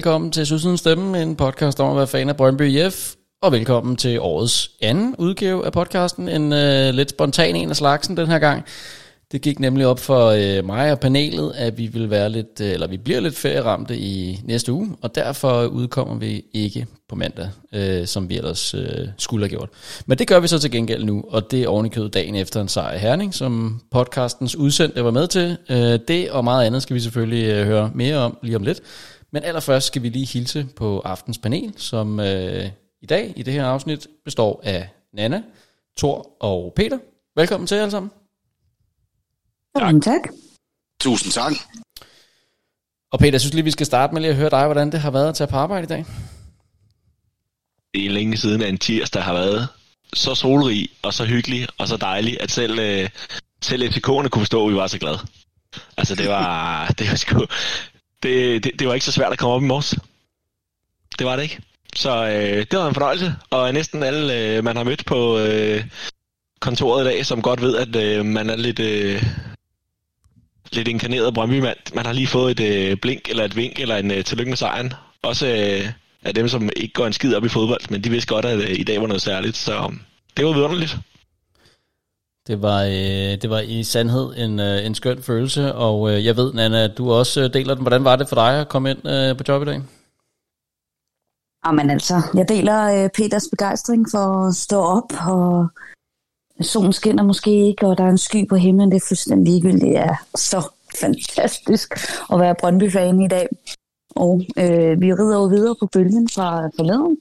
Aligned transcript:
velkommen 0.00 0.32
til 0.32 0.46
Sydsiden 0.46 0.76
Stemme, 0.76 1.22
en 1.22 1.36
podcast 1.36 1.80
om 1.80 1.90
at 1.90 1.96
være 1.96 2.06
fan 2.06 2.28
af 2.28 2.36
Brøndby 2.36 2.62
IF. 2.62 3.14
Og 3.42 3.52
velkommen 3.52 3.96
til 3.96 4.20
årets 4.20 4.70
anden 4.82 5.16
udgave 5.18 5.66
af 5.66 5.72
podcasten, 5.72 6.28
en 6.28 6.52
øh, 6.52 6.94
lidt 6.94 7.10
spontan 7.10 7.56
en 7.56 7.70
af 7.70 7.76
slagsen 7.76 8.16
den 8.16 8.26
her 8.26 8.38
gang. 8.38 8.64
Det 9.32 9.42
gik 9.42 9.58
nemlig 9.60 9.86
op 9.86 9.98
for 9.98 10.26
øh, 10.26 10.64
mig 10.64 10.92
og 10.92 11.00
panelet, 11.00 11.52
at 11.56 11.78
vi 11.78 11.86
vil 11.86 12.10
være 12.10 12.28
lidt, 12.28 12.60
øh, 12.60 12.70
eller 12.70 12.86
vi 12.86 12.96
bliver 12.96 13.20
lidt 13.20 13.36
ferieramte 13.36 13.98
i 13.98 14.40
næste 14.44 14.72
uge, 14.72 14.90
og 15.02 15.14
derfor 15.14 15.64
udkommer 15.64 16.14
vi 16.14 16.44
ikke 16.54 16.86
på 17.08 17.14
mandag, 17.14 17.48
øh, 17.74 18.06
som 18.06 18.28
vi 18.28 18.36
ellers 18.36 18.74
øh, 18.74 19.08
skulle 19.18 19.44
have 19.44 19.56
gjort. 19.56 19.68
Men 20.06 20.18
det 20.18 20.28
gør 20.28 20.40
vi 20.40 20.48
så 20.48 20.58
til 20.58 20.70
gengæld 20.70 21.04
nu, 21.04 21.24
og 21.28 21.50
det 21.50 21.62
er 21.62 21.68
ovenikøbet 21.68 22.14
dagen 22.14 22.34
efter 22.34 22.60
en 22.60 22.68
sejr 22.68 22.94
i 22.94 22.98
Herning, 22.98 23.34
som 23.34 23.80
podcastens 23.90 24.56
udsendte 24.56 25.04
var 25.04 25.10
med 25.10 25.26
til. 25.26 25.56
Øh, 25.70 25.98
det 26.08 26.30
og 26.30 26.44
meget 26.44 26.66
andet 26.66 26.82
skal 26.82 26.94
vi 26.94 27.00
selvfølgelig 27.00 27.44
øh, 27.44 27.66
høre 27.66 27.90
mere 27.94 28.16
om 28.16 28.36
lige 28.42 28.56
om 28.56 28.62
lidt. 28.62 28.80
Men 29.32 29.42
allerførst 29.42 29.86
skal 29.86 30.02
vi 30.02 30.08
lige 30.08 30.26
hilse 30.26 30.66
på 30.76 31.00
aftens 31.00 31.38
panel, 31.38 31.74
som 31.76 32.20
øh, 32.20 32.70
i 33.02 33.06
dag 33.06 33.32
i 33.36 33.42
det 33.42 33.54
her 33.54 33.66
afsnit 33.66 34.06
består 34.24 34.60
af 34.64 34.88
Nana, 35.12 35.42
Thor 35.98 36.36
og 36.40 36.72
Peter. 36.76 36.98
Velkommen 37.36 37.66
til 37.66 37.74
alle 37.74 37.90
sammen. 37.90 38.10
Tak. 39.78 40.02
tak. 40.02 40.20
Tusind 41.00 41.32
tak. 41.32 41.52
Og 43.12 43.18
Peter, 43.18 43.32
jeg 43.32 43.40
synes 43.40 43.54
lige, 43.54 43.64
vi 43.64 43.70
skal 43.70 43.86
starte 43.86 44.12
med 44.14 44.20
lige 44.22 44.30
at 44.30 44.36
høre 44.36 44.50
dig, 44.50 44.64
hvordan 44.64 44.92
det 44.92 45.00
har 45.00 45.10
været 45.10 45.28
at 45.28 45.34
tage 45.34 45.48
på 45.48 45.56
arbejde 45.56 45.84
i 45.84 45.86
dag. 45.86 46.04
Det 47.94 48.06
er 48.06 48.10
længe 48.10 48.36
siden, 48.36 48.62
at 48.62 48.68
en 48.68 48.78
tirsdag 48.78 49.22
har 49.22 49.32
været 49.32 49.68
så 50.14 50.34
solrig 50.34 50.88
og 51.02 51.14
så 51.14 51.24
hyggelig 51.24 51.68
og 51.78 51.88
så 51.88 51.96
dejlig, 51.96 52.42
at 52.42 52.50
selv, 52.50 52.78
øh, 52.78 53.08
selv 53.62 53.82
FCK'erne 53.82 54.28
kunne 54.28 54.40
forstå, 54.40 54.66
at 54.66 54.72
vi 54.72 54.76
var 54.76 54.86
så 54.86 54.98
glade. 54.98 55.18
Altså, 55.96 56.14
det 56.14 56.28
var, 56.28 56.86
det 56.98 57.10
var 57.10 57.16
sgu, 57.16 57.46
det, 58.22 58.64
det, 58.64 58.72
det 58.78 58.88
var 58.88 58.94
ikke 58.94 59.06
så 59.06 59.12
svært 59.12 59.32
at 59.32 59.38
komme 59.38 59.54
op 59.54 59.62
i 59.62 59.66
morges. 59.66 59.94
Det 61.18 61.26
var 61.26 61.36
det 61.36 61.42
ikke. 61.42 61.58
Så 61.96 62.26
øh, 62.26 62.66
det 62.70 62.78
var 62.78 62.88
en 62.88 62.94
fornøjelse, 62.94 63.34
og 63.50 63.72
næsten 63.72 64.02
alle, 64.02 64.38
øh, 64.38 64.64
man 64.64 64.76
har 64.76 64.84
mødt 64.84 65.06
på 65.06 65.38
øh, 65.38 65.84
kontoret 66.60 67.04
i 67.04 67.08
dag, 67.08 67.26
som 67.26 67.42
godt 67.42 67.62
ved, 67.62 67.76
at 67.76 67.96
øh, 67.96 68.24
man 68.24 68.50
er 68.50 68.56
lidt, 68.56 68.80
øh, 68.80 69.22
lidt 70.72 70.88
inkarneret 70.88 71.34
Brøndby-mand. 71.34 71.94
Man 71.94 72.06
har 72.06 72.12
lige 72.12 72.26
fået 72.26 72.60
et 72.60 72.90
øh, 72.90 72.96
blink, 72.96 73.28
eller 73.28 73.44
et 73.44 73.56
vink, 73.56 73.80
eller 73.80 73.96
en 73.96 74.10
øh, 74.10 74.24
tillykke 74.24 74.50
med 74.50 74.56
sejren. 74.56 74.92
Også 75.22 75.46
øh, 75.46 75.92
af 76.22 76.34
dem, 76.34 76.48
som 76.48 76.70
ikke 76.76 76.92
går 76.92 77.06
en 77.06 77.12
skid 77.12 77.34
op 77.34 77.44
i 77.44 77.48
fodbold, 77.48 77.90
men 77.90 78.04
de 78.04 78.10
vidste 78.10 78.34
godt, 78.34 78.44
at 78.44 78.58
øh, 78.58 78.70
i 78.78 78.82
dag 78.82 79.00
var 79.00 79.06
noget 79.06 79.22
særligt, 79.22 79.56
så 79.56 79.74
øh, 79.74 79.92
det 80.36 80.46
var 80.46 80.52
vidunderligt. 80.52 80.98
Det 82.46 82.62
var, 82.62 82.82
øh, 82.82 83.42
det 83.42 83.50
var 83.50 83.60
i 83.60 83.82
sandhed 83.82 84.34
en, 84.36 84.60
øh, 84.60 84.86
en 84.86 84.94
skøn 84.94 85.22
følelse, 85.22 85.74
og 85.74 86.10
øh, 86.10 86.24
jeg 86.26 86.36
ved, 86.36 86.52
Nana, 86.52 86.84
at 86.84 86.98
du 86.98 87.12
også 87.12 87.40
øh, 87.40 87.52
deler 87.54 87.74
den. 87.74 87.82
Hvordan 87.82 88.04
var 88.04 88.16
det 88.16 88.28
for 88.28 88.36
dig 88.36 88.60
at 88.60 88.68
komme 88.68 88.90
ind 88.90 89.08
øh, 89.08 89.36
på 89.36 89.44
job 89.48 89.62
i 89.62 89.64
dag? 89.64 89.82
Jamen 91.66 91.90
altså, 91.90 92.14
jeg 92.34 92.48
deler 92.48 93.04
øh, 93.04 93.10
Peters 93.10 93.48
begejstring 93.50 94.06
for 94.10 94.48
at 94.48 94.54
stå 94.54 94.80
op, 94.80 95.12
og 95.26 95.68
solen 96.60 96.92
skinner 96.92 97.22
måske 97.22 97.66
ikke, 97.68 97.86
og 97.86 97.98
der 97.98 98.04
er 98.04 98.08
en 98.08 98.18
sky 98.18 98.48
på 98.48 98.56
himlen, 98.56 98.90
det 98.90 98.96
er 98.96 99.06
fuldstændig 99.08 99.52
ligegyldigt. 99.52 99.82
Det 99.82 99.96
er 99.96 100.14
så 100.34 100.68
fantastisk 101.00 101.94
at 102.32 102.40
være 102.40 102.54
Brøndby-fan 102.60 103.20
i 103.20 103.28
dag. 103.28 103.48
Og 104.16 104.42
øh, 104.58 105.00
vi 105.00 105.14
rider 105.14 105.36
jo 105.36 105.44
videre 105.44 105.76
på 105.80 105.86
bølgen 105.86 106.28
fra 106.28 106.68
forleden, 106.76 107.18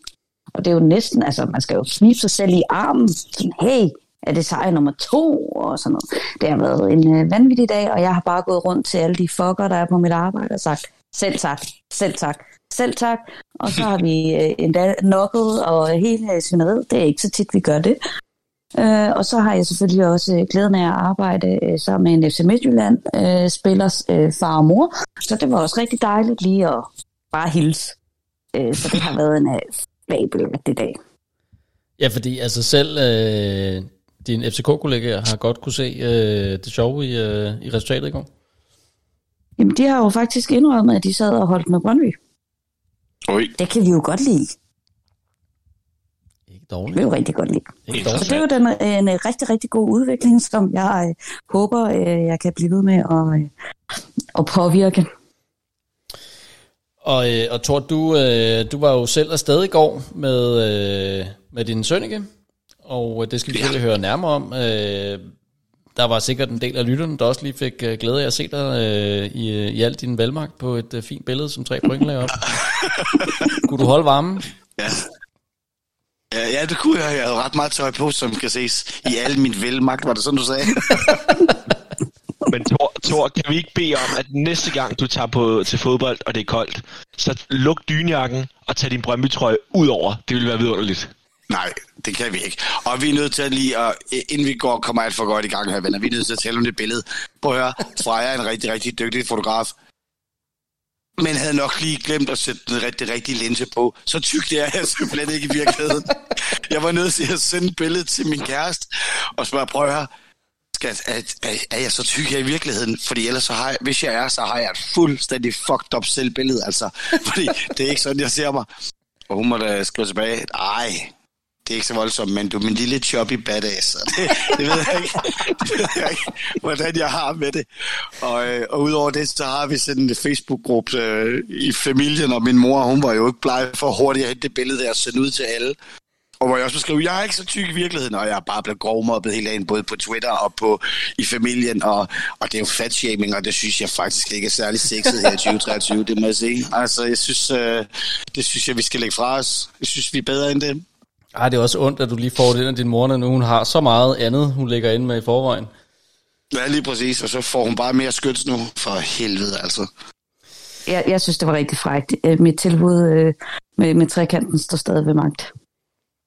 og 0.54 0.66
det 0.66 0.72
er 0.72 0.76
jo 0.76 0.80
næsten, 0.80 1.24
altså 1.24 1.46
man 1.46 1.62
skal 1.62 1.76
jo 1.76 1.86
knibe 1.98 2.20
sig 2.20 2.32
selv 2.32 2.52
i 2.54 2.64
armen, 2.70 3.08
sådan, 3.08 3.52
hey, 3.62 3.90
er 4.24 4.34
det 4.34 4.46
sejr 4.46 4.72
nummer 4.72 4.92
to, 4.92 5.50
og 5.50 5.80
sådan 5.80 5.92
noget. 5.92 6.24
Det 6.42 6.50
har 6.50 6.58
været 6.58 6.92
en 6.92 7.16
øh, 7.16 7.32
vanvittig 7.32 7.70
dag, 7.70 7.92
og 7.92 8.02
jeg 8.02 8.14
har 8.14 8.22
bare 8.26 8.42
gået 8.42 8.66
rundt 8.66 8.86
til 8.86 8.98
alle 8.98 9.16
de 9.16 9.30
fucker, 9.30 9.68
der 9.68 9.76
er 9.76 9.86
på 9.86 9.98
mit 9.98 10.12
arbejde, 10.12 10.54
og 10.54 10.60
sagt, 10.60 10.86
selv 11.16 11.38
tak, 11.38 11.62
selv 11.94 12.14
tak, 12.14 12.44
selv 12.74 12.94
tak. 12.94 13.20
Og 13.60 13.70
så 13.70 13.82
har 13.82 13.98
vi 13.98 14.34
øh, 14.34 14.56
endda 14.58 14.94
nokket 15.04 15.66
og 15.66 15.90
hele 15.90 16.42
svineriet. 16.42 16.92
Det 16.92 17.00
er 17.00 17.04
ikke 17.04 17.22
så 17.22 17.30
tit, 17.30 17.48
vi 17.54 17.60
gør 17.60 17.80
det. 17.80 17.98
Øh, 18.80 19.12
og 19.16 19.26
så 19.26 19.40
har 19.40 19.54
jeg 19.54 19.66
selvfølgelig 19.66 20.08
også 20.08 20.36
øh, 20.36 20.46
glæden 20.52 20.76
af 20.76 20.88
at 20.88 20.94
arbejde 20.94 21.60
øh, 21.64 21.80
sammen 21.80 22.04
med 22.04 22.24
en 22.24 22.32
FC 22.32 22.40
Midtjylland 22.40 22.98
øh, 23.16 23.50
spillers 23.50 24.04
øh, 24.10 24.34
far 24.34 24.58
og 24.58 24.66
mor. 24.66 24.94
Så 25.22 25.38
det 25.42 25.52
var 25.52 25.62
også 25.62 25.76
rigtig 25.78 26.02
dejligt 26.02 26.42
lige 26.42 26.68
at 26.68 26.84
bare 27.32 27.50
hilse. 27.50 27.92
Øh, 28.56 28.74
så 28.74 28.90
det 28.92 29.00
har 29.02 29.16
været 29.18 29.38
en 29.38 29.48
øh, 29.48 29.62
fabelagtig 30.10 30.78
dag. 30.78 30.96
Ja, 32.00 32.08
fordi 32.08 32.40
altså 32.40 32.64
selv 32.64 32.98
øh, 32.98 33.84
din 34.28 34.44
FCK-kollegaer 34.44 35.22
har 35.30 35.36
godt 35.38 35.62
kunne 35.62 35.74
se 35.74 35.98
øh, 36.02 36.52
det 36.52 36.66
sjove 36.66 37.06
i, 37.06 37.18
øh, 37.18 37.62
i 37.62 37.70
resultatet 37.70 38.08
i 38.08 38.12
går. 38.12 38.30
Jamen, 39.60 39.76
de 39.78 39.84
har 39.86 39.98
jo 40.04 40.10
faktisk 40.10 40.52
indrømmet, 40.52 40.96
at 40.96 41.04
de 41.04 41.14
sad 41.14 41.30
og 41.30 41.48
holdt 41.48 41.70
med 41.70 41.80
Brøndby. 41.80 42.16
Oj. 43.28 43.44
Det 43.60 43.70
kan 43.70 43.82
vi 43.82 43.90
jo 43.90 44.02
godt 44.04 44.22
lide. 44.22 44.42
Ikke 46.48 46.62
Det 46.62 46.72
dårligt. 46.72 46.96
vil 46.98 47.04
jo 47.04 47.12
rigtig 47.12 47.36
godt 47.36 47.50
lide. 47.52 47.64
Ikke 47.88 48.04
Så 48.04 48.10
dårligt. 48.10 48.30
det 48.30 48.36
er 48.36 48.40
jo 48.40 48.48
den, 48.50 48.98
en, 48.98 49.08
en 49.10 49.26
rigtig, 49.26 49.50
rigtig 49.50 49.70
god 49.70 49.90
udvikling, 49.90 50.42
som 50.42 50.74
jeg 50.74 51.06
øh, 51.10 51.16
håber, 51.50 51.84
øh, 51.86 52.24
jeg 52.26 52.40
kan 52.40 52.54
blive 52.56 52.72
ved 52.72 52.82
med 52.82 52.94
at, 52.94 53.42
øh, 53.42 53.50
at 54.40 54.46
påvirke. 54.46 55.06
Og, 57.02 57.34
øh, 57.34 57.48
og 57.52 57.64
Thor, 57.64 57.80
du, 57.80 58.16
øh, 58.18 58.72
du 58.72 58.78
var 58.80 58.92
jo 58.94 59.06
selv 59.06 59.32
afsted 59.32 59.64
i 59.64 59.68
går 59.68 60.02
med, 60.16 60.40
øh, 61.20 61.26
med 61.52 61.66
din 61.66 61.84
sønneke, 61.84 62.24
og 62.90 63.24
øh, 63.26 63.32
det 63.32 63.42
skal 63.42 63.54
vi 63.54 63.60
Ja. 63.60 63.64
selvfølgelig 63.64 63.90
høre 63.90 63.98
nærmere 63.98 64.32
om. 64.32 64.54
Øh, 64.54 65.20
der 65.98 66.04
var 66.06 66.20
sikkert 66.20 66.50
en 66.50 66.62
del 66.62 66.78
af 66.78 66.86
lytterne, 66.86 67.18
der 67.18 67.26
også 67.26 67.44
lige 67.44 67.54
fik 67.54 67.74
øh, 67.84 67.98
glæde 67.98 68.22
af 68.22 68.26
at 68.28 68.34
se 68.34 68.48
dig 68.48 68.58
øh, 68.82 69.26
i, 69.26 69.68
i 69.70 69.82
alt 69.84 70.02
din 70.02 70.18
velmagt 70.18 70.58
på 70.58 70.76
et 70.76 70.94
øh, 70.94 71.04
fint 71.04 71.26
billede, 71.26 71.50
som 71.50 71.64
tre 71.64 71.80
point 71.86 72.06
lagde 72.06 72.24
op. 72.24 72.30
Kunne 73.68 73.78
du 73.80 73.86
holde 73.86 74.06
varmen? 74.06 74.44
Ja. 74.80 74.88
Ja, 76.34 76.48
ja, 76.48 76.66
det 76.66 76.78
kunne 76.78 77.00
jeg. 77.04 77.16
Jeg 77.18 77.24
havde 77.24 77.36
ret 77.36 77.56
meget 77.56 77.72
tøj 77.72 77.92
på, 77.92 78.12
som 78.12 78.36
kan 78.36 78.50
ses 78.50 79.02
i 79.06 79.18
al 79.26 79.40
min 79.40 79.56
velmagt. 79.62 80.06
Var 80.06 80.14
det 80.14 80.24
sådan, 80.24 80.38
du 80.38 80.44
sagde? 80.46 80.66
Men 82.52 82.64
Thor, 82.66 82.94
Thor, 83.04 83.28
kan 83.28 83.44
vi 83.50 83.58
ikke 83.58 83.72
bede 83.76 83.94
om, 83.96 84.18
at 84.18 84.26
næste 84.30 84.72
gang 84.72 85.00
du 85.00 85.08
tager 85.08 85.28
på, 85.28 85.64
til 85.66 85.80
fodbold, 85.80 86.18
og 86.26 86.36
det 86.36 86.42
er 86.42 86.46
koldt, 86.46 86.82
så 87.18 87.44
luk 87.50 87.82
dynjakken 87.90 88.46
og 88.68 88.76
tag 88.76 88.92
din 88.92 89.02
Brøndby-trøje 89.02 89.58
ud 89.76 89.88
over. 89.88 90.16
Det 90.28 90.36
ville 90.36 90.50
være 90.50 90.58
vidunderligt. 90.58 91.10
Nej, 91.50 91.74
det 92.06 92.16
kan 92.16 92.34
vi 92.34 92.44
ikke. 92.44 92.58
Og 92.86 93.02
vi 93.02 93.10
er 93.10 93.14
nødt 93.14 93.34
til 93.34 93.42
at 93.42 93.54
lige, 93.54 93.78
at, 93.78 93.96
inden 94.30 94.48
vi 94.48 94.54
går 94.54 94.80
kommer 94.80 95.02
alt 95.02 95.14
for 95.14 95.26
godt 95.26 95.46
i 95.46 95.48
gang 95.48 95.72
her, 95.72 95.80
venner, 95.80 96.00
vi 96.00 96.08
er 96.08 96.12
nødt 96.12 96.26
til 96.26 96.34
at 96.34 96.40
tælle 96.40 96.58
om 96.58 96.64
det 96.64 96.76
billede. 96.76 97.04
Prøv 97.42 97.52
at 97.52 97.62
høre, 97.62 97.74
Freja 98.04 98.28
er 98.28 98.40
en 98.40 98.46
rigtig, 98.46 98.72
rigtig 98.72 99.00
dygtig 99.00 99.28
fotograf. 99.28 99.72
Men 101.22 101.36
havde 101.36 101.54
nok 101.54 101.82
lige 101.82 101.98
glemt 101.98 102.30
at 102.30 102.38
sætte 102.38 102.62
den 102.68 102.84
rigtig, 102.84 103.10
rigtig 103.10 103.36
linse 103.36 103.66
på. 103.76 103.96
Så 104.06 104.20
tyk 104.20 104.50
det 104.50 104.60
er 104.60 104.70
jeg 104.74 104.88
simpelthen 104.88 105.30
ikke 105.30 105.46
i 105.46 105.54
virkeligheden. 105.54 106.04
Jeg 106.70 106.84
var 106.84 106.92
nødt 106.92 107.14
til 107.14 107.34
at 107.34 107.42
sende 107.42 107.74
billedet 107.74 108.08
til 108.08 108.28
min 108.28 108.40
kæreste 108.40 108.88
og 109.38 109.48
spørge, 109.48 109.68
prøv 109.68 109.86
at 109.86 109.94
høre, 109.94 110.08
skal, 110.76 110.96
er, 111.06 111.22
er, 111.44 111.56
er 111.72 111.80
jeg 111.80 111.92
så 111.92 112.04
tyk 112.04 112.26
her 112.26 112.38
i 112.38 112.44
virkeligheden? 112.44 113.00
Fordi 113.00 113.28
ellers 113.28 113.44
så 113.44 113.54
har 113.54 113.70
jeg, 113.70 113.78
hvis 113.82 114.04
jeg 114.04 114.14
er, 114.14 114.28
så 114.28 114.42
har 114.42 114.58
jeg 114.58 114.72
et 114.72 114.78
fuldstændig 114.94 115.54
fucked 115.54 115.94
up 115.96 116.06
selvbillede, 116.06 116.66
altså. 116.66 116.90
Fordi 117.26 117.48
det 117.78 117.86
er 117.86 117.90
ikke 117.90 118.02
sådan, 118.02 118.20
jeg 118.20 118.32
ser 118.32 118.52
mig. 118.52 118.66
Og 119.30 119.36
hun 119.36 119.48
må 119.48 119.58
da 119.58 119.84
skrive 119.84 120.06
tilbage, 120.06 120.46
ej, 120.54 121.12
det 121.70 121.76
er 121.76 121.78
ikke 121.78 121.88
så 121.88 121.94
voldsomt, 121.94 122.32
men 122.32 122.48
du 122.50 122.58
er 122.58 122.64
min 122.64 122.74
lille 122.74 123.00
choppy 123.00 123.34
badass. 123.34 123.96
Og 123.96 124.02
det, 124.16 124.30
det, 124.58 124.66
ved 124.68 124.78
jeg 124.94 125.02
ikke, 125.04 125.20
det 125.60 125.80
ved 125.80 125.88
jeg 125.96 126.12
ikke, 126.12 126.32
hvordan 126.62 126.98
jeg 126.98 127.12
har 127.12 127.34
med 127.34 127.52
det. 127.52 127.64
Og, 128.22 128.48
øh, 128.48 128.66
og 128.70 128.82
udover 128.82 129.10
det, 129.10 129.30
så 129.30 129.46
har 129.46 129.68
vi 129.68 129.78
sådan 129.78 130.04
en 130.04 130.16
Facebook-gruppe 130.16 130.98
øh, 130.98 131.44
i 131.50 131.72
familien, 131.72 132.34
og 132.34 132.44
min 132.44 132.58
mor, 132.58 132.84
hun 132.84 133.04
var 133.04 133.14
jo 133.14 133.28
ikke 133.28 133.42
bleg 133.42 133.70
for 133.74 133.92
hurtigt 133.92 134.24
at 134.24 134.30
hente 134.30 134.48
det 134.48 134.54
billede 134.54 134.84
der 134.84 134.90
og 134.90 134.96
sende 134.96 135.22
ud 135.22 135.32
til 135.32 135.44
alle. 135.44 135.76
Og 136.40 136.48
hvor 136.48 136.58
jeg 136.58 136.66
også 136.66 136.76
beskrev, 136.76 137.00
jeg 137.04 137.20
er 137.20 137.24
ikke 137.24 137.36
så 137.36 137.46
tyk 137.46 137.70
i 137.70 137.74
virkeligheden, 137.74 138.16
og 138.16 138.28
jeg 138.28 138.36
er 138.36 138.40
bare 138.40 138.64
blevet 138.64 138.80
grovmobbet 138.80 139.34
hele 139.34 139.50
dagen, 139.50 139.66
både 139.66 139.84
på 139.84 139.96
Twitter 139.96 140.32
og 140.32 140.54
på, 140.54 140.82
i 141.18 141.26
familien, 141.26 141.84
og, 141.84 142.08
og 142.40 142.52
det 142.52 142.56
er 142.56 142.60
jo 142.60 142.66
fatshaming, 142.66 143.36
og 143.36 143.46
det 143.46 143.54
synes 143.54 143.82
jeg 143.82 143.90
faktisk 143.90 144.32
ikke 144.32 144.46
er 144.46 144.52
særlig 144.52 144.80
sexet 144.80 145.22
her 145.22 145.32
i 145.32 145.38
2023, 145.38 146.04
det 146.04 146.20
må 146.20 146.26
jeg 146.26 146.36
sige. 146.36 146.66
Altså, 146.74 147.04
jeg 147.04 147.18
synes, 147.18 147.52
øh, 147.52 147.86
det 148.36 148.46
synes 148.46 148.68
jeg, 148.68 148.78
vi 148.78 148.82
skal 148.82 149.00
lægge 149.00 149.16
fra 149.16 149.38
os. 149.38 149.70
Jeg 149.80 149.88
synes, 149.88 150.14
vi 150.14 150.18
er 150.18 150.22
bedre 150.22 150.52
end 150.52 150.62
det. 150.62 150.84
Ej, 151.36 151.50
det 151.50 151.58
er 151.58 151.62
også 151.62 151.80
ondt, 151.80 152.00
at 152.00 152.10
du 152.10 152.16
lige 152.16 152.32
får 152.32 152.54
det 152.54 152.60
ind 152.60 152.68
af 152.68 152.76
din 152.76 152.88
mor, 152.88 153.08
når 153.08 153.18
nu 153.18 153.28
hun 153.28 153.42
har 153.42 153.64
så 153.64 153.82
meget 153.82 154.16
andet, 154.16 154.54
hun 154.54 154.68
lægger 154.70 154.92
ind 154.92 155.06
med 155.06 155.18
i 155.18 155.26
forvejen. 155.26 155.66
Ja, 156.54 156.68
lige 156.68 156.84
præcis, 156.84 157.22
og 157.24 157.30
så 157.30 157.42
får 157.42 157.64
hun 157.66 157.76
bare 157.76 157.94
mere 157.94 158.12
skyts 158.12 158.46
nu, 158.46 158.58
for 158.78 158.92
helvede 158.92 159.60
altså. 159.60 159.88
Jeg, 160.88 161.04
jeg 161.08 161.22
synes, 161.22 161.38
det 161.38 161.48
var 161.48 161.54
rigtig 161.54 161.78
frækt. 161.78 162.14
Øh, 162.26 162.42
Mit 162.42 162.58
tilbud 162.60 163.02
øh, 163.02 163.34
med, 163.78 163.94
med 163.94 164.08
trekanten 164.08 164.60
står 164.60 164.78
stadig 164.78 165.06
ved 165.06 165.14
magt. 165.14 165.52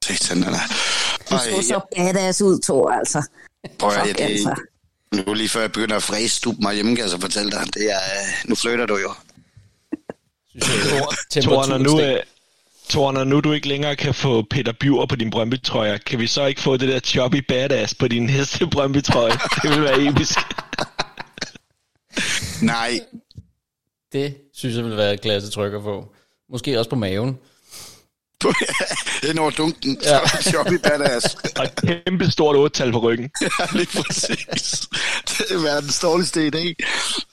Satan, 0.04 0.43
er. 0.43 0.52
Du 1.31 1.38
så 1.38 1.69
så 1.69 1.81
badass 1.96 2.43
ud, 2.43 2.60
Thor, 2.62 2.90
altså. 2.90 3.22
Prøv 3.78 3.90
at, 3.90 4.06
Fuck, 4.06 4.20
ja, 4.20 4.25
altså. 4.25 4.55
det, 5.12 5.26
nu 5.26 5.34
lige 5.34 5.48
før 5.48 5.60
jeg 5.60 5.72
begynder 5.72 5.96
at 5.96 6.02
fræse 6.02 6.37
stup 6.37 6.55
mig 6.62 6.75
hjemme, 6.75 6.96
kan 6.96 7.02
jeg 7.02 7.10
så 7.10 7.20
fortælle 7.20 7.50
dig. 7.50 7.75
Det 7.75 7.90
er, 7.90 7.96
øh, 7.96 8.48
nu 8.48 8.55
flytter 8.55 8.87
du 8.87 8.96
jo. 8.96 9.12
Synes 10.62 10.94
jeg, 11.34 11.43
Thor, 11.43 11.66
når 11.66 11.78
nu, 11.78 12.00
Thor, 12.88 13.12
når 13.12 13.25
nu 13.25 13.40
du 13.40 13.52
ikke 13.52 13.69
længere 13.69 13.96
kan 13.96 14.14
få 14.14 14.43
Peter 14.50 14.73
Bjur 14.81 15.06
på 15.06 15.17
din 15.17 15.31
Brøndby-trøje, 15.31 15.99
kan 15.99 16.19
vi 16.19 16.26
så 16.26 16.46
ikke 16.46 16.61
få 16.61 16.76
det 16.76 16.88
der 16.88 17.00
choppy 17.00 17.37
badass 17.49 17.94
på 17.94 18.08
din 18.08 18.31
heste 18.31 18.67
Brøndby-trøje? 18.67 19.32
Det 19.62 19.70
vil 19.70 19.82
være 19.82 20.06
episk. 20.08 20.38
Nej, 22.62 23.00
Det 24.12 24.37
synes 24.55 24.76
jeg 24.76 24.84
vil 24.84 24.96
være 24.96 25.14
et 25.14 25.20
klasse 25.20 25.50
tryk 25.50 25.73
at 25.75 25.82
få. 25.82 26.14
Måske 26.52 26.79
også 26.79 26.90
på 26.90 26.96
maven. 26.96 27.38
Hen 29.26 29.38
over 29.38 29.50
dunken. 29.50 29.99
Ja. 30.02 30.19
Choppy 30.50 30.73
badass. 30.82 31.37
Og 31.56 31.64
et 31.64 31.75
kæmpe 31.76 32.31
stort 32.31 32.56
otte-tal 32.56 32.93
på 32.93 32.99
ryggen. 32.99 33.31
ja, 33.40 33.67
lige 33.73 33.87
præcis. 33.87 34.88
Det 35.29 35.50
er 35.50 35.62
verdens 35.62 35.99
dårligste 36.00 36.46
idé. 36.49 36.75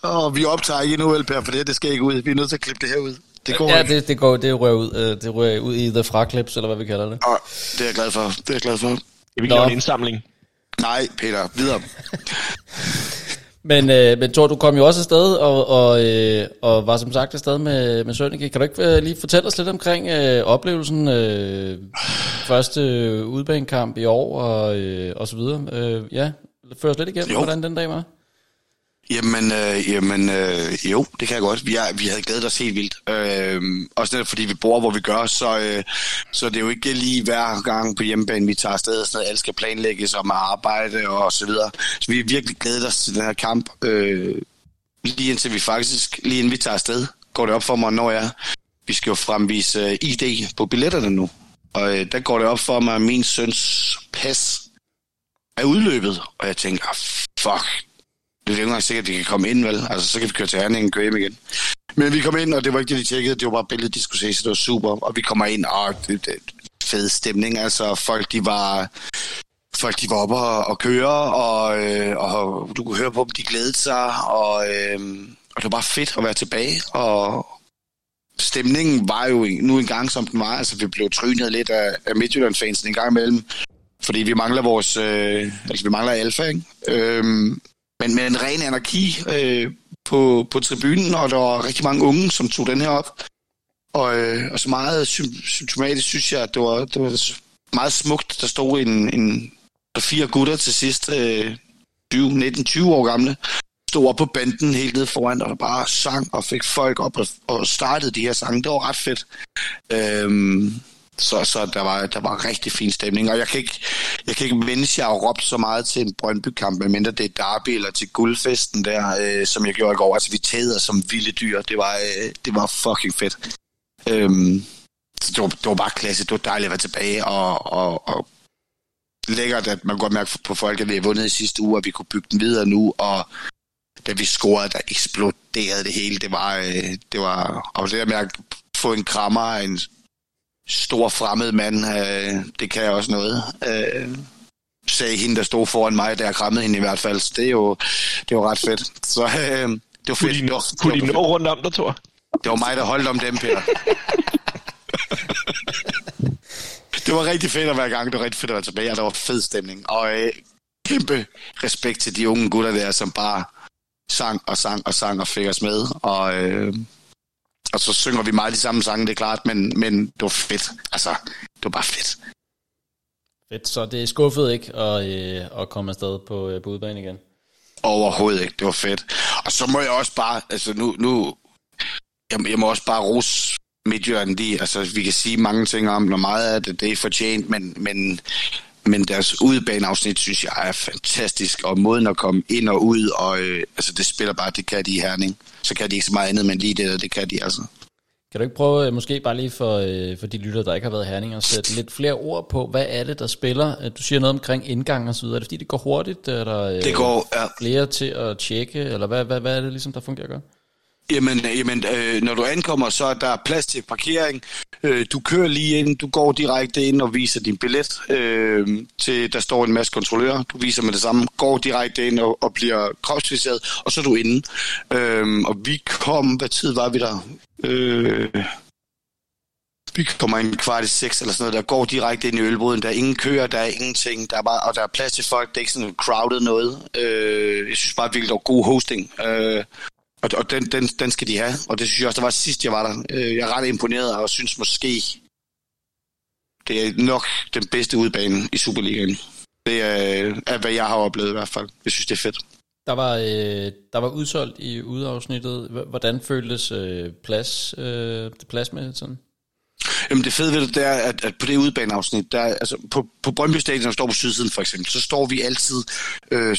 Og 0.01 0.35
vi 0.35 0.45
optager 0.45 0.81
ikke 0.81 0.93
endnu, 0.93 1.23
Per, 1.23 1.41
for 1.41 1.51
det, 1.51 1.67
det 1.67 1.75
skal 1.75 1.91
ikke 1.91 2.03
ud. 2.03 2.21
Vi 2.21 2.31
er 2.31 2.35
nødt 2.35 2.49
til 2.49 2.55
at 2.55 2.61
klippe 2.61 2.87
det 2.87 2.89
her 2.89 2.97
ud. 3.01 3.15
Det 3.47 3.57
går 3.57 3.69
ja, 3.69 3.79
ikke. 3.81 3.95
det, 3.95 4.07
det, 4.07 4.17
går, 4.17 4.37
det 4.37 4.59
rører 4.59 4.73
ud, 4.73 4.91
øh, 4.95 5.21
det 5.21 5.35
rører 5.35 5.59
ud 5.59 5.75
i 5.75 5.89
The 5.89 6.03
Fraklips, 6.03 6.55
eller 6.55 6.67
hvad 6.67 6.77
vi 6.77 6.85
kalder 6.85 7.05
det. 7.09 7.19
Og 7.23 7.39
det 7.73 7.81
er 7.81 7.85
jeg 7.85 7.93
glad 7.95 8.11
for. 8.11 8.21
Det 8.37 8.49
er 8.49 8.53
jeg 8.53 8.61
glad 8.61 8.77
for. 8.77 8.87
Jeg 8.87 8.97
vil 9.41 9.49
lave 9.49 9.65
en 9.65 9.71
indsamling. 9.71 10.23
Nej, 10.81 11.07
Peter, 11.17 11.47
videre. 11.55 11.81
Men, 13.63 13.89
øh, 13.89 14.19
men 14.19 14.33
Thor, 14.33 14.47
du 14.47 14.55
kom 14.55 14.77
jo 14.77 14.85
også 14.87 14.99
afsted, 14.99 15.33
og, 15.35 15.69
og, 15.69 16.05
øh, 16.05 16.47
og 16.61 16.87
var 16.87 16.97
som 16.97 17.13
sagt 17.13 17.33
afsted 17.33 17.57
med, 17.57 18.03
med 18.03 18.13
Sønneke. 18.13 18.49
Kan 18.49 18.61
du 18.61 18.63
ikke 18.63 18.95
øh, 18.95 19.03
lige 19.03 19.15
fortælle 19.19 19.47
os 19.47 19.57
lidt 19.57 19.67
omkring 19.69 20.07
øh, 20.07 20.43
oplevelsen, 20.43 21.07
øh, 21.07 21.77
første 22.45 22.81
øh, 22.81 23.25
udbanekamp 23.25 23.97
i 23.97 24.05
år, 24.05 24.41
og, 24.41 24.77
øh, 24.77 25.13
og 25.15 25.27
så 25.27 25.35
videre? 25.35 25.61
Øh, 25.71 26.03
ja, 26.11 26.31
før 26.81 26.89
os 26.89 26.97
lidt 26.97 27.09
igennem, 27.09 27.31
Jo. 27.31 27.37
hvordan 27.37 27.63
den 27.63 27.75
dag 27.75 27.89
var. 27.89 28.03
Jamen, 29.11 29.51
øh, 29.51 29.89
jamen 29.89 30.29
øh, 30.29 30.85
jo, 30.85 31.05
det 31.19 31.27
kan 31.27 31.35
jeg 31.35 31.41
godt. 31.41 31.65
Vi, 31.65 31.75
er, 31.75 31.93
vi 31.93 32.07
havde 32.07 32.21
glædet 32.21 32.45
os 32.45 32.57
helt 32.57 32.75
vildt. 32.75 32.95
Øh, 33.09 33.61
også 33.95 34.15
netop 34.15 34.27
fordi 34.27 34.45
vi 34.45 34.53
bor, 34.53 34.79
hvor 34.79 34.91
vi 34.91 34.99
gør, 34.99 35.25
så, 35.25 35.59
øh, 35.59 35.83
så 36.31 36.49
det 36.49 36.55
er 36.55 36.59
jo 36.59 36.69
ikke 36.69 36.93
lige 36.93 37.23
hver 37.23 37.61
gang 37.61 37.97
på 37.97 38.03
hjemmebane, 38.03 38.45
vi 38.45 38.55
tager 38.55 38.73
afsted, 38.73 39.01
og 39.01 39.07
sådan 39.07 39.17
noget, 39.17 39.29
alt 39.29 39.39
skal 39.39 39.53
planlægges 39.53 40.13
og 40.13 40.27
med 40.27 40.35
arbejde 40.35 41.09
og 41.09 41.31
så 41.31 41.45
videre. 41.45 41.71
Så 41.99 42.11
vi 42.11 42.17
har 42.17 42.23
virkelig 42.23 42.57
glædet 42.57 42.87
os 42.87 43.03
til 43.03 43.15
den 43.15 43.23
her 43.23 43.33
kamp. 43.33 43.69
Øh, 43.83 44.41
lige 45.03 45.29
indtil 45.29 45.53
vi 45.53 45.59
faktisk, 45.59 46.19
lige 46.23 46.39
inden 46.39 46.51
vi 46.51 46.57
tager 46.57 46.73
afsted, 46.73 47.07
går 47.33 47.45
det 47.45 47.55
op 47.55 47.63
for 47.63 47.75
mig, 47.75 47.93
når 47.93 48.11
jeg, 48.11 48.29
vi 48.87 48.93
skal 48.93 49.09
jo 49.09 49.15
fremvise 49.15 49.79
øh, 49.79 49.97
ID 50.01 50.47
på 50.57 50.65
billetterne 50.65 51.09
nu. 51.09 51.29
Og 51.73 51.97
øh, 51.97 52.11
der 52.11 52.19
går 52.19 52.39
det 52.39 52.47
op 52.47 52.59
for 52.59 52.79
mig, 52.79 52.95
at 52.95 53.01
min 53.01 53.23
søns 53.23 53.97
pas 54.13 54.61
er 55.57 55.63
udløbet. 55.63 56.21
Og 56.37 56.47
jeg 56.47 56.57
tænker, 56.57 56.87
ah, 56.87 56.95
fuck, 57.39 57.88
det 58.49 58.55
er 58.55 58.61
ikke 58.61 58.69
engang 58.69 58.83
sikkert, 58.83 59.03
at 59.03 59.07
de 59.07 59.15
kan 59.15 59.25
komme 59.25 59.49
ind, 59.49 59.65
vel? 59.65 59.87
Altså, 59.89 60.07
så 60.07 60.19
kan 60.19 60.27
vi 60.27 60.33
køre 60.33 60.47
til 60.47 60.59
Herning 60.59 60.85
og 60.85 60.91
køre 60.91 61.03
hjem 61.03 61.17
igen. 61.17 61.37
Men 61.95 62.13
vi 62.13 62.19
kom 62.19 62.37
ind, 62.37 62.53
og 62.53 62.63
det 62.63 62.73
var 62.73 62.79
ikke 62.79 62.89
det, 62.89 62.97
de 62.97 63.03
tjekkede. 63.03 63.35
Det 63.35 63.45
var 63.45 63.51
bare 63.51 63.65
billedet, 63.69 63.95
de 63.95 64.01
skulle 64.01 64.19
se, 64.19 64.33
så 64.33 64.41
det 64.43 64.49
var 64.49 64.55
super. 64.55 64.89
Og 64.89 65.15
vi 65.15 65.21
kommer 65.21 65.45
ind, 65.45 65.65
og 65.65 66.07
det, 66.07 66.25
det 66.25 66.35
fed 66.83 67.09
stemning. 67.09 67.57
Altså, 67.57 67.95
folk, 67.95 68.31
de 68.31 68.45
var... 68.45 68.91
Folk, 69.75 70.01
de 70.01 70.09
var 70.09 70.15
oppe 70.15 70.35
og, 70.35 70.65
og 70.65 70.79
køre, 70.79 71.33
og, 71.33 71.85
øh, 71.85 72.17
og 72.17 72.69
du 72.77 72.83
kunne 72.83 72.97
høre 72.97 73.11
på 73.11 73.23
dem, 73.23 73.29
de 73.29 73.43
glædede 73.43 73.77
sig, 73.77 74.13
og, 74.27 74.69
øh, 74.69 74.99
og 75.55 75.55
det 75.55 75.63
var 75.63 75.69
bare 75.69 75.83
fedt 75.83 76.17
at 76.17 76.23
være 76.23 76.33
tilbage, 76.33 76.81
og 76.93 77.47
stemningen 78.39 79.09
var 79.09 79.25
jo 79.25 79.47
nu 79.61 79.79
engang, 79.79 80.11
som 80.11 80.27
den 80.27 80.39
var. 80.39 80.57
Altså, 80.57 80.77
vi 80.77 80.87
blev 80.87 81.09
trynet 81.09 81.51
lidt 81.51 81.69
af, 81.69 81.95
af 82.05 82.15
Midtjylland-fansen 82.15 82.87
en 82.87 82.93
gang 82.93 83.11
imellem, 83.11 83.43
fordi 84.03 84.19
vi 84.19 84.33
mangler 84.33 84.61
vores, 84.61 84.97
øh, 84.97 85.51
altså 85.69 85.83
vi 85.85 85.89
mangler 85.89 86.11
alfa, 86.11 86.43
ikke? 86.43 86.61
Øhm, 86.87 87.61
men 87.99 88.15
med 88.15 88.27
en 88.27 88.41
ren 88.41 88.61
anarki 88.61 89.17
øh, 89.29 89.71
på, 90.05 90.47
på 90.51 90.59
tribunen, 90.59 91.15
og 91.15 91.29
der 91.29 91.37
var 91.37 91.65
rigtig 91.65 91.83
mange 91.83 92.03
unge, 92.03 92.31
som 92.31 92.49
tog 92.49 92.67
den 92.67 92.81
her 92.81 92.89
op. 92.89 93.23
Og, 93.93 94.17
øh, 94.17 94.51
og 94.51 94.59
så 94.59 94.69
meget 94.69 95.07
symptomatisk 95.07 96.07
synes 96.07 96.33
jeg, 96.33 96.41
at 96.41 96.53
det 96.53 96.61
var, 96.61 96.85
det 96.85 97.01
var 97.01 97.31
meget 97.75 97.93
smukt. 97.93 98.41
Der 98.41 98.47
stod 98.47 98.81
en, 98.81 99.13
en 99.13 99.51
fire 99.97 100.27
gutter 100.27 100.55
til 100.55 100.73
sidst, 100.73 101.09
øh, 101.09 101.57
20, 102.11 102.49
19-20 102.49 102.85
år 102.85 103.05
gamle, 103.05 103.37
stod 103.89 104.07
op 104.07 104.15
på 104.15 104.25
banden 104.25 104.73
helt 104.73 104.93
nede 104.93 105.07
foran, 105.07 105.41
og 105.41 105.49
der 105.49 105.55
bare 105.55 105.87
sang 105.87 106.33
og 106.33 106.43
fik 106.43 106.63
folk 106.63 106.99
op 106.99 107.17
og, 107.17 107.27
og 107.47 107.67
startede 107.67 108.11
de 108.11 108.21
her 108.21 108.33
sange. 108.33 108.63
Det 108.63 108.71
var 108.71 108.89
ret 108.89 108.95
fedt. 108.95 109.25
Øhm, 109.91 110.73
så, 111.19 111.43
så 111.43 111.65
der 111.65 111.81
var, 111.81 112.05
der 112.05 112.19
var 112.19 112.45
rigtig 112.45 112.71
fin 112.71 112.91
stemning, 112.91 113.31
og 113.31 113.37
jeg 113.37 113.47
kan 113.47 113.59
ikke, 113.59 113.79
jeg 114.27 114.35
kan 114.35 114.45
ikke 114.45 114.57
mindes, 114.57 114.97
jeg 114.97 115.05
har 115.05 115.13
råbt 115.13 115.43
så 115.43 115.57
meget 115.57 115.85
til 115.85 116.01
en 116.01 116.13
Brøndby-kamp, 116.13 116.79
medmindre 116.79 117.11
det 117.11 117.25
er 117.25 117.43
Derby 117.43 117.69
eller 117.69 117.91
til 117.91 118.09
guldfesten 118.09 118.85
der, 118.85 119.15
øh, 119.21 119.47
som 119.47 119.65
jeg 119.65 119.73
gjorde 119.73 119.93
i 119.93 119.95
går. 119.95 120.13
Altså, 120.13 120.31
vi 120.31 120.37
tæder 120.37 120.79
som 120.79 121.03
vilde 121.11 121.31
dyr. 121.31 121.61
Det 121.61 121.77
var, 121.77 121.95
øh, 121.95 122.31
det 122.45 122.55
var 122.55 122.67
fucking 122.67 123.13
fedt. 123.15 123.57
Øhm, 124.09 124.65
så 125.21 125.31
det 125.31 125.41
var, 125.41 125.47
det 125.47 125.65
var 125.65 125.75
bare 125.75 125.89
klasse. 125.89 126.23
Det 126.23 126.31
var 126.31 126.37
dejligt 126.37 126.65
at 126.65 126.71
være 126.71 126.77
tilbage, 126.77 127.25
og, 127.25 127.73
og, 127.73 128.07
og 128.07 128.27
lækkert, 129.27 129.67
at 129.67 129.85
man 129.85 129.97
godt 129.97 130.13
mærke 130.13 130.39
på 130.43 130.55
folk, 130.55 130.81
at 130.81 130.89
vi 130.89 130.93
har 130.93 131.01
vundet 131.01 131.25
i 131.25 131.29
sidste 131.29 131.61
uge, 131.61 131.77
og 131.77 131.85
vi 131.85 131.91
kunne 131.91 132.05
bygge 132.05 132.27
den 132.31 132.39
videre 132.39 132.65
nu, 132.65 132.93
og 132.97 133.27
da 134.07 134.13
vi 134.13 134.25
scorede, 134.25 134.69
der 134.69 134.79
eksploderede 134.87 135.83
det 135.83 135.93
hele. 135.93 136.17
Det 136.17 136.31
var, 136.31 136.57
øh, 136.57 136.97
det 137.11 137.19
var 137.19 137.71
og 137.75 137.89
det 137.89 137.99
der 137.99 138.05
mærke, 138.05 138.29
at 138.37 138.57
få 138.77 138.93
en 138.93 139.03
krammer 139.03 139.41
af 139.41 139.63
en 139.63 139.79
stor 140.69 141.09
fremmed 141.09 141.51
mand, 141.51 141.85
øh, 141.85 142.45
det 142.59 142.71
kan 142.71 142.91
også 142.91 143.11
noget. 143.11 143.43
Øh, 143.67 144.07
sagde 144.87 145.17
hende, 145.17 145.35
der 145.35 145.43
stod 145.43 145.67
foran 145.67 145.95
mig, 145.95 146.19
der 146.19 146.31
krammede 146.31 146.63
hende 146.63 146.77
i 146.77 146.79
hvert 146.79 146.99
fald. 146.99 147.19
Så 147.19 147.33
det 147.35 147.45
er 147.45 147.49
jo, 147.49 147.75
det 148.29 148.37
var 148.37 148.51
ret 148.51 148.59
fedt. 148.59 149.05
Så 149.07 149.23
øh, 149.25 149.29
det 149.29 149.79
var 150.07 150.07
Kunne 150.07 150.15
fedt. 150.15 150.33
de, 150.33 150.39
Det 150.41 150.49
nå, 150.49 150.53
var, 150.55 150.63
kunne 150.81 150.93
det 150.93 151.01
de 151.01 151.07
nå 151.13 151.25
rundt 151.27 151.47
om 151.47 151.59
dig, 151.63 151.73
Thor? 151.73 151.97
det 152.43 152.49
var 152.49 152.55
mig, 152.55 152.77
der 152.77 152.83
holdt 152.83 153.07
om 153.07 153.19
dem, 153.19 153.37
Peter. 153.37 153.61
det 157.05 157.13
var 157.15 157.25
rigtig 157.25 157.51
fedt 157.51 157.69
at 157.69 157.77
være 157.77 157.87
i 157.87 157.89
gang. 157.89 158.11
Det 158.11 158.19
var 158.19 158.25
rigtig 158.25 158.39
fedt 158.39 158.51
at 158.51 158.55
være 158.55 158.63
tilbage, 158.63 158.91
og 158.91 158.97
der 158.97 159.03
var 159.03 159.09
fed 159.09 159.41
stemning. 159.41 159.89
Og 159.89 160.19
øh, 160.21 160.31
kæmpe 160.87 161.25
respekt 161.63 161.99
til 162.01 162.15
de 162.15 162.29
unge 162.29 162.49
gutter 162.49 162.71
der, 162.71 162.91
som 162.91 163.11
bare 163.11 163.43
sang 164.11 164.41
og 164.47 164.57
sang 164.57 164.81
og 164.85 164.93
sang 164.93 165.21
og 165.21 165.27
fik 165.27 165.47
os 165.47 165.61
med. 165.61 165.85
Og, 166.01 166.33
øh, 166.35 166.73
og 167.73 167.79
så 167.79 167.93
synger 167.93 168.23
vi 168.23 168.31
meget 168.31 168.53
de 168.53 168.57
samme 168.59 168.83
sange, 168.83 169.05
det 169.05 169.11
er 169.11 169.15
klart, 169.15 169.45
men, 169.45 169.79
men 169.79 170.05
det 170.05 170.21
var 170.21 170.27
fedt. 170.27 170.69
Altså, 170.91 171.09
det 171.55 171.63
var 171.63 171.69
bare 171.69 171.83
fedt. 171.83 172.17
Fedt, 173.53 173.67
så 173.67 173.85
det 173.85 174.03
er 174.03 174.05
skuffet 174.05 174.51
ikke 174.51 174.75
at, 174.75 175.05
øh, 175.07 175.61
at 175.61 175.69
komme 175.69 175.91
afsted 175.91 176.19
på, 176.27 176.49
øh, 176.49 176.61
på 176.61 176.69
udbanen 176.69 176.97
igen. 176.97 177.19
Overhovedet 177.83 178.41
ikke. 178.41 178.53
Det 178.59 178.65
var 178.65 178.71
fedt. 178.71 179.05
Og 179.45 179.51
så 179.51 179.65
må 179.65 179.79
jeg 179.79 179.89
også 179.89 180.15
bare, 180.15 180.41
altså 180.49 180.73
nu, 180.73 180.95
nu 180.99 181.35
jeg, 182.31 182.49
jeg 182.49 182.59
må 182.59 182.69
også 182.69 182.85
bare 182.85 183.01
rose 183.01 183.57
Midtjylland 183.85 184.37
lige. 184.37 184.59
Altså, 184.59 184.83
vi 184.95 185.03
kan 185.03 185.13
sige 185.13 185.37
mange 185.37 185.65
ting 185.65 185.89
om, 185.89 186.07
hvor 186.07 186.17
meget 186.17 186.53
af 186.53 186.63
det, 186.63 186.79
det 186.79 186.91
er 186.91 186.95
fortjent, 186.95 187.49
men, 187.49 187.73
men, 187.77 188.19
men 188.85 189.03
deres 189.03 189.41
udebaneafsnit, 189.41 190.19
synes 190.19 190.43
jeg, 190.43 190.53
er 190.57 190.71
fantastisk. 190.71 191.63
Og 191.63 191.79
måden 191.79 192.07
at 192.07 192.17
komme 192.17 192.43
ind 192.49 192.69
og 192.69 192.85
ud, 192.85 193.09
og 193.09 193.39
øh, 193.39 193.63
altså, 193.77 193.91
det 193.91 194.05
spiller 194.05 194.33
bare, 194.33 194.49
det 194.49 194.65
kan 194.65 194.85
de 194.85 194.91
i 194.91 194.99
Herning. 194.99 195.37
Så 195.63 195.75
kan 195.75 195.91
de 195.91 195.95
ikke 195.95 196.05
så 196.05 196.13
meget 196.13 196.29
andet, 196.29 196.45
men 196.45 196.57
lige 196.57 196.73
det 196.73 196.89
der, 196.89 196.97
det 196.97 197.11
kan 197.11 197.29
de 197.29 197.43
altså. 197.43 197.61
Kan 198.31 198.39
du 198.39 198.43
ikke 198.43 198.55
prøve, 198.55 198.87
øh, 198.87 198.93
måske 198.93 199.19
bare 199.19 199.35
lige 199.35 199.49
for, 199.49 199.77
øh, 199.77 200.17
for 200.17 200.27
de 200.27 200.37
lytter, 200.37 200.63
der 200.63 200.73
ikke 200.73 200.85
har 200.85 200.91
været 200.91 201.07
Herning, 201.07 201.33
at 201.33 201.43
sætte 201.43 201.75
lidt 201.75 201.91
flere 201.91 202.13
ord 202.13 202.49
på, 202.49 202.67
hvad 202.67 202.85
er 202.89 203.03
det, 203.03 203.19
der 203.19 203.27
spiller? 203.27 203.75
Øh, 203.81 203.91
Du 203.97 204.03
siger 204.03 204.19
noget 204.19 204.33
omkring 204.33 204.69
indgang 204.69 205.09
og 205.09 205.15
så 205.15 205.21
videre. 205.21 205.35
Er 205.35 205.39
det 205.39 205.45
fordi, 205.47 205.57
det 205.57 205.67
går 205.67 205.77
hurtigt? 205.77 206.27
Er 206.27 206.43
der 206.43 206.81
Det 206.81 206.95
går, 206.95 207.27
ja, 207.35 207.45
flere 207.59 207.85
til 207.85 208.05
at 208.05 208.37
tjekke? 208.37 208.79
Eller 208.79 209.07
hvad, 209.07 209.25
hvad, 209.25 209.39
hvad 209.39 209.57
er 209.57 209.61
det 209.61 209.71
ligesom, 209.71 209.93
der 209.93 209.99
fungerer 209.99 210.27
godt? 210.27 210.43
Jamen, 211.11 211.39
jamen 211.39 211.83
øh, 211.95 212.21
når 212.21 212.35
du 212.35 212.43
ankommer, 212.43 212.89
så 212.89 213.05
er 213.05 213.13
der 213.13 213.37
plads 213.45 213.65
til 213.65 213.81
parkering. 213.81 214.41
Øh, 214.83 215.05
du 215.13 215.19
kører 215.19 215.47
lige 215.47 215.79
ind, 215.79 215.97
du 215.97 216.07
går 216.07 216.31
direkte 216.31 216.83
ind 216.83 217.01
og 217.01 217.13
viser 217.13 217.39
din 217.39 217.57
billet. 217.57 217.99
Øh, 218.09 218.67
til 218.97 219.33
Der 219.33 219.39
står 219.39 219.65
en 219.65 219.73
masse 219.73 219.91
kontrollører. 219.91 220.43
Du 220.43 220.57
viser 220.57 220.81
med 220.83 220.91
det 220.91 221.01
samme. 221.01 221.27
Går 221.37 221.57
direkte 221.57 222.07
ind 222.07 222.19
og, 222.19 222.43
og 222.43 222.53
bliver 222.53 222.89
kropsviseret, 223.01 223.81
og 223.85 223.91
så 223.91 224.01
er 224.01 224.03
du 224.03 224.15
inde. 224.15 224.41
Øh, 224.93 225.39
og 225.39 225.55
vi 225.65 225.83
kom, 225.85 226.27
hvad 226.27 226.49
tid 226.49 226.73
var 226.73 226.89
vi 226.89 226.99
der? 226.99 227.27
Øh, 227.63 228.43
vi 229.95 230.03
kommer 230.03 230.37
ind 230.37 230.55
kvart 230.55 230.83
i 230.83 230.87
seks 230.87 231.21
eller 231.21 231.33
sådan 231.33 231.43
noget, 231.43 231.53
der 231.53 231.61
går 231.61 231.85
direkte 231.85 232.27
ind 232.27 232.37
i 232.37 232.41
ølboden. 232.41 232.81
Der 232.81 232.89
er 232.89 232.93
ingen 232.93 233.15
køer, 233.15 233.47
der 233.47 233.57
er 233.57 233.65
ingenting, 233.65 234.29
der 234.29 234.37
er 234.37 234.41
bare, 234.41 234.59
og 234.59 234.75
der 234.75 234.81
er 234.81 234.87
plads 234.87 235.11
til 235.11 235.25
folk. 235.25 235.49
Det 235.49 235.57
er 235.57 235.61
ikke 235.61 235.71
sådan 235.71 235.93
crowded 235.93 236.39
noget. 236.39 236.87
Øh, 236.97 237.69
jeg 237.69 237.77
synes 237.77 237.93
bare 237.93 238.07
virkelig, 238.13 238.27
der 238.27 238.33
var 238.33 238.53
god 238.53 238.65
hosting. 238.65 239.11
Øh, 239.25 239.63
og, 240.21 240.29
og 240.37 240.49
den, 240.51 240.65
den, 240.65 240.87
den 240.87 241.11
skal 241.11 241.27
de 241.27 241.37
have, 241.37 241.53
og 241.69 241.79
det 241.79 241.87
synes 241.87 241.99
jeg 241.99 242.07
også, 242.07 242.19
der 242.21 242.25
var 242.25 242.29
sidst, 242.29 242.63
jeg 242.63 242.71
var 242.71 242.87
der. 242.87 243.03
Øh, 243.09 243.35
Jeg 243.35 243.49
er 243.49 243.57
ret 243.57 243.67
imponeret, 243.67 244.15
og 244.15 244.29
synes 244.29 244.57
måske, 244.57 245.01
det 246.67 246.87
er 246.87 246.93
nok 246.97 247.25
den 247.53 247.67
bedste 247.67 247.97
udbane 247.97 248.49
i 248.53 248.57
Superligaen. 248.57 249.17
Det 249.65 249.81
er, 249.81 250.35
er, 250.47 250.57
hvad 250.57 250.71
jeg 250.71 250.87
har 250.87 250.95
oplevet 250.95 251.29
i 251.29 251.31
hvert 251.31 251.47
fald. 251.49 251.69
Jeg 251.85 251.91
synes, 251.91 252.05
det 252.05 252.15
er 252.15 252.19
fedt. 252.19 252.37
Der 252.87 252.93
var, 252.93 253.15
øh, 253.15 253.71
der 253.93 253.97
var 253.97 254.09
udsolgt 254.09 254.59
i 254.59 254.81
udeafsnittet. 254.81 255.67
H- 255.71 255.89
Hvordan 255.89 256.21
føltes 256.21 256.71
øh, 256.71 257.11
plads, 257.23 257.75
øh, 257.77 258.31
plads 258.49 258.73
med 258.73 258.93
sådan? 258.93 259.17
Jamen 260.09 260.23
det 260.23 260.33
fede 260.33 260.53
ved 260.53 260.61
det, 260.61 260.75
det 260.75 260.85
er, 260.85 260.91
at, 260.93 261.25
at 261.25 261.37
på 261.39 261.45
det 261.45 261.57
udbaneafsnit, 261.57 262.31
der, 262.31 262.39
er- 262.39 262.55
altså 262.55 262.77
på, 262.91 263.07
på 263.23 263.31
Brøndby 263.31 263.57
Stadion, 263.57 263.83
der 263.85 263.91
står 263.91 264.07
på 264.07 264.13
sydsiden 264.13 264.49
for 264.51 264.61
eksempel, 264.61 264.91
så 264.91 265.01
står 265.01 265.25
vi 265.25 265.41
altid, 265.41 265.83
øh, 266.31 266.57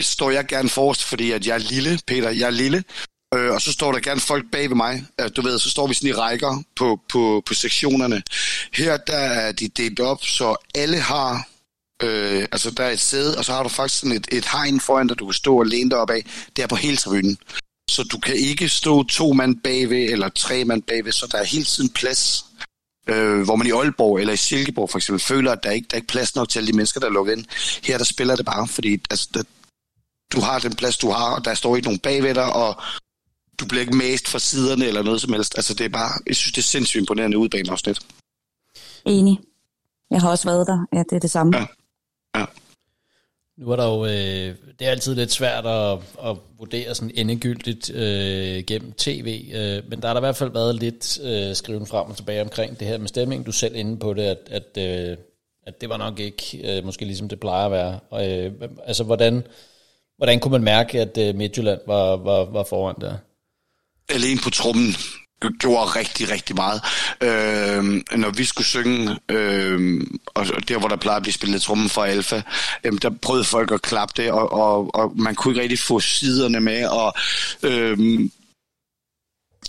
står 0.00 0.30
jeg 0.30 0.46
gerne 0.46 0.68
forrest, 0.68 1.04
fordi 1.04 1.30
at 1.30 1.46
jeg 1.46 1.54
er 1.54 1.58
lille, 1.58 1.98
Peter, 2.06 2.30
jeg 2.30 2.46
er 2.46 2.50
lille, 2.50 2.84
øh, 3.34 3.50
og 3.52 3.60
så 3.62 3.72
står 3.72 3.92
der 3.92 4.00
gerne 4.00 4.20
folk 4.20 4.44
bag 4.52 4.68
ved 4.68 4.76
mig, 4.76 5.04
øh, 5.20 5.30
du 5.36 5.42
ved, 5.42 5.58
så 5.58 5.70
står 5.70 5.86
vi 5.86 5.94
sådan 5.94 6.10
i 6.10 6.12
rækker 6.12 6.62
på, 6.76 7.00
på, 7.08 7.42
på 7.46 7.54
sektionerne. 7.54 8.22
Her, 8.72 8.96
der 8.96 9.16
er 9.16 9.52
de 9.52 9.68
delt 9.68 10.00
op, 10.00 10.24
så 10.24 10.56
alle 10.74 11.00
har, 11.00 11.48
øh, 12.02 12.46
altså 12.52 12.70
der 12.70 12.84
er 12.84 12.90
et 12.90 13.00
sæde, 13.00 13.38
og 13.38 13.44
så 13.44 13.52
har 13.52 13.62
du 13.62 13.68
faktisk 13.68 14.00
sådan 14.00 14.16
et, 14.16 14.26
et 14.32 14.48
hegn 14.52 14.80
foran 14.80 15.06
dig, 15.06 15.18
du 15.18 15.26
kan 15.26 15.34
stå 15.34 15.58
og 15.58 15.66
læne 15.66 15.90
dig 15.90 15.98
op 15.98 16.10
af, 16.10 16.24
det 16.56 16.62
er 16.62 16.66
på 16.66 16.76
hele 16.76 16.96
tribunen. 16.96 17.38
så 17.90 18.02
du 18.02 18.18
kan 18.18 18.36
ikke 18.36 18.68
stå 18.68 19.02
to 19.02 19.32
mand 19.32 19.56
bagved, 19.64 20.12
eller 20.12 20.28
tre 20.28 20.64
mand 20.64 20.82
bagved, 20.82 21.12
så 21.12 21.26
der 21.32 21.38
er 21.38 21.44
hele 21.44 21.64
tiden 21.64 21.90
plads. 21.90 22.44
Øh, 23.08 23.40
hvor 23.40 23.56
man 23.56 23.66
i 23.66 23.70
Aalborg 23.70 24.20
eller 24.20 24.32
i 24.32 24.36
Silkeborg 24.36 24.90
for 24.90 24.98
eksempel 24.98 25.20
føler, 25.20 25.52
at 25.52 25.62
der 25.62 25.70
ikke 25.70 25.86
der 25.90 25.94
er 25.94 25.98
ikke 25.98 26.06
plads 26.06 26.34
nok 26.34 26.48
til 26.48 26.58
alle 26.58 26.72
de 26.72 26.76
mennesker, 26.76 27.00
der 27.00 27.06
er 27.06 27.12
lukket 27.12 27.36
ind. 27.36 27.44
Her 27.82 27.98
der 27.98 28.04
spiller 28.04 28.36
det 28.36 28.46
bare, 28.46 28.68
fordi 28.68 29.00
altså, 29.10 29.28
der, 29.34 29.42
du 30.32 30.40
har 30.40 30.58
den 30.58 30.74
plads, 30.74 30.98
du 30.98 31.10
har, 31.10 31.34
og 31.36 31.44
der 31.44 31.54
står 31.54 31.76
ikke 31.76 31.88
nogen 31.88 31.98
bagved 31.98 32.34
dig, 32.34 32.52
og 32.52 32.76
du 33.60 33.66
bliver 33.66 33.80
ikke 33.80 33.96
mast 33.96 34.28
fra 34.28 34.38
siderne 34.38 34.86
eller 34.86 35.02
noget 35.02 35.20
som 35.20 35.32
helst. 35.32 35.58
Altså 35.58 35.74
det 35.74 35.84
er 35.84 35.88
bare, 35.88 36.10
jeg 36.26 36.36
synes, 36.36 36.52
det 36.52 36.58
er 36.58 36.62
sindssygt 36.62 37.00
imponerende 37.00 37.38
udbaneafsnit. 37.38 37.98
Enig. 39.04 39.38
Jeg 40.10 40.20
har 40.20 40.30
også 40.30 40.48
været 40.48 40.66
der. 40.66 40.86
Ja, 40.92 40.98
det 40.98 41.12
er 41.12 41.18
det 41.20 41.30
samme. 41.30 41.56
Ja. 41.56 41.66
Ja. 42.36 42.44
Nu 43.58 43.70
er 43.70 43.76
der 43.76 43.86
jo, 43.86 44.04
øh, 44.04 44.56
det 44.78 44.86
er 44.86 44.90
altid 44.90 45.14
lidt 45.14 45.32
svært 45.32 45.66
at, 45.66 45.98
at 46.24 46.36
vurdere 46.58 46.94
sådan 46.94 47.10
endegyldigt 47.14 47.90
øh, 47.90 48.64
gennem 48.64 48.92
tv, 48.92 49.50
øh, 49.54 49.90
men 49.90 50.02
der 50.02 50.06
har 50.06 50.14
der 50.14 50.20
i 50.20 50.26
hvert 50.26 50.36
fald 50.36 50.52
været 50.52 50.74
lidt 50.74 51.18
øh, 51.22 51.56
skriven 51.56 51.86
frem 51.86 52.10
og 52.10 52.16
tilbage 52.16 52.42
omkring 52.42 52.80
det 52.80 52.88
her 52.88 52.98
med 52.98 53.08
stemningen. 53.08 53.44
Du 53.44 53.50
er 53.50 53.54
selv 53.54 53.76
inde 53.76 53.96
på 53.96 54.14
det, 54.14 54.22
at, 54.22 54.38
at, 54.50 54.78
øh, 55.10 55.16
at 55.66 55.80
det 55.80 55.88
var 55.88 55.96
nok 55.96 56.20
ikke 56.20 56.76
øh, 56.78 56.84
måske 56.84 57.04
ligesom 57.04 57.28
det 57.28 57.40
plejer 57.40 57.66
at 57.66 57.72
være. 57.72 58.00
Og, 58.10 58.30
øh, 58.30 58.52
altså 58.84 59.04
hvordan, 59.04 59.42
hvordan 60.18 60.40
kunne 60.40 60.52
man 60.52 60.64
mærke, 60.64 61.00
at 61.00 61.18
øh, 61.18 61.34
Midtjylland 61.34 61.80
var, 61.86 62.16
var, 62.16 62.44
var 62.44 62.64
foran 62.68 62.96
der? 63.00 63.16
Alene 64.08 64.40
på 64.44 64.50
trummen 64.50 64.94
gjorde 65.60 65.86
rigtig, 65.86 66.30
rigtig 66.30 66.56
meget. 66.56 66.80
Øh, 67.20 67.84
når 68.18 68.30
vi 68.30 68.44
skulle 68.44 68.66
synge, 68.66 69.18
øh, 69.28 70.00
og 70.34 70.46
der 70.68 70.78
hvor 70.78 70.88
der 70.88 70.96
plejer 70.96 71.16
at 71.16 71.22
blive 71.22 71.32
spillet 71.32 71.62
trummen 71.62 71.88
for 71.88 72.02
Alfa, 72.04 72.42
øh, 72.84 72.92
der 73.02 73.10
prøvede 73.22 73.44
folk 73.44 73.72
at 73.72 73.82
klappe 73.82 74.22
det, 74.22 74.30
og, 74.30 74.52
og, 74.52 74.94
og 74.94 75.12
man 75.16 75.34
kunne 75.34 75.52
ikke 75.52 75.62
rigtig 75.62 75.78
få 75.78 76.00
siderne 76.00 76.60
med, 76.60 76.86
og 76.86 77.14
øh, 77.62 78.20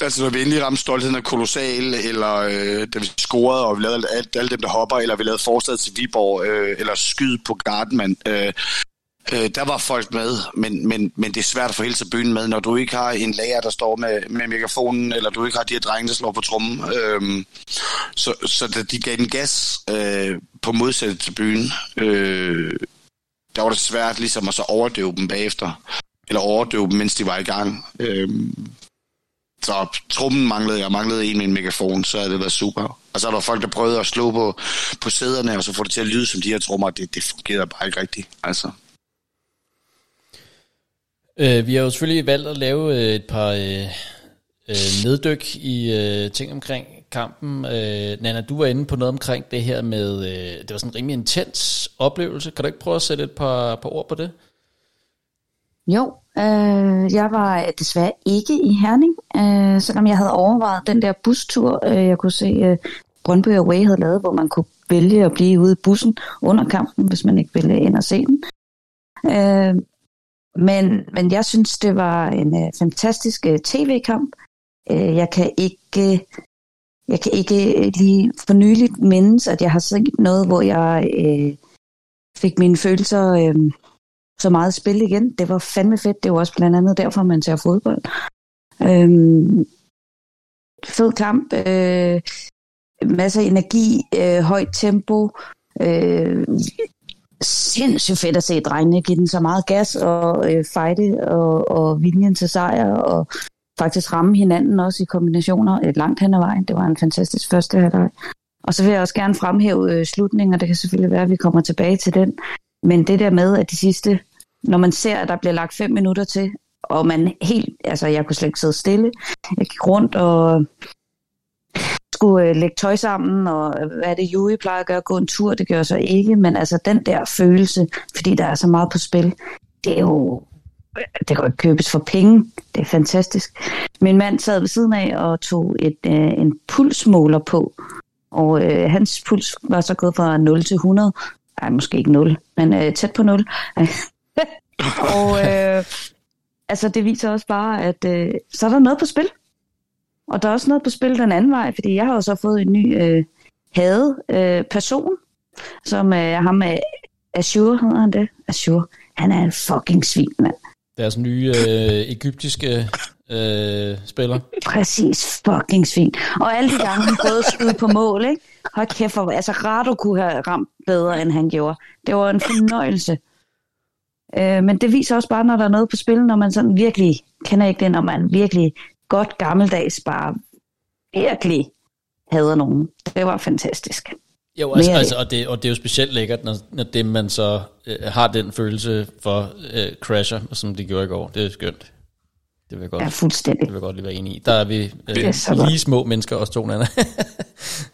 Altså, 0.02 0.24
når 0.24 0.30
vi 0.30 0.42
endelig 0.42 0.64
ramte 0.64 0.82
stoltheden 0.82 1.16
af 1.16 1.24
kolossal, 1.24 1.94
eller 1.94 2.36
øh, 2.36 2.88
da 2.94 3.00
vi 3.00 3.12
scorede, 3.18 3.66
og 3.66 3.78
vi 3.78 3.84
lavede 3.84 4.08
alt, 4.12 4.36
alle 4.36 4.50
dem, 4.50 4.62
der 4.62 4.68
hopper, 4.68 4.98
eller 4.98 5.16
vi 5.16 5.24
lavede 5.24 5.44
forslag 5.44 5.80
til 5.80 5.94
Viborg, 5.98 6.46
øh, 6.46 6.76
eller 6.80 6.96
skyd 6.96 7.38
på 7.46 7.54
Gardman, 7.54 8.18
øh, 8.28 8.54
Øh, 9.34 9.50
der 9.56 9.66
var 9.66 9.78
folk 9.78 10.14
med, 10.14 10.38
men, 10.54 10.88
men, 10.88 11.12
men 11.16 11.32
det 11.32 11.40
er 11.40 11.44
svært 11.44 11.70
at 11.70 11.76
få 11.76 11.84
hele 11.84 11.96
byen 12.12 12.34
med, 12.34 12.48
når 12.48 12.60
du 12.60 12.76
ikke 12.76 12.96
har 12.96 13.12
en 13.12 13.32
lærer, 13.32 13.62
der 13.62 13.70
står 13.70 13.96
med, 13.96 14.30
med 14.30 14.48
mikrofonen, 14.48 15.14
eller 15.14 15.30
du 15.30 15.46
ikke 15.46 15.58
har 15.58 15.64
de 15.64 15.74
her 15.74 15.80
drenge, 15.80 16.08
der 16.08 16.14
slår 16.14 16.32
på 16.32 16.42
trummen. 16.42 16.84
Øh, 16.94 17.46
så, 18.16 18.34
så 18.46 18.68
da 18.68 18.84
de 18.84 19.00
gav 19.00 19.16
den 19.16 19.30
gas 19.30 19.80
øh, 19.90 20.38
på 20.62 20.72
modsatte 20.72 21.16
til 21.16 21.32
byen, 21.32 21.72
øh, 21.98 22.72
der 23.56 23.62
var 23.62 23.70
det 23.70 23.80
svært 23.80 24.20
ligesom 24.20 24.48
at 24.48 24.54
så 24.54 24.62
overdøve 24.62 25.14
dem 25.18 25.28
bagefter, 25.28 25.82
eller 26.28 26.42
overdøve 26.42 26.90
dem, 26.90 26.98
mens 26.98 27.16
de 27.16 27.26
var 27.26 27.38
i 27.38 27.44
gang. 27.44 27.86
Øh, 28.00 28.30
så 29.64 30.00
trummen 30.10 30.48
manglede, 30.48 30.80
jeg 30.80 30.92
manglede 30.92 31.26
en 31.26 31.38
med 31.38 31.46
en 31.46 31.54
megafon, 31.54 32.04
så 32.04 32.18
havde 32.18 32.32
det 32.32 32.40
været 32.40 32.52
super. 32.52 33.00
Og 33.14 33.20
så 33.20 33.28
er 33.28 33.32
der 33.32 33.40
folk, 33.40 33.62
der 33.62 33.68
prøvede 33.68 34.00
at 34.00 34.06
slå 34.06 34.32
på, 34.32 34.60
på 35.02 35.10
sæderne, 35.10 35.58
og 35.58 35.64
så 35.64 35.74
få 35.74 35.84
det 35.84 35.92
til 35.92 36.02
at 36.02 36.08
lyde 36.08 36.26
som 36.26 36.42
de 36.42 36.50
her 36.50 36.60
trommer. 36.60 36.90
Det, 36.90 37.16
det 37.16 37.24
fungerede 37.24 37.68
bare 37.68 37.88
ikke 37.88 38.02
rigtigt. 38.02 38.28
Altså. 38.44 38.72
Øh, 41.42 41.68
vi 41.68 41.76
har 41.76 41.84
jo 41.84 41.90
selvfølgelig 41.90 42.26
valgt 42.26 42.48
at 42.48 42.58
lave 42.58 42.96
øh, 42.96 43.16
et 43.16 43.26
par 43.30 43.50
øh, 43.50 43.86
øh, 44.70 45.06
neddyk 45.06 45.56
i 45.56 45.94
øh, 45.94 46.32
ting 46.32 46.52
omkring 46.52 46.86
kampen. 47.12 47.66
Øh, 47.66 48.22
Nana, 48.22 48.42
du 48.42 48.58
var 48.58 48.66
inde 48.66 48.86
på 48.86 48.96
noget 48.96 49.10
omkring 49.10 49.46
det 49.52 49.64
her 49.64 49.82
med, 49.82 50.18
øh, 50.20 50.62
det 50.62 50.72
var 50.72 50.78
sådan 50.78 50.92
en 50.92 50.96
rimelig 50.96 51.14
intens 51.14 51.92
oplevelse. 52.00 52.52
Kan 52.52 52.64
du 52.64 52.68
ikke 52.68 52.80
prøve 52.80 52.96
at 52.96 53.02
sætte 53.02 53.24
et 53.24 53.32
par, 53.32 53.76
par 53.76 53.90
ord 53.90 54.08
på 54.08 54.16
det? 54.16 54.32
Jo, 55.88 56.14
øh, 56.38 57.14
jeg 57.14 57.28
var 57.32 57.66
desværre 57.80 58.12
ikke 58.26 58.54
i 58.64 58.74
Herning, 58.74 59.16
øh, 59.36 59.82
selvom 59.82 60.08
jeg 60.08 60.18
havde 60.18 60.34
overvejet 60.34 60.88
den 60.88 61.02
der 61.02 61.14
bustur, 61.24 61.86
øh, 61.86 62.06
jeg 62.06 62.18
kunne 62.18 62.32
se 62.32 62.46
øh, 62.46 62.78
Brøndby 63.24 63.48
Away 63.48 63.86
havde 63.86 64.00
lavet, 64.00 64.22
hvor 64.22 64.32
man 64.32 64.50
kunne 64.50 64.66
vælge 64.90 65.26
at 65.26 65.34
blive 65.34 65.60
ude 65.60 65.72
i 65.72 65.82
bussen 65.84 66.18
under 66.42 66.66
kampen, 66.66 67.08
hvis 67.08 67.26
man 67.26 67.38
ikke 67.38 67.50
ville 67.54 67.80
ind 67.80 67.96
og 67.96 68.04
se 68.04 68.26
den. 68.26 68.44
Øh, 69.26 69.76
men, 70.62 71.10
men 71.14 71.32
jeg 71.32 71.46
synes, 71.46 71.78
det 71.78 71.96
var 71.96 72.30
en 72.30 72.64
øh, 72.64 72.72
fantastisk 72.80 73.46
øh, 73.46 73.60
tv-kamp. 73.60 74.36
Øh, 74.92 75.16
jeg 75.16 75.30
kan 75.32 75.52
ikke... 75.58 76.26
Jeg 77.08 77.22
kan 77.22 77.32
ikke 77.34 77.78
øh, 77.80 77.92
lige 77.96 78.32
for 78.48 78.54
nyligt 78.54 78.98
mindes, 78.98 79.48
at 79.48 79.62
jeg 79.62 79.72
har 79.72 79.80
set 79.80 80.10
noget, 80.20 80.48
hvor 80.48 80.62
jeg 80.62 81.10
øh, 81.18 81.58
fik 82.38 82.60
mine 82.60 82.78
følelser 82.78 83.34
øh, 83.34 83.72
så 84.40 84.50
meget 84.50 84.74
spil 84.74 85.02
igen. 85.02 85.32
Det 85.32 85.50
var 85.50 85.58
fandme 85.58 85.98
fedt. 85.98 86.24
Det 86.24 86.32
var 86.32 86.40
også 86.40 86.54
blandt 86.56 86.76
andet 86.78 86.98
derfor, 86.98 87.24
man 87.24 87.42
ser 87.42 87.56
fodbold. 87.56 88.04
Øh, 88.82 89.66
fed 90.86 91.12
kamp. 91.12 91.54
Øh, 91.54 92.22
masser 93.18 93.42
af 93.42 93.46
energi. 93.46 94.02
Øh, 94.16 94.42
højt 94.44 94.70
tempo. 94.74 95.30
Øh, 95.82 96.48
sindssygt 97.42 98.20
fedt 98.20 98.38
at 98.38 98.44
se 98.44 98.60
drengene 98.60 99.02
give 99.02 99.16
den 99.16 99.28
så 99.28 99.40
meget 99.40 99.66
gas 99.66 99.96
og 99.96 100.54
øh, 100.54 100.66
fighte 100.74 101.28
og, 101.28 101.72
og 101.72 102.02
viljen 102.02 102.36
til 102.36 102.50
sejr 102.50 102.94
og 102.94 103.28
faktisk 103.80 104.14
ramme 104.14 104.38
hinanden 104.38 104.80
også 104.80 105.04
i 105.04 105.06
kombinationer 105.06 105.80
et 105.80 105.98
langt 105.98 106.20
hen 106.20 106.34
ad 106.34 106.40
vejen. 106.40 106.64
Det 106.64 106.76
var 106.76 106.86
en 106.86 106.98
fantastisk 106.98 107.50
første 107.50 107.80
halvleg. 107.80 108.10
Og 108.64 108.74
så 108.74 108.84
vil 108.84 108.92
jeg 108.92 109.02
også 109.02 109.14
gerne 109.14 109.36
fremhæve 109.36 109.94
øh, 109.94 110.06
slutningen, 110.06 110.54
og 110.54 110.60
det 110.60 110.68
kan 110.68 110.76
selvfølgelig 110.76 111.12
være, 111.12 111.22
at 111.22 111.30
vi 111.30 111.36
kommer 111.36 111.62
tilbage 111.62 111.98
til 111.98 112.14
den. 112.14 112.38
Men 112.84 113.08
det 113.08 113.20
der 113.20 113.30
med, 113.30 113.58
at 113.58 113.72
de 113.72 113.78
sidste, 113.78 114.20
når 114.64 114.78
man 114.78 114.92
ser, 114.92 115.18
at 115.18 115.28
der 115.28 115.36
bliver 115.36 115.54
lagt 115.54 115.74
fem 115.74 115.92
minutter 115.92 116.24
til, 116.24 116.52
og 116.84 117.08
man 117.08 117.34
helt, 117.42 117.76
altså 117.84 118.08
jeg 118.08 118.26
kunne 118.26 118.36
slet 118.36 118.48
ikke 118.48 118.60
sidde 118.60 118.74
stille. 118.74 119.12
Jeg 119.58 119.68
gik 119.68 119.88
rundt 119.88 120.16
og 120.16 120.66
skulle 122.20 122.50
øh, 122.50 122.56
lægge 122.56 122.76
tøj 122.78 122.96
sammen, 122.96 123.48
og 123.48 123.82
øh, 123.82 123.88
hvad 123.88 124.04
er 124.04 124.14
det, 124.14 124.24
Jui 124.24 124.58
plejer 124.58 124.80
at 124.80 124.86
gøre, 124.86 125.02
gå 125.02 125.18
en 125.18 125.28
tur, 125.28 125.54
det 125.54 125.68
gør 125.68 125.76
jeg 125.76 125.86
så 125.86 125.98
ikke, 125.98 126.36
men 126.36 126.56
altså 126.56 126.80
den 126.86 127.06
der 127.06 127.26
følelse, 127.26 127.88
fordi 128.16 128.36
der 128.36 128.46
er 128.46 128.56
så 128.56 128.68
meget 128.68 128.90
på 128.92 128.98
spil, 128.98 129.34
det 129.84 129.96
er 129.96 130.00
jo, 130.00 130.44
øh, 130.98 131.04
det 131.20 131.28
kan 131.28 131.38
jo 131.38 131.46
ikke 131.46 131.58
købes 131.58 131.92
for 131.92 132.00
penge, 132.00 132.46
det 132.76 132.82
er 132.82 132.86
fantastisk. 132.86 133.60
Min 134.02 134.18
mand 134.18 134.40
sad 134.40 134.60
ved 134.60 134.68
siden 134.68 134.94
af 134.94 135.18
og 135.18 135.42
tog 135.42 135.76
et, 135.80 135.98
øh, 136.06 136.34
en 136.34 136.60
pulsmåler 136.68 137.40
på, 137.40 137.74
og 138.32 138.66
øh, 138.66 138.92
hans 138.92 139.24
puls 139.28 139.56
var 139.64 139.82
så 139.82 139.94
gået 139.94 140.16
fra 140.16 140.38
0 140.38 140.64
til 140.64 140.76
100, 140.76 141.12
nej, 141.62 141.70
måske 141.70 141.98
ikke 141.98 142.12
0, 142.12 142.38
men 142.58 142.74
øh, 142.74 142.94
tæt 142.94 143.14
på 143.14 143.24
0. 143.24 143.46
og 145.16 145.40
øh, 145.40 145.84
altså 146.70 146.90
det 146.90 147.06
viser 147.06 147.30
også 147.30 147.48
bare, 147.48 147.84
at 147.84 148.06
øh, 148.06 148.32
så 148.54 148.66
er 148.66 148.70
der 148.70 148.80
noget 148.80 149.00
på 149.00 149.06
spil. 149.06 149.30
Og 150.30 150.42
der 150.42 150.50
er 150.50 150.54
også 150.54 150.70
noget 150.70 150.84
på 150.84 150.90
spil 150.90 151.18
den 151.18 151.32
anden 151.32 151.52
vej, 151.52 151.72
fordi 151.76 151.96
jeg 151.96 152.06
har 152.06 152.14
jo 152.14 152.22
så 152.22 152.36
fået 152.36 152.62
en 152.62 152.74
ny 152.74 153.02
øh, 153.02 153.24
hade 153.76 154.18
øh, 154.30 154.64
person, 154.64 155.12
som 155.86 156.14
øh, 156.14 156.34
ham 156.34 156.56
med 156.56 156.78
Azure, 157.34 157.78
hedder 157.78 158.00
han 158.00 158.12
det? 158.12 158.30
Azure. 158.48 158.86
Han 159.18 159.32
er 159.32 159.44
en 159.44 159.52
fucking 159.52 160.06
svin, 160.06 160.32
mand. 160.40 160.54
Deres 160.98 161.18
nye 161.18 161.48
øh, 161.48 162.12
egyptiske 162.16 162.90
øh, 163.32 163.98
spiller. 164.06 164.40
Præcis, 164.66 165.42
fucking 165.46 165.88
svin. 165.88 166.14
Og 166.42 166.58
alle 166.58 166.70
de 166.70 166.78
gange, 166.78 167.06
han 167.06 167.16
prøvede 167.22 167.40
at 167.40 167.54
skyde 167.54 167.74
på 167.74 167.88
mål, 167.88 168.26
ikke? 168.26 168.42
Hold 168.74 168.88
kæft, 168.88 169.14
for, 169.14 169.32
altså 169.32 169.52
Rado 169.52 169.96
kunne 169.96 170.22
have 170.22 170.42
ramt 170.42 170.70
bedre, 170.88 171.22
end 171.22 171.32
han 171.32 171.50
gjorde. 171.50 171.78
Det 172.08 172.16
var 172.16 172.30
en 172.30 172.40
fornøjelse. 172.40 173.18
Øh, 174.38 174.64
men 174.64 174.78
det 174.78 174.92
viser 174.92 175.16
også 175.16 175.30
bare, 175.30 175.44
når 175.44 175.58
der 175.58 175.64
er 175.64 175.70
noget 175.70 175.90
på 175.90 175.96
spil, 175.96 176.26
når 176.26 176.36
man 176.36 176.52
sådan 176.52 176.78
virkelig, 176.78 177.20
kender 177.46 177.66
ikke 177.66 177.80
det, 177.80 177.92
når 177.92 178.02
man 178.02 178.32
virkelig 178.32 178.74
godt 179.10 179.38
gammeldags 179.38 180.00
bare 180.06 180.36
virkelig 181.14 181.70
hader 182.32 182.56
nogen. 182.56 182.88
Det 183.16 183.26
var 183.26 183.38
fantastisk. 183.38 184.14
Jo, 184.60 184.74
altså, 184.74 184.92
altså 184.92 185.16
og, 185.16 185.32
det, 185.32 185.48
og 185.48 185.58
det 185.58 185.66
er 185.66 185.70
jo 185.70 185.76
specielt 185.76 186.14
lækkert, 186.14 186.44
når, 186.44 186.56
når 186.72 186.84
det 186.84 187.06
man 187.06 187.30
så 187.30 187.62
øh, 187.88 187.98
har 188.04 188.28
den 188.28 188.52
følelse 188.52 189.08
for 189.24 189.54
øh, 189.74 189.92
crasher, 190.02 190.42
som 190.54 190.76
de 190.76 190.86
gjorde 190.86 191.06
i 191.06 191.08
går. 191.08 191.28
Det 191.28 191.46
er 191.46 191.50
skønt. 191.50 191.92
Det 192.70 192.78
vil 192.78 192.84
jeg 192.84 192.90
godt, 192.90 193.04
ja, 193.04 193.08
fuldstændig. 193.08 193.62
Det 193.62 193.68
vil 193.68 193.74
jeg 193.74 193.82
godt 193.82 193.96
lige 193.96 194.06
være 194.06 194.14
enig 194.14 194.36
i. 194.36 194.42
Der 194.46 194.54
er 194.54 194.64
vi 194.64 194.84
øh, 194.84 194.92
er 195.08 195.68
lige 195.68 195.80
små 195.80 196.04
mennesker, 196.04 196.36
også 196.36 196.54
to 196.54 196.64
andre. 196.64 196.88
ja, 196.98 197.04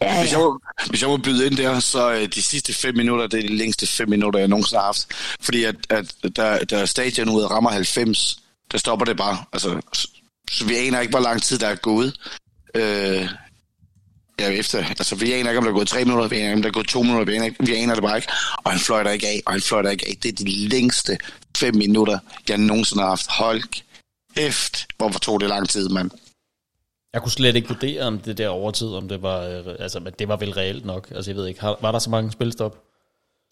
ja. 0.14 0.20
Hvis, 0.20 0.32
jeg 0.32 0.40
må, 0.40 0.58
hvis 0.90 1.02
jeg 1.02 1.10
må 1.10 1.16
byde 1.16 1.46
ind 1.46 1.56
der, 1.56 1.80
så 1.80 2.12
øh, 2.12 2.28
de 2.34 2.42
sidste 2.42 2.74
fem 2.74 2.96
minutter, 2.96 3.26
det 3.26 3.44
er 3.44 3.48
de 3.48 3.56
længste 3.56 3.86
fem 3.86 4.08
minutter, 4.08 4.40
jeg 4.40 4.48
nogensinde 4.48 4.78
har 4.78 4.86
haft. 4.86 5.06
Fordi 5.40 5.64
at, 5.64 5.76
at 5.90 6.14
der, 6.36 6.58
der 6.58 6.84
stadion 6.84 7.28
ud 7.28 7.42
rammer 7.42 7.70
90, 7.70 8.38
der 8.72 8.78
stopper 8.78 9.04
det 9.04 9.16
bare. 9.16 9.36
Altså, 9.52 9.80
så 10.50 10.64
vi 10.66 10.76
aner 10.76 11.00
ikke, 11.00 11.10
hvor 11.10 11.20
lang 11.20 11.42
tid 11.42 11.58
der 11.58 11.68
er 11.68 11.74
gået. 11.74 12.20
Øh, 12.74 13.28
ja, 14.40 14.50
efter, 14.50 14.78
altså 14.78 15.16
vi 15.16 15.32
aner 15.32 15.50
ikke, 15.50 15.58
om 15.58 15.64
der 15.64 15.70
er 15.70 15.76
gået 15.76 15.88
tre 15.88 16.04
minutter, 16.04 16.28
vi 16.28 16.36
aner 16.36 16.46
ikke, 16.46 16.56
om 16.56 16.62
der 16.62 16.68
er 16.68 16.72
gået 16.72 16.88
to 16.88 17.02
minutter, 17.02 17.24
vi 17.24 17.34
aner, 17.34 17.44
ikke, 17.44 17.66
vi 17.66 17.74
aner 17.74 17.94
det 17.94 18.02
bare 18.02 18.16
ikke. 18.16 18.32
Og 18.64 18.70
han 18.70 18.80
fløjter 18.80 19.10
ikke 19.10 19.26
af, 19.26 19.42
og 19.46 19.52
han 19.52 19.60
fløjter 19.60 19.90
ikke 19.90 20.08
af. 20.08 20.16
Det 20.22 20.28
er 20.28 20.44
de 20.44 20.68
længste 20.68 21.18
fem 21.56 21.74
minutter, 21.74 22.18
jeg 22.48 22.58
nogensinde 22.58 23.02
har 23.02 23.08
haft. 23.08 23.26
Hold 23.30 23.62
kæft, 24.36 24.86
hvorfor 24.96 25.18
tog 25.18 25.40
det 25.40 25.48
lang 25.48 25.68
tid, 25.68 25.88
mand. 25.88 26.10
Jeg 27.12 27.22
kunne 27.22 27.32
slet 27.32 27.56
ikke 27.56 27.68
vurdere, 27.68 28.02
om 28.02 28.18
det 28.18 28.38
der 28.38 28.48
overtid, 28.48 28.88
om 28.88 29.08
det 29.08 29.22
var, 29.22 29.40
øh, 29.42 29.64
altså, 29.78 30.00
men 30.00 30.12
det 30.18 30.28
var 30.28 30.36
vel 30.36 30.50
reelt 30.50 30.84
nok. 30.84 31.10
Altså, 31.10 31.30
jeg 31.30 31.36
ved 31.36 31.46
ikke, 31.46 31.62
var 31.62 31.92
der 31.92 31.98
så 31.98 32.10
mange 32.10 32.32
spilstop? 32.32 32.82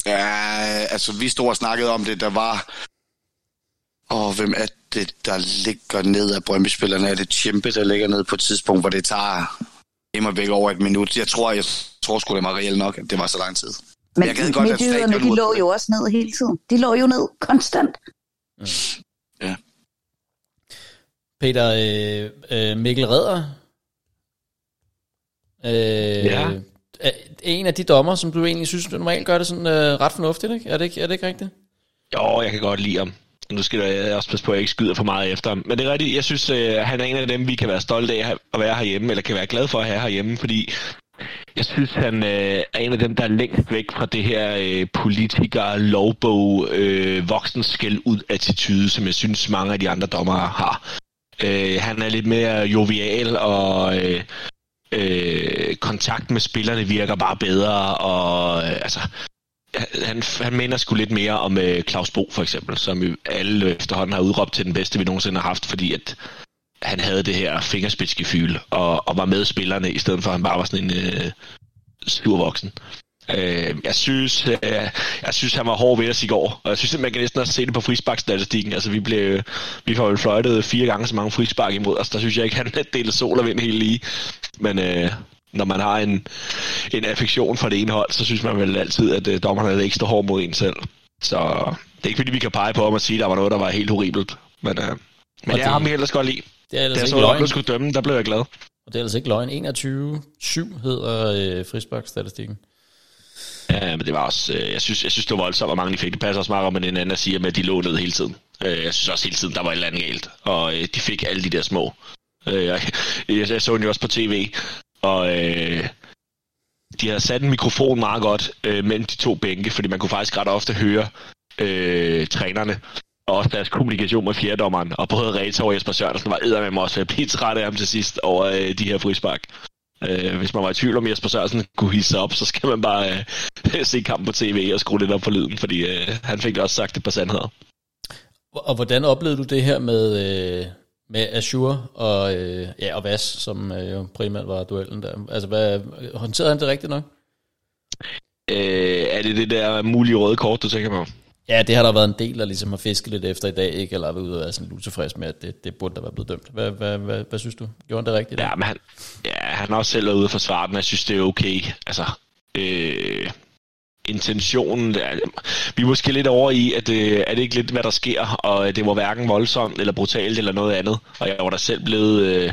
Ja, 0.07 0.87
altså, 0.91 1.13
vi 1.13 1.29
stod 1.29 1.49
og 1.49 1.57
snakkede 1.57 1.91
om 1.91 2.05
det, 2.05 2.21
der 2.21 2.31
var, 2.31 2.73
og 4.09 4.35
hvem 4.35 4.55
er 4.57 4.67
det, 4.95 5.15
der 5.25 5.39
ligger 5.39 6.03
ned 6.03 6.35
af 6.35 6.45
Brøndby-spillerne? 6.45 7.09
Er 7.09 7.15
det 7.15 7.29
Tjempe, 7.29 7.71
der 7.71 7.85
ligger 7.85 8.09
ned 8.09 8.25
på 8.25 8.35
et 8.35 8.41
tidspunkt, 8.41 8.83
hvor 8.83 8.91
det 8.91 9.05
tager 9.05 9.63
immer 10.15 10.31
væk 10.31 10.49
over 10.49 10.71
et 10.71 10.81
minut? 10.81 11.17
Jeg 11.17 11.29
tror, 11.29 11.53
jeg 11.53 11.65
tror 12.03 12.19
sgu, 12.19 12.35
det 12.37 12.45
var 12.45 12.57
reelt 12.57 12.79
nok, 12.79 12.99
at 12.99 13.05
det 13.11 13.19
var 13.19 13.27
så 13.27 13.39
lang 13.39 13.57
tid. 13.57 13.69
Men 14.17 14.29
jeg 14.29 14.37
gad 14.37 14.53
godt, 14.53 14.71
at 14.71 14.81
stadion 14.81 15.13
de 15.13 15.37
lå 15.37 15.55
jo 15.59 15.69
også 15.69 15.87
ned 15.93 16.11
hele 16.11 16.33
tiden. 16.33 16.59
De 16.71 16.77
lå 16.79 16.95
jo 16.95 17.07
ned 17.07 17.29
konstant. 17.41 17.97
Peter, 21.41 21.67
øh, 21.71 22.31
øh, 22.51 22.77
Mikkel 22.79 23.07
Redder, 23.07 23.43
øh, 25.65 26.25
Ja. 26.25 26.51
er 27.01 27.11
en 27.43 27.67
af 27.67 27.75
de 27.75 27.85
dommer, 27.85 28.15
som 28.15 28.33
du 28.33 28.45
egentlig 28.45 28.69
synes, 28.69 28.85
du 28.87 28.99
normalt 28.99 29.27
gør 29.27 29.39
det 29.39 29.47
sådan 29.47 29.67
øh, 29.67 30.01
ret 30.01 30.13
fornuftigt, 30.13 30.53
ikke? 30.53 30.69
Er 30.71 30.79
det 30.79 30.85
ikke, 30.85 31.01
er 31.01 31.07
det 31.07 31.15
ikke 31.15 31.27
rigtigt? 31.27 31.51
Jo, 32.15 32.41
jeg 32.41 32.51
kan 32.51 32.61
godt 32.61 32.81
lide 32.81 32.97
ham. 32.99 33.13
Nu 33.55 33.63
skal 33.63 33.79
jeg 33.79 34.17
også 34.17 34.31
passe 34.31 34.45
på, 34.45 34.53
at 34.53 34.57
jeg 34.57 34.61
ikke 34.61 34.71
skyder 34.71 34.95
for 34.95 35.05
meget 35.05 35.33
efter 35.33 35.51
ham. 35.51 35.63
Men 35.67 35.79
det 35.79 35.87
er 35.87 35.93
rigtigt, 35.93 36.15
jeg 36.15 36.25
synes, 36.25 36.51
øh, 36.51 36.75
han 36.77 37.01
er 37.01 37.05
en 37.05 37.17
af 37.17 37.27
dem, 37.27 37.49
vi 37.49 37.55
kan 37.55 37.69
være 37.69 37.81
stolte 37.81 38.25
af 38.25 38.35
at 38.55 38.61
være 38.61 38.75
herhjemme, 38.75 39.11
eller 39.11 39.23
kan 39.23 39.35
være 39.35 39.47
glad 39.47 39.69
for 39.69 39.79
at 39.79 39.87
have 39.87 40.01
herhjemme, 40.01 40.37
fordi 40.37 40.73
jeg 41.57 41.65
synes, 41.65 41.91
han 41.91 42.23
øh, 42.23 42.63
er 42.73 42.79
en 42.79 42.93
af 42.93 42.99
dem, 42.99 43.15
der 43.17 43.25
er 43.25 43.29
længst 43.29 43.73
væk 43.73 43.85
fra 43.93 44.07
det 44.07 44.25
her 44.25 44.57
øh, 44.61 44.87
politiker, 44.93 45.77
lovbog, 45.77 46.69
øh, 46.71 47.29
voksenskæld 47.29 48.01
ud 48.05 48.21
attitude, 48.29 48.91
som 48.91 49.07
jeg 49.07 49.15
synes, 49.15 49.49
mange 49.49 49.73
af 49.73 49.81
de 49.81 49.91
andre 49.91 50.07
dommere 50.07 50.47
har. 50.47 50.99
Øh, 51.45 51.77
han 51.81 52.03
er 52.03 52.09
lidt 52.09 52.27
mere 52.27 52.67
jovial, 52.67 53.37
og 53.37 53.99
øh, 53.99 54.25
øh, 54.93 55.77
kontakt 55.77 56.31
med 56.31 56.41
spillerne 56.41 56.85
virker 56.85 57.15
bare 57.15 57.37
bedre, 57.37 57.95
og 57.95 58.63
øh, 58.63 58.73
altså, 58.73 59.01
han, 60.05 60.23
han 60.41 60.55
mener 60.55 60.77
sgu 60.77 60.95
lidt 60.95 61.11
mere 61.11 61.39
om 61.39 61.59
øh, 61.59 61.83
Claus 61.83 62.11
Bo 62.11 62.29
for 62.31 62.43
eksempel, 62.43 62.79
som 62.79 63.03
jo 63.03 63.17
alle 63.25 63.67
øh, 63.67 63.73
efterhånden 63.73 64.13
har 64.13 64.21
udråbt 64.21 64.53
til 64.53 64.65
den 64.65 64.73
bedste, 64.73 64.99
vi 64.99 65.05
nogensinde 65.05 65.41
har 65.41 65.49
haft, 65.49 65.67
fordi 65.67 65.93
at 65.93 66.17
han 66.83 67.01
havde 67.01 67.23
det 67.23 67.35
her 67.35 67.61
fingerspidsgefyl 67.61 68.57
og, 68.71 69.09
og 69.09 69.17
var 69.17 69.25
med 69.25 69.45
spillerne, 69.45 69.91
i 69.91 69.99
stedet 69.99 70.23
for 70.23 70.31
at 70.31 70.35
han 70.35 70.43
bare 70.43 70.59
var 70.59 70.65
sådan 70.65 70.85
en 70.85 70.97
øh, 70.97 71.31
sur 72.07 72.37
voksen. 72.37 72.73
Øh, 73.31 73.75
jeg 73.85 73.95
synes, 73.95 74.47
øh, 74.47 74.89
jeg 75.23 75.35
synes, 75.35 75.55
han 75.55 75.67
var 75.67 75.75
hård 75.75 75.99
ved 75.99 76.11
os 76.11 76.23
i 76.23 76.27
går, 76.27 76.61
og 76.65 76.71
jeg 76.71 76.79
synes, 76.79 76.95
at 76.95 77.01
man 77.01 77.13
kan 77.13 77.21
næsten 77.21 77.41
også 77.41 77.53
se 77.53 77.67
det 77.67 77.75
på 77.75 77.81
frisparkstatistikken. 77.81 78.73
Altså, 78.73 78.91
vi 78.91 79.01
blev, 79.01 79.43
vi 79.85 79.95
får 79.95 80.09
vel 80.09 80.19
fløjtet 80.19 80.65
fire 80.65 80.87
gange 80.87 81.07
så 81.07 81.15
mange 81.15 81.31
frispark 81.31 81.75
imod 81.75 81.99
os. 81.99 82.09
Der 82.09 82.19
synes 82.19 82.37
jeg 82.37 82.45
ikke, 82.45 82.57
han 82.57 82.67
delte 82.93 83.13
sol 83.13 83.39
og 83.39 83.47
vind 83.47 83.61
helt 83.61 83.79
lige. 83.79 84.01
Men 84.59 84.79
øh, 84.79 85.11
når 85.55 85.65
man 85.65 85.81
har 85.81 85.99
en, 85.99 86.27
en 86.93 87.05
affektion 87.05 87.57
for 87.57 87.69
det 87.69 87.81
ene 87.81 87.93
hold, 87.93 88.11
så 88.13 88.25
synes 88.25 88.43
man 88.43 88.59
vel 88.61 88.77
altid, 88.77 89.15
at 89.15 89.27
øh, 89.29 89.43
dommerne 89.43 89.71
er 89.83 89.85
ekstra 89.85 90.07
hård 90.07 90.25
mod 90.25 90.43
en 90.43 90.53
selv. 90.55 90.77
Så 91.23 91.37
det 91.97 92.05
er 92.05 92.09
ikke 92.09 92.17
fordi, 92.19 92.33
vi 92.33 92.39
kan 92.39 92.51
pege 92.51 92.73
på 92.75 92.87
om 92.87 92.95
at 92.95 93.03
sige, 93.03 93.17
at 93.17 93.21
der 93.21 93.27
var 93.27 93.35
noget, 93.35 93.51
der 93.53 93.59
var 93.59 93.71
helt 93.71 93.91
horribelt. 93.91 94.37
Men, 94.63 94.79
øh, 94.79 94.89
men 94.89 94.97
Og 94.97 94.99
jeg 95.47 95.55
det- 95.55 95.65
har 95.65 95.73
ham 95.73 95.87
ellers 95.87 96.11
godt 96.11 96.27
lide. 96.27 96.41
Det 96.71 96.79
er 96.79 96.79
Da 96.79 96.85
ellers 96.85 96.97
jeg 96.99 97.05
ikke 97.05 97.11
så, 97.11 97.17
at 97.17 97.23
løgn. 97.23 97.41
du 97.41 97.47
skulle 97.47 97.65
dømme, 97.67 97.93
der 97.93 98.01
blev 98.01 98.15
jeg 98.15 98.25
glad. 98.25 98.39
Og 98.87 98.93
det 98.93 98.97
er 98.97 99.03
altså 99.03 99.17
ikke 99.19 99.29
løgn. 99.29 99.49
21-7 99.51 100.79
hedder 100.83 101.59
øh, 101.59 101.67
frisparkstatistikken. 101.71 102.59
Ja, 103.71 103.97
men 103.97 104.07
det 104.07 104.15
var 104.15 104.25
også, 104.25 104.53
øh, 104.53 104.73
jeg 104.73 104.81
synes, 104.83 105.05
jeg 105.05 105.13
synes, 105.13 105.27
det 105.27 105.37
var 105.37 105.43
voldsomt, 105.45 105.69
hvor 105.69 105.75
mange 105.75 105.93
de 105.93 105.99
fik. 105.99 106.13
Det 106.13 106.21
passer 106.21 106.39
også 106.39 106.53
meget 106.53 106.67
om, 106.67 106.73
men 106.73 106.85
en 106.85 106.97
anden 106.97 107.17
siger, 107.17 107.39
med, 107.39 107.47
at 107.49 107.57
de 107.57 107.63
lå 107.63 107.81
ned 107.81 107.97
hele 107.97 108.13
tiden. 108.13 108.37
Øh, 108.65 108.85
jeg 108.85 108.95
synes 108.95 109.09
også 109.09 109.25
hele 109.25 109.37
tiden, 109.37 109.55
der 109.55 109.63
var 109.63 109.71
et 109.71 109.75
eller 109.75 109.87
andet 109.87 110.03
galt. 110.05 110.29
Og 110.43 110.75
øh, 110.77 110.89
de 110.95 111.01
fik 111.01 111.25
alle 111.29 111.43
de 111.45 111.51
der 111.51 111.63
små. 111.63 111.93
Øh, 112.49 112.65
jeg, 112.65 112.81
jeg, 113.29 113.51
jeg 113.51 113.63
så 113.63 113.75
den 113.75 113.83
jo 113.83 113.89
også 113.89 114.01
på 114.01 114.09
tv, 114.09 114.49
og 115.11 115.21
øh, 115.37 115.89
de 117.01 117.09
havde 117.09 117.21
sat 117.21 117.43
en 117.43 117.51
mikrofon 117.51 118.01
meget 118.01 118.23
godt 118.23 118.51
øh, 118.65 118.85
mellem 118.85 119.05
de 119.05 119.17
to 119.17 119.35
bænke, 119.35 119.71
fordi 119.71 119.89
man 119.89 119.99
kunne 119.99 120.17
faktisk 120.17 120.37
ret 120.37 120.49
ofte 120.49 120.73
høre 120.73 121.09
øh, 121.61 122.27
trænerne 122.27 122.81
og 123.29 123.37
også 123.37 123.51
deres 123.53 123.69
kommunikation 123.69 124.25
med 124.25 124.35
fjerdommeren. 124.35 124.93
Og 124.99 125.09
både 125.09 125.33
Reta 125.33 125.63
og 125.63 125.75
Jesper 125.75 125.93
Sørensen 125.93 126.31
var 126.31 126.39
eddermame 126.43 126.81
også 126.81 126.97
ved 126.97 127.01
at 127.01 127.15
blive 127.15 127.27
træt 127.27 127.59
af 127.59 127.65
ham 127.65 127.75
til 127.75 127.87
sidst 127.87 128.21
over 128.23 128.45
øh, 128.45 128.79
de 128.79 128.85
her 128.85 128.99
frispark. 128.99 129.41
Øh, 130.09 130.37
hvis 130.37 130.55
man 130.55 130.63
var 130.63 130.71
i 130.71 130.75
tvivl 130.75 130.97
om 130.97 131.07
Jesper 131.07 131.29
Sørensen 131.29 131.65
kunne 131.77 131.93
hisse 131.93 132.11
sig 132.11 132.21
op, 132.21 132.33
så 132.33 132.45
skal 132.45 132.69
man 132.69 132.83
bare 132.83 133.11
øh, 133.11 133.85
se 133.93 134.03
kampen 134.03 134.27
på 134.27 134.33
tv 134.33 134.71
og 134.75 134.81
skrue 134.81 135.01
lidt 135.01 135.13
op 135.13 135.23
for 135.23 135.31
lyden, 135.31 135.59
fordi 135.59 135.87
øh, 135.87 136.09
han 136.23 136.39
fik 136.39 136.59
også 136.59 136.77
sagt 136.77 136.97
et 136.97 137.03
par 137.03 137.11
sandheder. 137.11 137.53
Og 138.53 138.75
hvordan 138.75 139.05
oplevede 139.05 139.37
du 139.37 139.43
det 139.43 139.63
her 139.63 139.79
med, 139.79 140.03
øh, 140.61 140.67
med 141.11 141.29
Azure 141.33 141.87
og, 141.95 142.37
øh, 142.37 142.69
ja, 142.79 142.97
og 142.97 143.05
Vas, 143.05 143.21
som 143.21 143.73
øh, 143.73 143.93
jo 143.93 144.07
primært 144.15 144.47
var 144.47 144.65
duellen 144.65 145.03
der? 145.03 145.27
Altså, 145.31 145.49
hvad, 145.49 145.81
håndterede 146.15 146.51
han 146.51 146.61
det 146.61 146.69
rigtigt 146.69 146.91
nok? 146.91 147.03
Øh, 148.51 149.07
er 149.11 149.23
det 149.23 149.37
det 149.37 149.51
der 149.51 149.83
mulige 149.83 150.17
røde 150.17 150.37
kort, 150.37 150.63
du 150.63 150.69
tænker 150.69 150.91
på? 150.91 151.07
Ja, 151.49 151.63
det 151.63 151.77
har 151.77 151.83
der 151.83 151.93
været 151.93 152.09
en 152.09 152.15
del, 152.19 152.39
der 152.39 152.45
ligesom 152.45 152.71
har 152.71 152.77
fisket 152.77 153.13
lidt 153.13 153.25
efter 153.25 153.49
i 153.49 153.51
dag, 153.51 153.73
ikke? 153.73 153.95
Eller 153.95 154.07
har 154.07 154.13
været 154.13 154.25
ude 154.25 154.37
og 154.37 154.41
være 154.41 154.53
sådan 154.53 154.73
utilfreds 154.73 155.17
med, 155.17 155.29
at 155.29 155.43
det, 155.43 155.65
det 155.65 155.75
burde 155.75 155.95
der 155.95 156.01
være 156.01 156.13
blevet 156.13 156.29
dømt. 156.29 156.49
Hvad, 156.53 156.71
hvad, 156.71 156.99
hvad, 156.99 157.25
hvad 157.29 157.39
synes 157.39 157.55
du? 157.55 157.69
Gjorde 157.89 157.99
han 157.99 158.07
det 158.07 158.19
rigtigt? 158.19 158.41
Ja, 158.41 158.55
men 158.55 158.63
han, 158.63 158.77
ja, 159.25 159.31
han 159.35 159.69
har 159.69 159.77
også 159.77 159.93
selv 159.93 160.07
været 160.07 160.17
ude 160.17 160.29
for 160.29 160.39
svare 160.39 160.67
den, 160.67 160.75
jeg 160.75 160.85
synes, 160.85 161.05
det 161.05 161.17
er 161.17 161.23
okay. 161.23 161.61
Altså, 161.87 162.05
øh, 162.55 163.31
intentionen, 164.09 164.95
vi 165.77 165.83
er 165.83 165.87
måske 165.87 166.13
lidt 166.13 166.27
over 166.27 166.51
i, 166.51 166.73
at 166.73 166.89
øh, 166.89 167.25
er 167.27 167.35
det 167.35 167.43
ikke 167.43 167.55
lidt, 167.55 167.71
hvad 167.71 167.83
der 167.83 167.91
sker, 167.91 168.27
og 168.27 168.77
det 168.77 168.87
var 168.87 168.95
hverken 168.95 169.29
voldsomt 169.29 169.81
eller 169.81 169.93
brutalt 169.93 170.39
eller 170.39 170.53
noget 170.53 170.75
andet. 170.75 170.99
Og 171.21 171.29
jeg 171.29 171.37
var 171.41 171.51
da 171.51 171.57
selv 171.57 171.85
blevet 171.85 172.27
øh, 172.27 172.53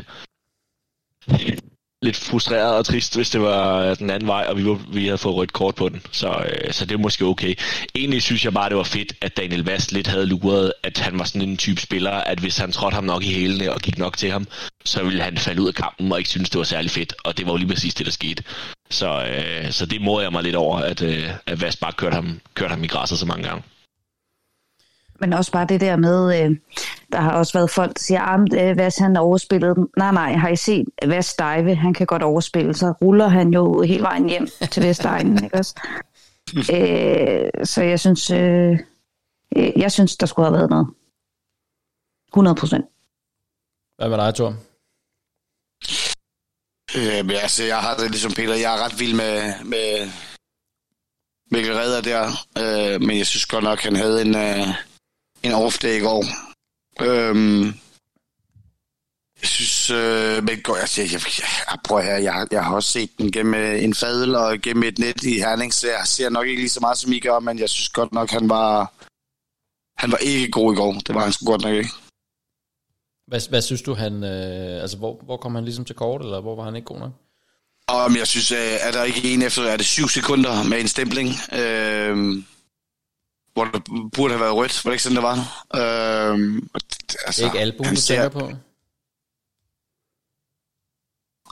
lidt 2.03 2.15
frustreret 2.15 2.77
og 2.77 2.85
trist, 2.85 3.15
hvis 3.15 3.29
det 3.29 3.41
var 3.41 3.95
den 3.95 4.09
anden 4.09 4.27
vej, 4.27 4.45
og 4.49 4.57
vi, 4.57 4.65
var, 4.65 4.79
vi 4.93 5.05
havde 5.05 5.17
fået 5.17 5.35
rødt 5.35 5.53
kort 5.53 5.75
på 5.75 5.89
den. 5.89 6.01
Så, 6.11 6.29
øh, 6.29 6.73
så 6.73 6.85
det 6.85 6.93
er 6.93 6.99
måske 6.99 7.25
okay. 7.25 7.55
Egentlig 7.95 8.21
synes 8.21 8.45
jeg 8.45 8.53
bare, 8.53 8.69
det 8.69 8.77
var 8.77 8.83
fedt, 8.83 9.13
at 9.21 9.37
Daniel 9.37 9.65
Vast 9.65 9.91
lidt 9.91 10.07
havde 10.07 10.25
luret, 10.25 10.73
at 10.83 10.97
han 10.97 11.19
var 11.19 11.25
sådan 11.25 11.49
en 11.49 11.57
type 11.57 11.81
spiller, 11.81 12.11
at 12.11 12.39
hvis 12.39 12.57
han 12.57 12.71
trådte 12.71 12.95
ham 12.95 13.03
nok 13.03 13.23
i 13.23 13.33
hælene 13.33 13.73
og 13.73 13.79
gik 13.81 13.97
nok 13.97 14.17
til 14.17 14.31
ham, 14.31 14.47
så 14.85 15.03
ville 15.03 15.23
han 15.23 15.37
falde 15.37 15.61
ud 15.61 15.67
af 15.67 15.73
kampen 15.73 16.11
og 16.11 16.17
ikke 16.17 16.29
synes, 16.29 16.49
det 16.49 16.57
var 16.57 16.63
særlig 16.63 16.91
fedt. 16.91 17.13
Og 17.23 17.37
det 17.37 17.45
var 17.45 17.51
jo 17.51 17.57
lige 17.57 17.69
præcis 17.69 17.93
det, 17.93 18.05
der 18.05 18.11
skete. 18.11 18.43
Så, 18.91 19.25
øh, 19.25 19.71
så 19.71 19.85
det 19.85 20.01
må 20.01 20.21
jeg 20.21 20.31
mig 20.31 20.43
lidt 20.43 20.55
over, 20.55 20.77
at, 20.77 21.01
øh, 21.01 21.29
at 21.45 21.61
Vast 21.61 21.79
bare 21.79 21.91
kørte 21.91 22.13
ham, 22.15 22.39
kørte 22.53 22.71
ham 22.71 22.83
i 22.83 22.87
græsset 22.87 23.19
så 23.19 23.25
mange 23.25 23.43
gange. 23.43 23.63
Men 25.19 25.33
også 25.33 25.51
bare 25.51 25.65
det 25.65 25.81
der 25.81 25.95
med, 25.95 26.43
øh, 26.43 26.57
der 27.11 27.21
har 27.21 27.31
også 27.31 27.53
været 27.53 27.69
folk, 27.69 27.93
der 27.93 28.01
siger, 28.01 28.21
at 28.59 28.77
Vas 28.77 28.97
han 28.97 29.17
overspillede 29.17 29.75
dem. 29.75 29.89
Nej, 29.97 30.11
nej, 30.11 30.33
har 30.33 30.49
I 30.49 30.55
set 30.55 30.85
Vas 31.05 31.35
dive? 31.35 31.75
Han 31.75 31.93
kan 31.93 32.07
godt 32.07 32.23
overspille, 32.23 32.73
så 32.73 32.93
ruller 33.01 33.27
han 33.27 33.53
jo 33.53 33.81
hele 33.81 34.03
vejen 34.03 34.29
hjem 34.29 34.47
til 34.71 34.83
Vestegnen, 34.83 35.37
ikke 35.43 35.57
også? 35.57 35.75
øh, 36.55 37.65
så 37.65 37.83
jeg 37.83 37.99
synes, 37.99 38.31
øh, 38.31 38.79
øh, 39.55 39.71
jeg 39.77 39.91
synes, 39.91 40.17
der 40.17 40.25
skulle 40.25 40.45
have 40.45 40.57
været 40.57 40.69
noget. 40.69 40.87
100 42.33 42.55
procent. 42.55 42.85
Hvad 43.97 44.09
med 44.09 44.17
dig, 44.17 44.35
Thor? 44.35 44.55
Øh, 46.95 47.25
men 47.25 47.35
altså, 47.35 47.63
jeg 47.63 47.79
har 47.81 47.97
det 47.97 48.11
ligesom 48.11 48.31
Peter. 48.31 48.53
Jeg 48.55 48.73
er 48.77 48.85
ret 48.85 48.99
vild 48.99 49.13
med, 49.13 49.53
med 49.65 50.11
Mikkel 51.51 51.73
Redder 51.75 52.01
der. 52.01 52.31
Øh, 52.57 53.01
men 53.01 53.17
jeg 53.17 53.27
synes 53.27 53.45
godt 53.45 53.63
nok, 53.63 53.79
han 53.79 53.95
havde 53.95 54.21
en, 54.21 54.35
øh, 54.35 54.67
en 55.43 55.51
off-day 55.51 55.87
i 55.87 55.99
går. 55.99 56.25
Øh, 57.01 57.65
jeg 59.41 59.49
synes, 59.49 59.89
øh, 59.89 60.43
men 60.43 60.61
går, 60.61 60.75
altså, 60.75 61.01
jeg, 61.01 61.11
jeg, 61.13 61.21
jeg, 61.39 61.47
ah, 61.67 61.77
prøv 61.83 62.01
her, 62.01 62.17
jeg, 62.17 62.33
har- 62.33 62.47
jeg 62.51 62.65
har 62.65 62.75
også 62.75 62.91
set 62.91 63.17
den 63.17 63.31
gennem 63.31 63.53
øh, 63.53 63.83
en 63.83 63.95
fadel 63.95 64.35
og 64.35 64.59
gennem 64.61 64.83
et 64.83 64.99
net 64.99 65.23
i 65.23 65.33
Herning, 65.39 65.73
så 65.73 65.87
jeg 65.87 66.07
ser 66.07 66.29
nok 66.29 66.47
ikke 66.47 66.61
lige 66.61 66.69
så 66.69 66.79
meget, 66.79 66.97
som 66.97 67.11
I 67.13 67.19
gør, 67.19 67.39
men 67.39 67.59
jeg 67.59 67.69
synes 67.69 67.89
godt 67.89 68.13
nok, 68.13 68.29
han 68.31 68.49
var, 68.49 68.93
han 70.01 70.11
var 70.11 70.17
ikke 70.17 70.51
god 70.51 70.73
i 70.73 70.75
går. 70.75 70.93
Det 70.93 71.15
var 71.15 71.23
han 71.23 71.33
sgu 71.33 71.45
godt 71.45 71.61
nok 71.61 71.73
ikke. 71.75 71.89
Hvad, 73.31 73.49
hvad 73.49 73.61
synes 73.61 73.81
du, 73.81 73.93
han... 73.93 74.23
Øh, 74.23 74.81
altså, 74.81 74.97
hvor, 74.97 75.21
hvor 75.25 75.37
kom 75.37 75.55
han 75.55 75.63
ligesom 75.65 75.85
til 75.85 75.95
kort, 75.95 76.21
eller 76.21 76.41
hvor 76.41 76.55
var 76.55 76.63
han 76.63 76.75
ikke 76.75 76.85
god 76.85 76.99
nok? 76.99 77.11
Om 77.87 78.15
jeg 78.15 78.27
synes, 78.27 78.51
øh, 78.51 78.57
er 78.87 78.91
der 78.91 79.03
ikke 79.03 79.33
en 79.33 79.41
efter, 79.41 79.63
er 79.63 79.77
det 79.77 79.85
syv 79.85 80.07
sekunder 80.09 80.63
med 80.63 80.79
en 80.79 80.87
stempling, 80.87 81.29
øh, 81.53 82.43
hvor 83.53 83.65
der 83.65 83.79
burde 84.15 84.33
have 84.33 84.41
været 84.41 84.55
rødt, 84.55 84.85
var 84.85 84.91
det 84.91 84.95
ikke 84.95 85.03
sådan, 85.03 85.15
det 85.15 85.23
var? 85.23 85.37
Øh, 85.75 86.61
og 86.73 86.81
det- 86.81 87.11
Det 87.11 87.17
altså, 87.25 87.41
er 87.41 87.45
ikke 87.47 87.59
albuen, 87.59 87.95
du 87.95 88.01
ser- 88.01 88.15
tænker 88.15 88.39
på? 88.39 88.45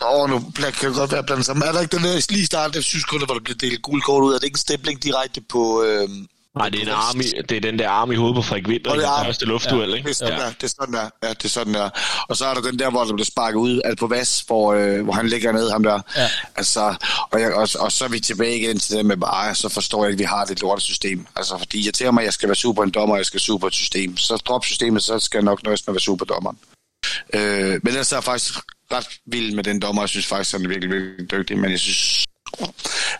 Åh, 0.05 0.21
oh, 0.21 0.29
nu 0.29 0.39
kan 0.55 0.65
det 0.89 0.95
godt 0.95 1.11
være 1.11 1.23
blandt 1.23 1.45
sammen. 1.45 1.67
Er 1.67 1.71
der 1.71 1.81
ikke 1.81 1.95
den 1.97 2.03
der 2.05 2.25
lige 2.33 2.45
starten 2.45 2.77
af 2.77 2.83
syv 2.83 2.99
sekunder, 2.99 3.25
hvor 3.25 3.35
der 3.35 3.41
bliver 3.41 3.57
delt 3.57 3.81
gul 3.81 4.01
kort 4.01 4.23
ud? 4.23 4.33
Er 4.33 4.37
det 4.37 4.43
ikke 4.43 4.53
en 4.55 4.67
stempling 4.67 5.03
direkte 5.03 5.41
på... 5.41 5.83
Øh, 5.83 6.09
Nej, 6.57 6.69
det 6.69 6.79
er, 6.79 6.83
en 6.83 6.89
arm 6.89 7.21
i, 7.21 7.23
det 7.49 7.57
er 7.57 7.61
den 7.61 7.79
der 7.79 7.89
arm 7.89 8.11
i 8.11 8.15
hovedet 8.15 8.35
på 8.35 8.41
Frederik 8.41 8.67
Winter, 8.67 8.95
det 8.95 9.03
er 9.03 9.23
første 9.23 9.45
luftduel, 9.45 9.93
ikke? 9.95 10.03
Det 10.03 10.09
er 10.09 10.15
sådan 10.15 10.33
ja. 10.33 10.45
der, 10.45 10.51
det 10.51 10.63
er 10.63 10.67
sådan 10.67 10.93
der. 10.93 11.09
Ja, 11.23 11.29
det 11.29 11.45
er 11.45 11.49
sådan 11.49 11.73
der. 11.73 11.89
Og 12.29 12.37
så 12.37 12.45
er 12.45 12.53
der 12.53 12.61
den 12.61 12.79
der, 12.79 12.89
hvor 12.89 13.03
der 13.03 13.13
bliver 13.13 13.25
sparket 13.25 13.57
ud, 13.59 13.81
altså 13.85 13.99
på 13.99 14.07
Vas, 14.07 14.43
hvor, 14.47 14.73
øh, 14.73 15.03
hvor 15.03 15.13
han 15.13 15.27
ligger 15.27 15.51
ned, 15.51 15.69
ham 15.71 15.83
der. 15.83 16.01
Ja. 16.15 16.29
Altså, 16.55 16.95
og, 17.31 17.41
jeg, 17.41 17.53
og, 17.53 17.67
og, 17.79 17.91
så 17.91 18.05
er 18.05 18.09
vi 18.09 18.19
tilbage 18.19 18.59
igen 18.59 18.79
til 18.79 18.97
det 18.97 19.05
med 19.05 19.17
bare, 19.17 19.55
så 19.55 19.69
forstår 19.69 20.03
jeg 20.03 20.11
ikke, 20.11 20.15
at 20.15 20.19
vi 20.19 20.37
har 20.37 20.45
det 20.45 20.61
lortesystem. 20.61 21.25
Altså, 21.35 21.57
fordi 21.57 21.85
jeg 21.85 21.93
tænker 21.93 22.11
mig, 22.11 22.21
at 22.21 22.25
jeg 22.25 22.33
skal 22.33 22.49
være 22.49 22.55
super 22.55 22.83
en 22.83 22.91
dommer, 22.91 23.15
og 23.15 23.17
jeg 23.17 23.25
skal 23.25 23.39
super 23.39 23.67
et 23.67 23.73
system. 23.73 24.17
Så 24.17 24.35
drop 24.35 24.65
systemet, 24.65 25.03
så 25.03 25.19
skal 25.19 25.37
jeg 25.37 25.45
nok 25.45 25.63
nøjes 25.63 25.87
med 25.87 25.91
at 25.91 25.95
være 25.95 26.01
super 26.01 26.25
dommeren. 26.25 26.57
Øh, 27.33 27.79
men 27.83 27.87
ellers 27.87 28.11
er 28.11 28.15
jeg 28.15 28.23
faktisk 28.23 28.53
ret 28.91 29.07
vild 29.25 29.55
med 29.55 29.63
den 29.63 29.79
dommer. 29.79 30.01
Jeg 30.01 30.09
synes 30.09 30.25
faktisk, 30.25 30.51
han 30.51 30.65
er 30.65 30.69
virkelig, 30.69 30.89
virkelig 30.89 31.31
dygtig, 31.31 31.57
men 31.57 31.71
jeg 31.71 31.79
synes, 31.79 32.25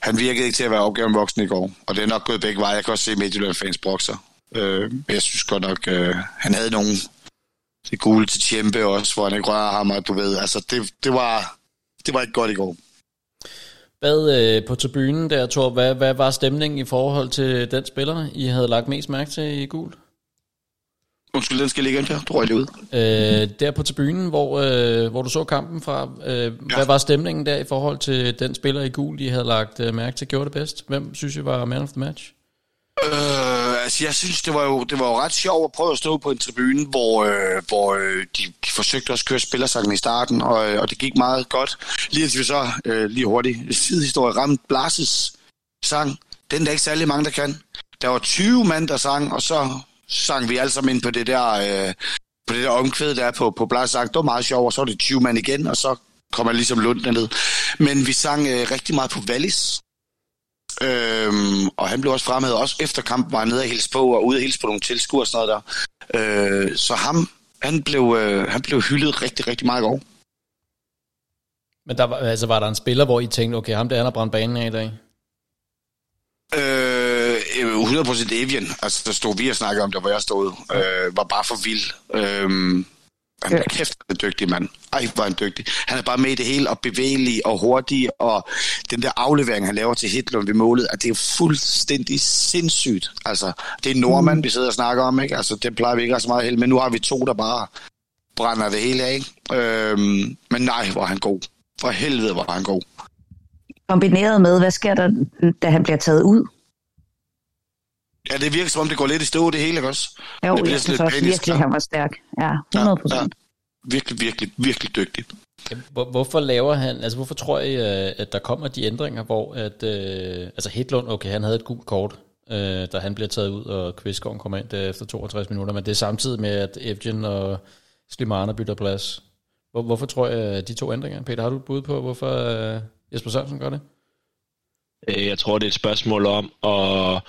han 0.02 0.18
virkede 0.18 0.46
ikke 0.46 0.56
til 0.56 0.64
at 0.64 0.72
være 0.72 0.82
opgaven 0.82 1.14
voksen 1.14 1.42
i 1.42 1.48
går. 1.48 1.72
Og 1.88 1.96
det 1.96 2.04
er 2.04 2.08
nok 2.08 2.26
gået 2.26 2.42
begge 2.42 2.62
veje. 2.62 2.76
Jeg 2.76 2.86
kan 2.86 2.92
også 2.92 3.04
se 3.04 3.16
Midtjylland 3.16 3.54
fans 3.54 3.78
brokser. 3.78 4.24
Øh, 4.56 4.92
jeg 5.10 5.22
synes 5.22 5.44
godt 5.44 5.64
nok, 5.64 5.88
øh, 5.88 6.16
han 6.16 6.54
havde 6.54 6.72
nogle, 6.72 6.90
det 7.92 8.00
gule 8.00 8.26
til 8.26 8.42
Tjempe 8.42 8.86
også, 8.86 9.14
hvor 9.14 9.30
han 9.30 9.38
ikke 9.38 9.50
rører 9.50 9.72
ham, 9.72 9.92
og 9.92 10.08
du 10.08 10.14
ved, 10.14 10.38
altså 10.38 10.66
det, 10.70 10.94
det, 11.04 11.14
var, 11.14 11.58
det 12.06 12.14
var 12.14 12.22
ikke 12.22 12.34
godt 12.34 12.52
i 12.52 12.54
går. 12.54 12.76
Hvad 14.00 14.56
øh, 14.58 14.66
på 14.66 14.76
tribunen 14.76 15.30
der, 15.30 15.48
Thor, 15.48 15.70
hvad, 15.70 15.96
hvad 15.96 16.14
var 16.14 16.32
stemningen 16.32 16.80
i 16.80 16.86
forhold 16.86 17.30
til 17.30 17.72
den 17.72 17.86
spiller, 17.86 18.28
I 18.34 18.46
havde 18.46 18.68
lagt 18.68 18.88
mest 18.88 19.10
mærke 19.10 19.32
til 19.32 19.44
i 19.44 19.66
gul? 19.66 19.94
Undskyld, 21.34 21.60
den 21.60 21.70
skal 21.70 21.84
ligge 21.84 22.00
ind 22.00 22.08
her. 22.08 22.20
Du 22.22 22.34
røg 22.34 22.48
lige 22.48 22.58
ud. 22.58 22.66
Øh, 22.94 23.50
der 23.60 23.72
på 23.72 23.84
tribunen, 23.84 24.30
hvor, 24.30 24.60
øh, 24.60 25.12
hvor 25.12 25.22
du 25.22 25.30
så 25.30 25.44
kampen 25.44 25.82
fra, 25.82 26.10
øh, 26.26 26.44
ja. 26.44 26.50
hvad 26.76 26.86
var 26.86 26.98
stemningen 26.98 27.46
der 27.46 27.58
i 27.58 27.64
forhold 27.64 27.98
til 27.98 28.40
den 28.40 28.56
spiller 28.56 28.82
i 28.82 28.90
gul, 28.90 29.18
de 29.20 29.30
havde 29.30 29.44
lagt 29.44 29.80
øh, 29.80 29.94
mærke 29.94 30.18
til, 30.18 30.28
gjorde 30.28 30.46
det 30.46 30.54
bedst? 30.54 30.84
Hvem 30.88 31.16
synes 31.16 31.36
I 31.36 31.46
var 31.46 31.66
man 31.66 31.82
of 31.82 31.90
the 31.90 32.00
match? 32.00 32.34
Øh, 33.04 33.84
altså, 33.84 34.04
jeg 34.04 34.16
synes, 34.16 34.42
det 34.42 34.54
var, 34.54 34.64
jo, 34.64 34.84
det 34.84 35.00
var 35.00 35.08
jo 35.08 35.20
ret 35.20 35.34
sjovt 35.34 35.66
at 35.66 35.72
prøve 35.72 35.92
at 35.92 35.98
stå 35.98 36.18
på 36.18 36.32
en 36.32 36.38
tribune, 36.38 36.86
hvor, 36.86 37.24
øh, 37.24 37.62
hvor 37.68 37.94
øh, 37.94 38.26
de, 38.38 38.44
de 38.66 38.72
forsøgte 38.76 39.12
også 39.12 39.22
at 39.22 39.30
køre 39.30 39.40
spillersangen 39.40 39.94
i 39.94 39.98
starten, 39.98 40.42
og, 40.42 40.72
øh, 40.72 40.82
og 40.82 40.90
det 40.90 40.98
gik 40.98 41.18
meget 41.18 41.50
godt. 41.50 41.78
Lige 42.12 42.26
at 42.26 42.38
vi 42.38 42.44
så, 42.44 42.68
øh, 42.86 43.10
lige 43.10 43.26
hurtigt, 43.26 43.76
sidehistorie, 43.76 44.36
ramte 44.36 44.64
Blases 44.70 45.34
sang. 45.84 46.18
Den 46.52 46.66
der 46.66 46.72
ikke 46.72 46.84
særlig 46.84 47.08
mange, 47.08 47.26
der 47.26 47.32
kan. 47.32 47.60
Der 48.02 48.08
var 48.08 48.20
20 48.20 48.66
mand, 48.66 48.88
der 48.88 48.98
sang, 48.98 49.34
og 49.34 49.42
så 49.42 49.80
sang 50.10 50.50
vi 50.50 50.58
alle 50.58 50.72
sammen 50.72 50.96
ind 50.96 51.04
på 51.04 51.12
det 51.12 51.28
der, 51.28 51.52
øh, 51.52 51.94
på 52.48 52.54
det 52.54 52.64
der 52.64 52.70
omkvæd, 52.70 53.16
der 53.16 53.32
på, 53.32 53.52
på 53.52 53.66
Blases 53.66 53.92
sang. 53.92 54.08
Det 54.08 54.16
var 54.16 54.22
meget 54.22 54.46
sjovt, 54.46 54.66
og 54.66 54.74
så 54.74 54.82
var 54.82 54.86
det 54.86 55.00
20 55.00 55.22
mand 55.22 55.38
igen, 55.38 55.68
og 55.68 55.78
så 55.78 55.96
kom 56.34 56.48
jeg 56.48 56.56
ligesom 56.56 56.80
lundt 56.80 57.14
ned. 57.14 57.28
Men 57.80 58.08
vi 58.08 58.14
sang 58.14 58.48
øh, 58.48 58.72
rigtig 58.72 58.96
meget 58.96 59.12
på 59.12 59.20
Wallis, 59.30 59.82
Øhm, 60.82 61.68
og 61.78 61.90
han 61.90 62.02
blev 62.02 62.14
også 62.14 62.26
fremhævet, 62.26 62.58
også 62.58 62.76
efter 62.80 63.02
kampen 63.02 63.32
var 63.32 63.40
han 63.40 63.48
nede 63.48 63.62
og 63.62 63.68
hilse 63.68 63.90
på, 63.90 64.14
og 64.16 64.26
ude 64.26 64.38
og 64.38 64.42
hilse 64.42 64.60
på 64.60 64.68
nogle 64.68 64.80
tilskuere 64.80 65.24
og 65.24 65.28
sådan 65.28 65.48
noget 65.48 65.64
der. 66.14 66.62
Øh, 66.62 66.76
så 66.76 66.94
ham, 66.96 67.30
han 67.62 67.84
blev, 67.84 68.16
øh, 68.20 68.48
han 68.48 68.62
blev 68.62 68.82
hyldet 68.82 69.22
rigtig, 69.22 69.48
rigtig 69.48 69.66
meget 69.66 69.82
i 69.82 69.86
går. 69.86 70.00
Men 71.86 71.98
der 71.98 72.04
var, 72.04 72.18
altså, 72.18 72.48
var 72.48 72.60
der 72.60 72.68
en 72.68 72.76
spiller, 72.76 73.06
hvor 73.06 73.20
I 73.20 73.28
tænkte, 73.28 73.58
okay, 73.58 73.76
ham 73.76 73.90
der 73.90 73.96
han 73.96 74.06
har 74.06 74.12
brændt 74.12 74.32
banen 74.32 74.58
af 74.58 74.68
i 74.68 74.70
dag? 74.70 74.92
Øh, 76.56 76.99
100% 77.64 78.34
Avian. 78.34 78.68
Altså, 78.82 79.04
der 79.06 79.12
stod 79.12 79.38
vi 79.38 79.50
og 79.50 79.56
snakkede 79.56 79.84
om 79.84 79.92
det, 79.92 80.02
hvor 80.02 80.10
jeg 80.10 80.22
stod. 80.22 80.54
Øh, 80.74 81.18
var 81.18 81.24
bare 81.24 81.44
for 81.44 81.56
vild. 81.64 81.86
Øh, 82.14 82.86
han 83.44 83.58
er 83.58 83.64
kæft, 83.70 83.98
en 84.10 84.18
dygtig 84.22 84.50
mand. 84.50 84.70
Ej, 84.94 85.08
hvor 85.16 85.24
han 85.24 85.36
dygtig. 85.40 85.66
Han 85.88 85.98
er 85.98 86.02
bare 86.02 86.18
med 86.18 86.32
i 86.32 86.36
det 86.36 86.46
hele, 86.46 86.70
og 86.70 86.80
bevægelig 86.80 87.46
og 87.46 87.60
hurtig, 87.60 88.10
og 88.20 88.48
den 88.92 89.02
der 89.02 89.12
aflevering, 89.18 89.66
han 89.66 89.76
laver 89.76 89.94
til 89.94 90.10
Hitlund 90.10 90.46
ved 90.46 90.54
målet, 90.54 90.88
at 90.94 91.04
det 91.04 91.10
er 91.10 91.36
fuldstændig 91.38 92.22
sindssygt. 92.22 93.12
Altså, 93.26 93.52
det 93.84 93.92
er 93.92 93.96
nordmand, 93.96 94.38
mm. 94.38 94.44
vi 94.44 94.50
sidder 94.50 94.68
og 94.68 94.74
snakker 94.74 95.04
om, 95.04 95.20
ikke? 95.20 95.38
Altså, 95.38 95.56
det 95.56 95.76
plejer 95.76 95.96
vi 95.96 96.02
ikke 96.02 96.20
så 96.20 96.28
meget 96.28 96.44
held, 96.44 96.58
men 96.58 96.70
nu 96.70 96.80
har 96.80 96.90
vi 96.90 97.00
to, 97.00 97.20
der 97.20 97.34
bare 97.34 97.68
brænder 98.36 98.70
det 98.70 98.80
hele 98.80 99.04
af, 99.04 99.22
øhm, 99.54 100.38
men 100.52 100.62
nej, 100.62 100.90
hvor 100.90 101.06
han 101.06 101.18
god. 101.18 101.40
For 101.82 101.90
helvede, 101.90 102.34
hvor 102.34 102.52
han 102.52 102.64
god. 102.64 102.82
Kombineret 103.90 104.42
med, 104.42 104.60
hvad 104.60 104.72
sker 104.72 104.96
der, 104.96 105.26
da 105.62 105.70
han 105.70 105.84
bliver 105.84 105.98
taget 105.98 106.24
ud? 106.24 106.48
Ja, 108.32 108.38
det 108.38 108.54
virker 108.54 108.70
som 108.70 108.82
om, 108.82 108.88
det 108.88 108.98
går 108.98 109.08
lidt 109.08 109.22
i 109.22 109.26
stå, 109.26 109.50
det 109.50 109.60
hele, 109.60 109.76
ikke 109.76 109.88
også? 109.88 110.20
Jo, 110.48 110.56
det 110.56 110.72
jeg 110.72 110.82
synes 110.82 111.00
også 111.00 111.22
virkelig, 111.22 111.56
han 111.56 111.72
var 111.72 111.80
stærk. 111.80 112.12
Ja, 112.42 112.52
100 112.76 112.98
procent. 113.02 113.14
Ja, 113.14 113.22
ja. 113.22 113.28
Virkelig, 113.84 114.22
virkelig, 114.22 114.52
virkelig 114.58 114.96
dygtig. 114.96 115.26
Hvorfor 115.92 116.40
laver 116.40 116.74
han, 116.74 116.98
altså 117.04 117.18
hvorfor 117.18 117.36
tror 117.36 117.60
I, 117.60 117.76
øh, 117.76 118.14
at 118.18 118.32
der 118.32 118.40
kommer 118.40 118.68
de 118.68 118.86
ændringer, 118.86 119.24
hvor 119.24 119.54
at, 119.54 119.84
øh, 119.84 120.48
altså 120.48 120.70
Hitlund, 120.70 121.10
okay, 121.10 121.30
han 121.30 121.44
havde 121.44 121.56
et 121.56 121.64
gult 121.64 121.86
kort, 121.86 122.20
øh, 122.52 122.88
da 122.92 123.00
han 123.00 123.16
bliver 123.16 123.28
taget 123.28 123.50
ud, 123.50 123.66
og 123.66 123.96
Kvistgaard 123.96 124.38
kommer 124.38 124.58
ind 124.58 124.74
efter 124.74 125.06
62 125.06 125.50
minutter, 125.50 125.74
men 125.74 125.84
det 125.84 125.92
er 125.92 125.96
samtidig 125.96 126.42
med, 126.42 126.50
at 126.50 126.78
Evgen 126.82 127.26
og 127.26 127.58
Slimana 128.12 128.52
bytter 128.52 128.74
plads. 128.74 129.24
Hvor, 129.72 129.82
hvorfor 129.82 130.06
tror 130.06 130.28
jeg, 130.28 130.68
de 130.68 130.74
to 130.74 130.94
ændringer? 130.94 131.22
Peter, 131.22 131.44
har 131.44 131.50
du 131.50 131.56
et 131.56 131.64
bud 131.64 131.82
på, 131.82 132.02
hvorfor 132.02 132.34
øh, 132.34 132.82
Jesper 133.14 133.30
Sørensen 133.30 133.60
gør 133.60 133.70
det? 133.70 133.80
Øh, 135.08 135.26
jeg 135.26 135.40
tror, 135.40 135.60
det 135.60 135.66
er 135.66 135.70
et 135.70 135.74
spørgsmål 135.74 136.26
om 136.26 136.52
at 136.64 137.22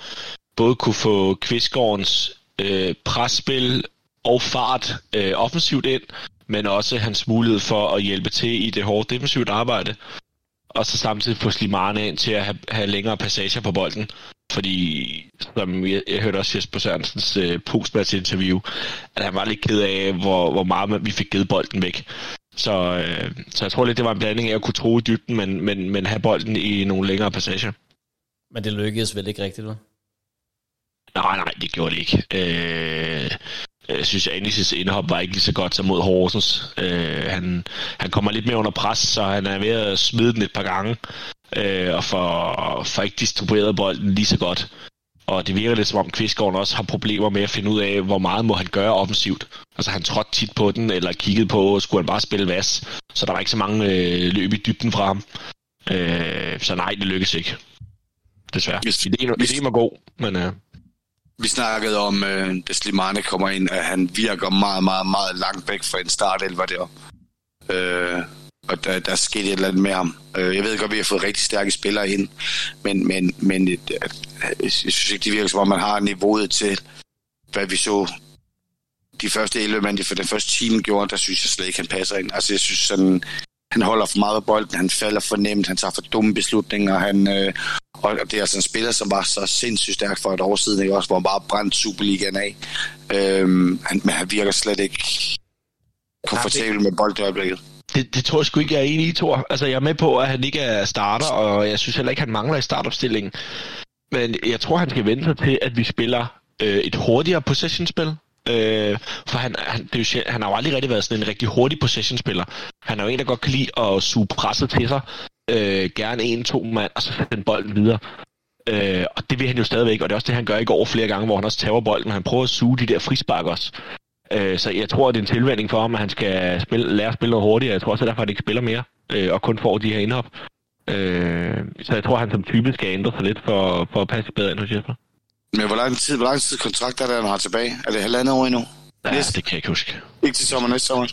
både 0.61 0.75
kunne 0.75 0.93
få 1.09 1.33
Kvistgårdens 1.33 2.31
øh, 2.61 2.93
presspil 3.05 3.83
og 4.23 4.41
fart 4.41 4.95
øh, 5.15 5.33
offensivt 5.35 5.85
ind, 5.85 6.01
men 6.47 6.65
også 6.65 6.97
hans 6.97 7.27
mulighed 7.27 7.59
for 7.59 7.87
at 7.95 8.03
hjælpe 8.03 8.29
til 8.29 8.65
i 8.67 8.69
det 8.69 8.83
hårde 8.83 9.13
defensivt 9.13 9.49
arbejde. 9.49 9.95
Og 10.69 10.85
så 10.85 10.97
samtidig 10.97 11.37
få 11.37 11.51
Slimane 11.51 12.07
ind 12.07 12.17
til 12.17 12.31
at 12.31 12.45
have, 12.45 12.57
have 12.69 12.87
længere 12.87 13.17
passager 13.17 13.61
på 13.61 13.71
bolden. 13.71 14.09
Fordi, 14.51 14.75
som 15.57 15.87
jeg, 15.87 16.01
jeg 16.07 16.21
hørte 16.21 16.37
også 16.37 16.57
Jesper 16.57 16.79
Sørensens 16.79 17.37
øh, 17.37 17.59
postmatch-interview, 17.65 18.59
at 19.15 19.23
han 19.23 19.35
var 19.35 19.45
lidt 19.45 19.61
ked 19.61 19.81
af, 19.81 20.13
hvor, 20.13 20.51
hvor 20.51 20.63
meget 20.63 21.05
vi 21.05 21.11
fik 21.11 21.29
givet 21.31 21.47
bolden 21.47 21.81
væk. 21.81 22.05
Så, 22.55 22.73
øh, 23.07 23.31
så 23.49 23.65
jeg 23.65 23.71
tror 23.71 23.85
lidt, 23.85 23.97
det 23.97 24.05
var 24.05 24.11
en 24.11 24.19
blanding 24.19 24.49
af 24.49 24.55
at 24.55 24.61
kunne 24.61 24.73
tro 24.73 24.97
i 24.97 25.01
dybden, 25.01 25.35
men, 25.35 25.61
men, 25.61 25.89
men 25.89 26.05
have 26.05 26.19
bolden 26.19 26.55
i 26.55 26.83
nogle 26.83 27.07
længere 27.07 27.31
passager. 27.31 27.71
Men 28.53 28.63
det 28.63 28.73
lykkedes 28.73 29.15
vel 29.15 29.27
ikke 29.27 29.43
rigtigt, 29.43 29.67
hva'? 29.67 29.90
Nej, 31.15 31.37
nej, 31.37 31.53
det 31.61 31.71
gjorde 31.71 31.95
det 31.95 31.99
ikke. 31.99 32.23
Øh, 32.33 33.31
jeg 33.89 34.05
synes, 34.05 34.27
at 34.27 34.33
Anisis 34.33 34.71
indhop 34.71 35.09
var 35.09 35.19
ikke 35.19 35.33
lige 35.33 35.41
så 35.41 35.53
godt 35.53 35.75
som 35.75 35.85
mod 35.85 36.01
Horsens. 36.01 36.73
Øh, 36.77 37.25
han, 37.29 37.65
han 37.99 38.09
kommer 38.09 38.31
lidt 38.31 38.45
mere 38.45 38.57
under 38.57 38.71
pres, 38.71 38.99
så 38.99 39.23
han 39.23 39.45
er 39.45 39.59
ved 39.59 39.69
at 39.69 39.99
smide 39.99 40.33
den 40.33 40.41
et 40.41 40.53
par 40.53 40.63
gange, 40.63 40.95
øh, 41.55 41.95
og 41.95 42.03
får, 42.03 42.83
får 42.83 43.03
ikke 43.03 43.15
distribueret 43.19 43.75
bolden 43.75 44.15
lige 44.15 44.25
så 44.25 44.37
godt. 44.37 44.71
Og 45.27 45.47
det 45.47 45.55
virker 45.55 45.75
lidt 45.75 45.87
som 45.87 45.99
om 45.99 46.11
Kvistgaard 46.11 46.55
også 46.55 46.75
har 46.75 46.83
problemer 46.83 47.29
med 47.29 47.41
at 47.41 47.49
finde 47.49 47.69
ud 47.69 47.81
af, 47.81 48.01
hvor 48.01 48.17
meget 48.17 48.45
må 48.45 48.53
han 48.53 48.65
gøre 48.65 48.93
offensivt. 48.93 49.47
Altså 49.77 49.91
han 49.91 50.03
trådte 50.03 50.31
tit 50.31 50.55
på 50.55 50.71
den, 50.71 50.89
eller 50.89 51.13
kiggede 51.13 51.47
på, 51.47 51.79
skulle 51.79 52.01
han 52.01 52.07
bare 52.07 52.21
spille 52.21 52.47
vas. 52.47 52.83
Så 53.13 53.25
der 53.25 53.31
var 53.31 53.39
ikke 53.39 53.51
så 53.51 53.57
mange 53.57 53.85
øh, 53.85 54.33
løb 54.33 54.53
i 54.53 54.57
dybden 54.57 54.91
fra 54.91 55.05
ham. 55.05 55.23
Øh, 55.91 56.59
så 56.59 56.75
nej, 56.75 56.89
det 56.89 57.07
lykkedes 57.07 57.33
ikke. 57.33 57.55
Desværre. 58.53 58.79
Hvis, 58.83 59.05
ideen, 59.05 59.33
hvis, 59.37 59.51
ideen 59.51 59.63
var 59.63 59.71
god, 59.71 59.91
men... 60.17 60.35
Øh, 60.35 60.51
vi 61.43 61.47
snakkede 61.47 61.99
om, 61.99 62.23
øh, 62.23 62.55
da 62.67 62.73
Slimane 62.73 63.21
kommer 63.21 63.49
ind, 63.49 63.69
at 63.71 63.85
han 63.85 64.09
virker 64.15 64.49
meget, 64.49 64.83
meget, 64.83 65.07
meget 65.07 65.35
langt 65.35 65.69
væk 65.69 65.83
fra 65.83 65.99
en 65.99 66.09
startelver 66.09 66.65
der. 66.65 66.89
Øh, 67.69 68.23
og 68.67 68.83
der, 68.83 68.99
der 68.99 69.15
skete 69.15 69.45
et 69.45 69.51
eller 69.51 69.67
andet 69.67 69.81
med 69.81 69.93
ham. 69.93 70.15
Øh, 70.37 70.55
jeg 70.55 70.63
ved 70.63 70.77
godt, 70.77 70.89
at 70.89 70.91
vi 70.91 70.97
har 70.97 71.03
fået 71.03 71.23
rigtig 71.23 71.43
stærke 71.43 71.71
spillere 71.71 72.09
ind, 72.09 72.29
men, 72.83 73.07
men, 73.07 73.35
men 73.39 73.67
øh, 73.67 73.77
jeg 74.63 74.71
synes 74.71 75.11
ikke, 75.11 75.23
det 75.23 75.33
virker 75.33 75.47
som 75.47 75.59
om, 75.59 75.67
man 75.67 75.79
har 75.79 75.99
niveauet 75.99 76.51
til, 76.51 76.79
hvad 77.51 77.65
vi 77.65 77.75
så 77.75 78.11
de 79.21 79.29
første 79.29 79.61
11 79.61 79.81
mand 79.81 80.03
for 80.03 80.15
den 80.15 80.27
første 80.27 80.51
time 80.51 80.81
gjorde, 80.81 81.09
der 81.09 81.17
synes 81.17 81.45
jeg 81.45 81.49
slet 81.49 81.67
ikke, 81.67 81.79
han 81.79 81.87
passer 81.87 82.17
ind. 82.17 82.31
Altså, 82.33 82.53
jeg 82.53 82.59
synes 82.59 82.79
sådan, 82.79 83.23
han 83.71 83.81
holder 83.81 84.05
for 84.05 84.19
meget 84.19 84.35
af 84.35 84.45
bolden, 84.45 84.77
han 84.77 84.89
falder 84.89 85.19
for 85.19 85.35
nemt, 85.35 85.67
han 85.67 85.77
tager 85.77 85.91
for 85.91 86.01
dumme 86.01 86.33
beslutninger, 86.33 86.99
han, 86.99 87.27
øh, 87.27 87.53
og 87.93 88.17
det 88.23 88.33
er 88.33 88.41
altså 88.41 88.57
en 88.57 88.61
spiller, 88.61 88.91
som 88.91 89.11
var 89.11 89.23
så 89.23 89.45
sindssygt 89.45 89.93
stærk 89.93 90.19
for 90.19 90.33
et 90.33 90.41
år 90.41 90.55
siden, 90.55 90.81
ikke? 90.81 90.95
Også, 90.95 91.09
hvor 91.09 91.15
han 91.15 91.23
bare 91.23 91.41
brændte 91.49 91.77
Superligaen 91.77 92.35
af. 92.35 92.55
Øhm, 93.13 93.79
han, 93.85 94.01
men 94.03 94.13
han 94.13 94.31
virker 94.31 94.51
slet 94.51 94.79
ikke 94.79 95.03
komfortabel 96.27 96.81
med 96.81 96.91
bolden 96.91 97.17
i 97.19 97.23
øjeblikket. 97.23 97.59
Det, 97.95 98.15
det 98.15 98.25
tror 98.25 98.39
jeg 98.39 98.45
sgu 98.45 98.59
ikke, 98.59 98.73
jeg 98.73 98.81
er 98.81 98.85
enig 98.85 99.07
i, 99.07 99.11
Thor. 99.11 99.45
Altså, 99.49 99.65
jeg 99.65 99.75
er 99.75 99.79
med 99.79 99.95
på, 99.95 100.17
at 100.17 100.27
han 100.27 100.43
ikke 100.43 100.59
er 100.59 100.85
starter, 100.85 101.25
og 101.25 101.69
jeg 101.69 101.79
synes 101.79 101.95
heller 101.95 102.09
ikke, 102.09 102.21
han 102.21 102.31
mangler 102.31 102.57
i 102.57 102.61
startopstillingen. 102.61 103.31
Men 104.11 104.35
jeg 104.45 104.61
tror, 104.61 104.77
han 104.77 104.89
skal 104.89 105.05
vente 105.05 105.23
sig 105.23 105.37
til, 105.37 105.59
at 105.61 105.77
vi 105.77 105.83
spiller 105.83 106.25
øh, 106.61 106.77
et 106.77 106.95
hurtigere 106.95 107.41
possession-spil. 107.41 108.15
Øh, 108.49 108.97
for 109.27 109.37
han, 109.37 109.55
han, 109.59 109.89
det 109.93 110.15
er 110.15 110.21
jo, 110.25 110.31
han 110.31 110.41
har 110.41 110.49
jo 110.49 110.55
aldrig 110.55 110.73
rigtig 110.73 110.89
været 110.89 111.03
sådan 111.03 111.23
en 111.23 111.27
rigtig 111.27 111.47
hurtig 111.47 111.79
possession-spiller. 111.79 112.43
Han 112.83 112.99
er 112.99 113.03
jo 113.03 113.09
en, 113.09 113.19
der 113.19 113.25
godt 113.25 113.41
kan 113.41 113.51
lide 113.51 113.67
at 113.77 114.03
suge 114.03 114.27
presset 114.27 114.69
til 114.69 114.87
sig. 114.87 115.01
Øh, 115.49 115.89
gerne 115.95 116.23
en-to 116.23 116.63
mand, 116.63 116.91
og 116.95 117.01
så 117.01 117.25
den 117.31 117.43
bolden 117.43 117.75
videre. 117.75 117.99
Øh, 118.69 119.05
og 119.15 119.29
det 119.29 119.39
vil 119.39 119.47
han 119.47 119.57
jo 119.57 119.63
stadigvæk, 119.63 120.01
og 120.01 120.09
det 120.09 120.13
er 120.13 120.17
også 120.17 120.27
det, 120.27 120.35
han 120.35 120.45
gør 120.45 120.57
i 120.57 120.65
går 120.65 120.85
flere 120.85 121.07
gange, 121.07 121.25
hvor 121.25 121.35
han 121.35 121.45
også 121.45 121.57
tager 121.57 121.81
bolden, 121.81 122.11
han 122.11 122.23
prøver 122.23 122.43
at 122.43 122.49
suge 122.49 122.77
de 122.77 122.85
der 122.85 122.99
frispark 122.99 123.45
også. 123.45 123.71
Øh, 124.33 124.57
så 124.57 124.71
jeg 124.71 124.89
tror, 124.89 125.09
at 125.09 125.15
det 125.15 125.19
er 125.19 125.23
en 125.23 125.33
tilvænding 125.35 125.69
for 125.69 125.81
ham, 125.81 125.95
at 125.95 125.99
han 125.99 126.09
skal 126.09 126.61
spille, 126.61 126.95
lære 126.95 127.07
at 127.07 127.13
spille 127.13 127.31
noget 127.31 127.43
hurtigere. 127.43 127.73
Jeg 127.73 127.81
tror 127.81 127.91
også, 127.91 128.05
at 128.05 128.07
derfor, 128.07 128.21
at 128.21 128.25
han 128.25 128.29
ikke 128.29 128.43
spiller 128.45 128.61
mere, 128.61 128.83
øh, 129.13 129.33
og 129.33 129.41
kun 129.41 129.57
får 129.57 129.77
de 129.77 129.93
her 129.93 129.99
indhop. 129.99 130.25
Øh, 130.89 131.57
så 131.81 131.93
jeg 131.93 132.03
tror, 132.03 132.13
at 132.13 132.19
han 132.19 132.31
som 132.31 132.43
type 132.43 132.73
skal 132.73 132.87
ændre 132.87 133.11
sig 133.11 133.21
lidt 133.21 133.39
for, 133.45 133.87
for 133.93 134.01
at 134.01 134.07
passe 134.07 134.31
bedre 134.31 134.51
ind 134.51 134.59
hos 134.59 134.71
Jesper. 134.71 134.93
Men 135.57 135.67
hvor 135.67 135.75
lang 135.75 135.97
tid, 135.97 136.17
hvor 136.17 136.25
lang 136.25 136.41
tid 136.41 136.57
kontrakt 136.57 137.01
er 137.01 137.07
der, 137.07 137.15
han 137.15 137.25
har 137.25 137.37
tilbage? 137.37 137.77
Er 137.87 137.91
det 137.91 138.01
halvandet 138.01 138.33
år 138.33 138.45
endnu? 138.45 138.65
Ja, 139.05 139.11
næste? 139.11 139.33
det 139.33 139.43
kan 139.43 139.51
jeg 139.51 139.57
ikke 139.57 139.67
huske. 139.67 140.01
Ikke 140.23 140.35
til 140.37 140.47
sommer, 140.47 140.69
næste 140.69 140.87
sommer. 140.87 141.07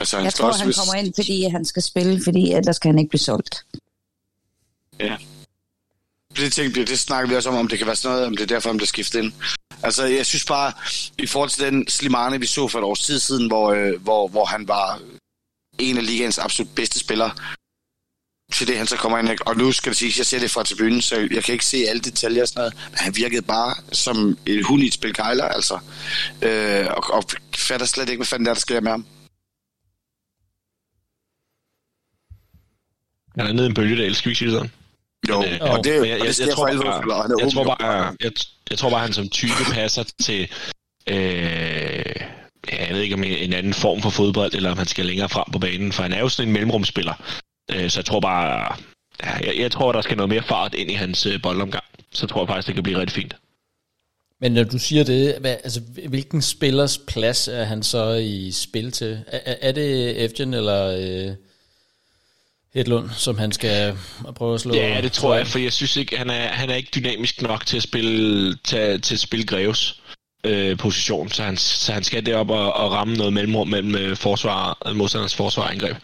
Altså, 0.00 0.16
han 0.16 0.24
jeg 0.24 0.34
tror, 0.34 0.52
han 0.52 0.66
hvis... 0.66 0.76
kommer 0.76 0.94
ind, 0.94 1.12
fordi 1.14 1.48
han 1.48 1.64
skal 1.64 1.82
spille, 1.82 2.20
fordi 2.24 2.52
ellers 2.52 2.78
kan 2.78 2.90
han 2.90 2.98
ikke 2.98 3.08
blive 3.08 3.20
solgt. 3.20 3.64
Ja. 5.00 5.16
Det, 6.36 6.52
tænkte, 6.52 6.84
det 6.84 6.98
snakker 6.98 7.28
vi 7.28 7.36
også 7.36 7.48
om, 7.48 7.54
om 7.54 7.68
det 7.68 7.78
kan 7.78 7.86
være 7.86 7.96
sådan 7.96 8.14
noget, 8.14 8.26
om 8.26 8.36
det 8.36 8.42
er 8.42 8.46
derfor, 8.54 8.68
han 8.68 8.76
bliver 8.76 8.86
skiftet 8.86 9.22
ind. 9.22 9.32
Altså, 9.82 10.04
jeg 10.04 10.26
synes 10.26 10.44
bare, 10.44 10.72
i 11.18 11.26
forhold 11.26 11.50
til 11.50 11.64
den 11.64 11.88
Slimane, 11.88 12.40
vi 12.40 12.46
så 12.46 12.68
for 12.68 12.78
et 12.78 12.84
års 12.84 13.00
tid 13.00 13.18
siden, 13.18 13.46
hvor, 13.46 13.72
øh, 13.72 14.02
hvor, 14.02 14.28
hvor 14.28 14.44
han 14.44 14.68
var 14.68 15.00
en 15.78 15.98
af 15.98 16.06
ligaens 16.06 16.38
absolut 16.38 16.74
bedste 16.74 16.98
spillere, 16.98 17.30
til 18.52 18.66
det, 18.66 18.78
han 18.78 18.86
så 18.86 18.96
kommer 18.96 19.18
ind. 19.18 19.38
Og 19.46 19.56
nu 19.56 19.72
skal 19.72 19.90
det 19.90 19.98
sige, 19.98 20.12
jeg 20.18 20.26
ser 20.26 20.38
det 20.38 20.50
fra 20.50 20.62
tribunen, 20.62 21.02
så 21.02 21.28
jeg 21.30 21.44
kan 21.44 21.52
ikke 21.52 21.64
se 21.64 21.76
alle 21.88 22.02
detaljer 22.02 22.42
og 22.42 22.48
sådan 22.48 22.60
noget. 22.60 22.74
Men 22.90 22.98
han 22.98 23.16
virkede 23.16 23.42
bare 23.42 23.74
som 23.92 24.38
et 24.46 24.64
hund 24.66 24.82
i 24.82 24.86
et 24.86 24.94
spil 24.94 25.14
kejler, 25.14 25.44
altså. 25.44 25.78
Øh, 26.42 26.86
og, 26.90 27.14
og 27.14 27.24
fatter 27.56 27.86
slet 27.86 28.08
ikke, 28.08 28.18
hvad 28.18 28.26
fanden 28.26 28.46
der, 28.46 28.50
er, 28.50 28.54
der 28.54 28.60
sker 28.60 28.80
med 28.80 28.90
ham. 28.90 29.06
Han 33.38 33.46
er 33.46 33.52
nede 33.52 33.66
i 33.66 33.68
en 33.68 33.74
bølgedal, 33.74 34.14
skal 34.14 34.28
vi 34.28 34.30
ikke 34.30 34.38
sige 34.38 34.50
sådan? 34.50 34.70
Jo, 35.28 35.40
Men, 35.40 35.52
øh, 35.52 35.58
og 35.60 35.84
det, 35.84 36.00
men 36.00 36.10
jeg, 36.10 36.20
og 36.20 36.26
jeg, 36.26 36.26
det 36.26 36.34
sker 36.34 36.46
jeg, 36.46 36.54
for 36.56 36.66
alle 36.66 36.82
bare, 36.82 36.92
fodboldspillere, 36.92 37.18
og 37.18 37.22
han 37.22 37.32
er 37.32 37.36
jeg, 37.44 37.52
tror 37.52 37.64
bare, 37.64 38.16
jeg, 38.20 38.32
jeg 38.70 38.78
tror 38.78 38.90
bare, 38.90 39.00
han 39.00 39.12
som 39.12 39.28
type 39.28 39.64
passer 39.72 40.04
til, 40.22 40.48
øh, 41.08 42.14
jeg 42.72 42.88
ved 42.90 43.00
ikke 43.00 43.14
om 43.14 43.24
en, 43.24 43.32
en 43.32 43.52
anden 43.52 43.74
form 43.74 44.02
for 44.02 44.10
fodbold, 44.10 44.54
eller 44.54 44.70
om 44.70 44.78
han 44.78 44.86
skal 44.86 45.06
længere 45.06 45.28
frem 45.28 45.44
på 45.52 45.58
banen, 45.58 45.92
for 45.92 46.02
han 46.02 46.12
er 46.12 46.20
jo 46.20 46.28
sådan 46.28 46.48
en 46.48 46.52
mellemrumspiller. 46.52 47.14
Øh, 47.70 47.90
så 47.90 47.98
jeg 48.00 48.04
tror 48.04 48.20
bare, 48.20 48.76
jeg, 49.22 49.54
jeg 49.58 49.72
tror, 49.72 49.92
der 49.92 50.00
skal 50.00 50.16
noget 50.16 50.28
mere 50.28 50.42
fart 50.42 50.74
ind 50.74 50.90
i 50.90 50.94
hans 50.94 51.26
øh, 51.26 51.42
boldomgang. 51.42 51.84
Så 52.12 52.26
tror 52.26 52.40
jeg 52.42 52.48
faktisk, 52.48 52.66
det 52.66 52.74
kan 52.74 52.82
blive 52.84 52.98
rigtig 53.00 53.14
fint. 53.14 53.34
Men 54.40 54.52
når 54.52 54.64
du 54.64 54.78
siger 54.78 55.04
det, 55.04 55.36
hvad, 55.40 55.56
altså, 55.64 55.80
hvilken 56.08 56.42
spillers 56.42 56.98
plads 56.98 57.48
er 57.48 57.64
han 57.64 57.82
så 57.82 58.12
i 58.12 58.50
spil 58.52 58.92
til? 58.92 59.20
Er, 59.26 59.54
er- 59.60 59.72
det 59.72 60.24
Evgen 60.24 60.54
eller 60.54 60.86
øh, 60.86 61.34
Hedlund, 62.74 63.10
som 63.16 63.38
han 63.38 63.52
skal 63.52 63.98
prøve 64.34 64.54
at 64.54 64.60
slå? 64.60 64.74
Ja, 64.74 65.00
det 65.02 65.12
tror 65.12 65.34
jeg, 65.34 65.46
for 65.46 65.58
jeg 65.58 65.72
synes 65.72 65.96
ikke, 65.96 66.16
han 66.18 66.30
er, 66.30 66.48
han 66.48 66.70
er 66.70 66.74
ikke 66.74 66.90
dynamisk 66.94 67.42
nok 67.42 67.66
til 67.66 67.76
at 67.76 67.82
spille, 67.82 68.56
til, 68.64 69.00
til 69.00 69.14
at 69.14 69.20
spille 69.20 69.46
Greves 69.46 70.00
øh, 70.44 70.76
position, 70.78 71.28
så 71.28 71.42
han, 71.42 71.56
så 71.56 71.92
han 71.92 72.04
skal 72.04 72.26
derop 72.26 72.50
og, 72.50 72.72
og 72.72 72.92
ramme 72.92 73.16
noget 73.16 73.32
mellemrum 73.32 73.68
mellem 73.68 73.94
øh, 73.94 74.16
forsvar, 74.16 74.92
modstanders 74.94 75.34
forsvar 75.34 75.62
og 75.62 75.72
angreb. 75.72 75.96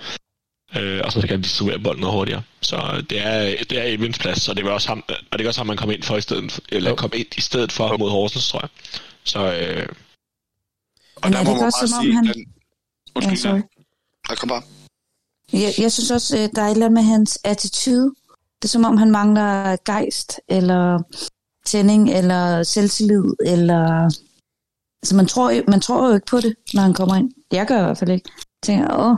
Øh, 0.79 1.01
og 1.05 1.13
så 1.13 1.21
skal 1.21 1.31
han 1.31 1.43
distribuere 1.43 1.79
bolden 1.79 2.01
noget 2.01 2.15
hurtigere. 2.17 2.43
Så 2.61 3.05
det 3.11 3.27
er, 3.27 3.65
det 3.71 3.79
er 3.79 3.85
Evans 3.85 4.19
plads, 4.19 4.49
og 4.49 4.57
det 4.57 4.65
var 4.65 4.71
også 4.71 4.89
ham, 4.89 5.05
og 5.33 5.39
det 5.39 5.45
er 5.45 5.49
også 5.49 5.61
ham, 5.61 5.67
man 5.67 5.77
kom 5.77 5.91
ind 5.91 6.03
for 6.03 6.17
i 6.17 6.21
stedet, 6.21 6.61
eller 6.69 6.91
Jo. 6.91 6.97
kom 6.97 7.11
ind 7.15 7.27
i 7.37 7.41
stedet 7.41 7.73
for 7.73 7.97
mod 7.97 8.11
Horsens, 8.11 8.49
tror 8.49 8.61
jeg. 8.61 8.69
Så 9.25 9.39
øh, 9.39 9.87
Og 11.17 11.23
Men 11.25 11.33
der 11.33 11.39
er 11.39 11.45
må 11.45 11.51
det 11.51 11.61
man 11.61 11.71
bare 11.77 11.87
som 11.89 11.99
om 11.99 12.03
sige, 12.05 12.15
han- 12.15 12.25
den... 12.27 12.45
Undskyld, 13.15 13.37
Ja, 13.37 13.41
sorry. 13.43 13.61
ja, 14.31 14.35
kom 14.35 14.49
bare. 14.49 14.63
Jeg, 15.53 15.73
jeg 15.79 15.93
synes 15.93 16.11
også, 16.11 16.37
øh, 16.39 16.49
der 16.55 16.63
er 16.63 16.67
et 16.67 16.71
eller 16.73 16.87
andet 16.87 16.93
med 16.93 17.03
hans 17.03 17.39
attitude. 17.45 18.15
Det 18.63 18.65
er 18.65 18.69
som 18.69 18.85
om, 18.85 18.97
han 18.97 19.11
mangler 19.11 19.77
gejst, 19.85 20.41
eller 20.49 21.03
tænding, 21.67 22.11
eller 22.11 22.63
selvtillid, 22.63 23.25
eller... 23.47 24.11
Altså, 25.03 25.17
man 25.17 25.27
tror, 25.27 25.51
jo- 25.51 25.65
man 25.69 25.81
tror 25.81 26.09
jo 26.09 26.15
ikke 26.15 26.27
på 26.27 26.41
det, 26.41 26.55
når 26.75 26.83
han 26.83 26.95
kommer 26.95 27.15
ind. 27.17 27.33
Jeg 27.53 27.67
gør 27.67 27.81
i 27.81 27.85
hvert 27.85 27.99
fald 27.99 28.11
ikke. 28.11 28.31
Jeg 28.37 28.43
tænker, 28.63 28.97
åh, 28.99 29.17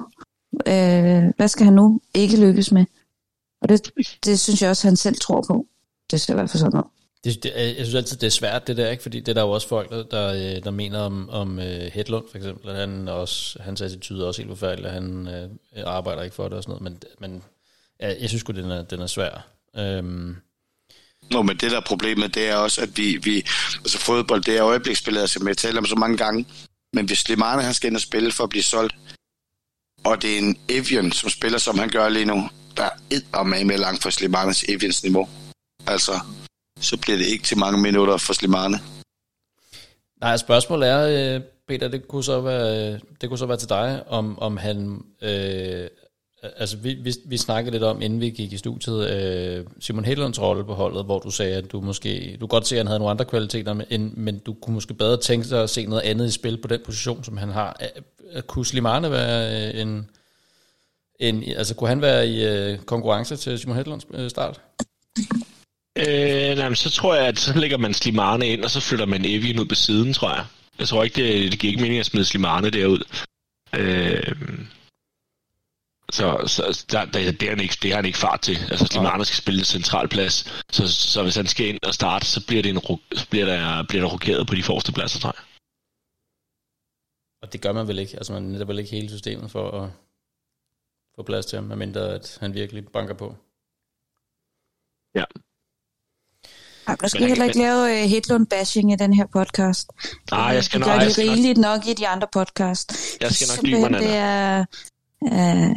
øh, 0.67 1.33
hvad 1.37 1.49
skal 1.49 1.65
han 1.65 1.75
nu 1.75 2.01
ikke 2.15 2.41
lykkes 2.41 2.73
med? 2.73 2.85
Og 3.63 3.69
det, 3.69 3.91
det 4.25 4.41
synes 4.41 4.63
jeg 4.63 4.71
også, 4.71 4.87
han 4.87 4.97
selv 4.97 5.17
tror 5.21 5.45
på. 5.47 5.67
Det 6.11 6.21
ser 6.21 6.33
i 6.33 6.37
hvert 6.37 6.51
fald 6.51 6.61
sådan 6.61 6.79
ud. 6.79 6.85
Det, 7.25 7.43
det, 7.43 7.53
jeg 7.57 7.75
synes 7.75 7.95
altid, 7.95 8.17
det 8.17 8.27
er 8.27 8.31
svært, 8.31 8.67
det 8.67 8.77
der, 8.77 8.91
ikke? 8.91 9.03
Fordi 9.03 9.21
det 9.21 9.29
er 9.29 9.35
der 9.35 9.43
jo 9.43 9.51
også 9.51 9.69
folk, 9.69 9.91
der, 9.91 10.03
der, 10.03 10.33
øh, 10.33 10.65
der 10.65 10.71
mener 10.71 10.99
om, 10.99 11.31
om 11.31 11.59
uh, 11.59 11.65
Hedlund, 11.65 12.25
for 12.31 12.37
eksempel, 12.37 12.71
at 12.71 12.77
han 12.77 13.09
også, 13.09 13.63
hans 13.63 13.81
attitude 13.81 14.23
er 14.23 14.27
også 14.27 14.43
helt 14.43 14.51
forfærdelig, 14.51 14.87
at 14.87 14.95
han 14.95 15.29
uh, 15.77 15.83
arbejder 15.87 16.23
ikke 16.23 16.37
for 16.37 16.45
det 16.45 16.53
og 16.53 16.63
sådan 16.63 16.83
noget, 16.83 16.83
men, 16.83 17.29
men 17.29 17.43
ja, 18.01 18.21
jeg 18.21 18.29
synes 18.29 18.41
sgu, 18.41 18.53
den 18.53 18.71
er, 18.71 18.83
den 18.83 19.01
er 19.01 19.07
svær. 19.07 19.47
Um, 19.99 20.37
Nå, 21.31 21.43
men 21.43 21.57
det 21.57 21.71
der 21.71 21.77
er 21.77 21.85
problemet, 21.87 22.35
det 22.35 22.49
er 22.49 22.57
også, 22.57 22.83
at 22.83 22.97
vi, 22.97 23.17
vi 23.17 23.37
altså 23.79 23.99
fodbold, 23.99 24.43
det 24.43 24.57
er 24.57 24.65
øjebliksspillet, 24.65 25.21
altså 25.21 25.45
har 25.47 25.55
talt 25.55 25.79
om 25.79 25.87
så 25.87 25.97
mange 25.97 26.17
gange, 26.17 26.47
men 26.93 27.07
hvis 27.07 27.19
Slimane, 27.19 27.63
han 27.63 27.75
skal 27.75 27.87
ind 27.87 27.97
og 27.97 28.03
spille 28.03 28.33
for 28.33 28.45
at 28.45 28.51
blive 28.51 28.63
solgt, 28.63 28.95
og 30.05 30.23
det 30.23 30.35
er 30.35 30.39
en 30.39 30.57
Evian, 30.69 31.13
som 31.13 31.31
spiller, 31.31 31.59
som 31.59 31.79
han 31.79 31.89
gør 31.89 32.09
lige 32.09 32.25
nu, 32.25 32.49
der 32.77 32.89
er 33.35 33.43
med 33.43 33.65
med 33.65 33.79
langt 33.79 34.03
fra 34.03 34.11
Slimanes 34.11 34.65
Evians 34.69 35.03
niveau. 35.03 35.29
Altså, 35.87 36.21
så 36.81 36.97
bliver 36.97 37.19
det 37.19 37.27
ikke 37.27 37.45
til 37.45 37.59
mange 37.59 37.81
minutter 37.81 38.17
for 38.17 38.33
Slimane. 38.33 38.79
nej, 40.21 40.37
spørgsmålet 40.37 40.89
er, 40.89 41.35
øh, 41.35 41.41
Peter, 41.69 41.89
det 41.89 42.09
kunne 42.09 42.25
så 42.25 42.41
være, 42.41 42.93
øh, 42.93 43.01
det 43.21 43.29
kunne 43.29 43.39
så 43.39 43.47
være 43.47 43.57
til 43.57 43.69
dig, 43.69 44.03
om, 44.07 44.39
om 44.39 44.57
han... 44.57 45.05
Øh, 45.23 45.89
altså, 46.57 46.77
vi, 46.77 46.95
vi, 46.95 47.15
vi 47.25 47.37
snakkede 47.37 47.73
lidt 47.73 47.83
om, 47.83 48.03
inden 48.03 48.21
vi 48.21 48.31
gik 48.31 48.53
i 48.53 48.57
studiet, 48.57 49.11
øh, 49.11 49.65
Simon 49.81 50.05
Hedlunds 50.05 50.41
rolle 50.41 50.65
på 50.65 50.75
holdet, 50.75 51.05
hvor 51.05 51.19
du 51.19 51.31
sagde, 51.31 51.57
at 51.57 51.73
du 51.73 51.81
måske... 51.81 52.37
Du 52.41 52.47
godt 52.47 52.67
se, 52.67 52.75
at 52.75 52.79
han 52.79 52.87
havde 52.87 52.99
nogle 52.99 53.11
andre 53.11 53.25
kvaliteter, 53.25 53.73
men, 53.73 54.13
men 54.17 54.39
du 54.39 54.53
kunne 54.53 54.75
måske 54.75 54.95
bedre 54.95 55.17
tænke 55.17 55.51
dig 55.51 55.63
at 55.63 55.71
se 55.71 55.87
noget 55.87 56.03
andet 56.03 56.27
i 56.27 56.31
spil 56.31 56.57
på 56.57 56.69
den 56.69 56.81
position, 56.85 57.25
som 57.25 57.37
han 57.37 57.49
har. 57.49 57.81
Kunne 58.47 58.67
Slimane 58.67 59.11
være 59.11 59.69
øh, 59.75 59.81
en... 59.81 60.11
En, 61.21 61.45
altså, 61.57 61.75
kunne 61.75 61.89
han 61.89 62.03
være 62.03 62.29
i 62.29 62.45
øh, 62.45 62.79
konkurrence 62.79 63.37
til 63.37 63.59
Simon 63.59 63.77
Hedlunds 63.77 64.07
øh, 64.15 64.31
start? 64.31 64.61
Øh, 65.99 66.57
nej, 66.57 66.69
men 66.69 66.77
så 66.77 66.91
tror 66.91 67.15
jeg, 67.15 67.27
at 67.27 67.39
så 67.39 67.59
lægger 67.59 67.79
man 67.79 67.95
Slimane 67.95 68.47
ind, 68.47 68.65
og 68.65 68.71
så 68.71 68.81
flytter 68.81 69.07
man 69.07 69.25
Evian 69.25 69.61
ud 69.61 69.65
på 69.65 69.75
siden, 69.75 70.13
tror 70.13 70.35
jeg. 70.35 70.45
Jeg 70.79 70.89
tror 70.89 71.05
ikke, 71.05 71.23
det, 71.23 71.53
det 71.53 71.61
giver 71.61 71.71
ikke 71.71 71.83
mening 71.83 72.01
at 72.01 72.07
smide 72.07 72.25
Slimane 72.25 72.71
derud. 72.71 73.03
Øh, 73.75 74.33
så 76.15 76.27
så 76.47 76.85
der, 76.93 77.05
der, 77.05 77.33
det, 77.33 77.43
er 77.43 77.51
han 77.51 77.61
ikke, 77.61 77.77
det 77.83 77.91
har 77.91 77.97
han 77.97 78.05
ikke 78.11 78.19
fart 78.19 78.41
til. 78.41 78.57
Altså, 78.71 78.87
Slimane 78.87 79.25
skal 79.25 79.37
spille 79.43 79.59
en 79.59 79.65
central 79.65 80.09
plads, 80.09 80.35
så, 80.77 80.83
så 81.13 81.23
hvis 81.23 81.37
han 81.37 81.47
skal 81.47 81.67
ind 81.67 81.79
og 81.83 81.95
starte, 81.95 82.27
så 82.27 82.47
bliver, 82.47 82.63
det 82.63 82.71
en, 82.71 82.81
bliver, 83.31 83.47
der, 83.47 83.85
bliver 83.89 84.03
der 84.05 84.11
rokeret 84.13 84.47
på 84.49 84.55
de 84.55 84.63
forreste 84.63 84.93
pladser, 84.93 85.21
tror 85.21 85.35
jeg. 85.39 85.45
Og 87.43 87.53
det 87.53 87.61
gør 87.61 87.73
man 87.73 87.89
vel 87.89 87.99
ikke. 87.99 88.17
Altså, 88.17 88.33
man 88.33 88.43
netop 88.43 88.69
vel 88.69 88.79
ikke 88.79 88.91
hele 88.91 89.09
systemet 89.09 89.51
for 89.51 89.71
at 89.81 89.91
få 91.17 91.23
plads 91.23 91.47
til 91.47 91.57
ham, 91.57 91.65
medmindre 91.65 92.15
at 92.15 92.39
han 92.41 92.55
virkelig 92.55 92.87
banker 92.89 93.15
på. 93.15 93.37
Ej, 96.87 96.95
der 97.01 97.09
skal 97.09 97.21
Men- 97.21 97.29
heller 97.29 97.45
ikke 97.45 97.59
lave 97.59 97.83
uh, 98.05 98.11
Hedlund-bashing 98.11 98.93
i 98.93 98.97
den 98.97 99.13
her 99.15 99.27
podcast. 99.27 99.91
Nej, 100.31 100.41
jeg 100.41 100.65
skal 100.65 100.81
de 100.81 100.87
nok- 100.87 100.89
gør 100.89 100.95
jeg 100.95 101.05
det 101.05 101.13
skal 101.13 101.27
nok- 101.27 101.35
rigeligt 101.35 101.59
nok 101.59 101.87
i 101.87 101.95
de 101.95 102.09
andre 102.09 102.29
podcast. 102.33 102.93
Jeg 103.21 103.31
skal 103.31 103.49
nok 103.57 103.65
give 103.65 103.81
mig 103.91 104.01
det 104.01 104.15
er 104.17 104.65
uh, 105.21 105.77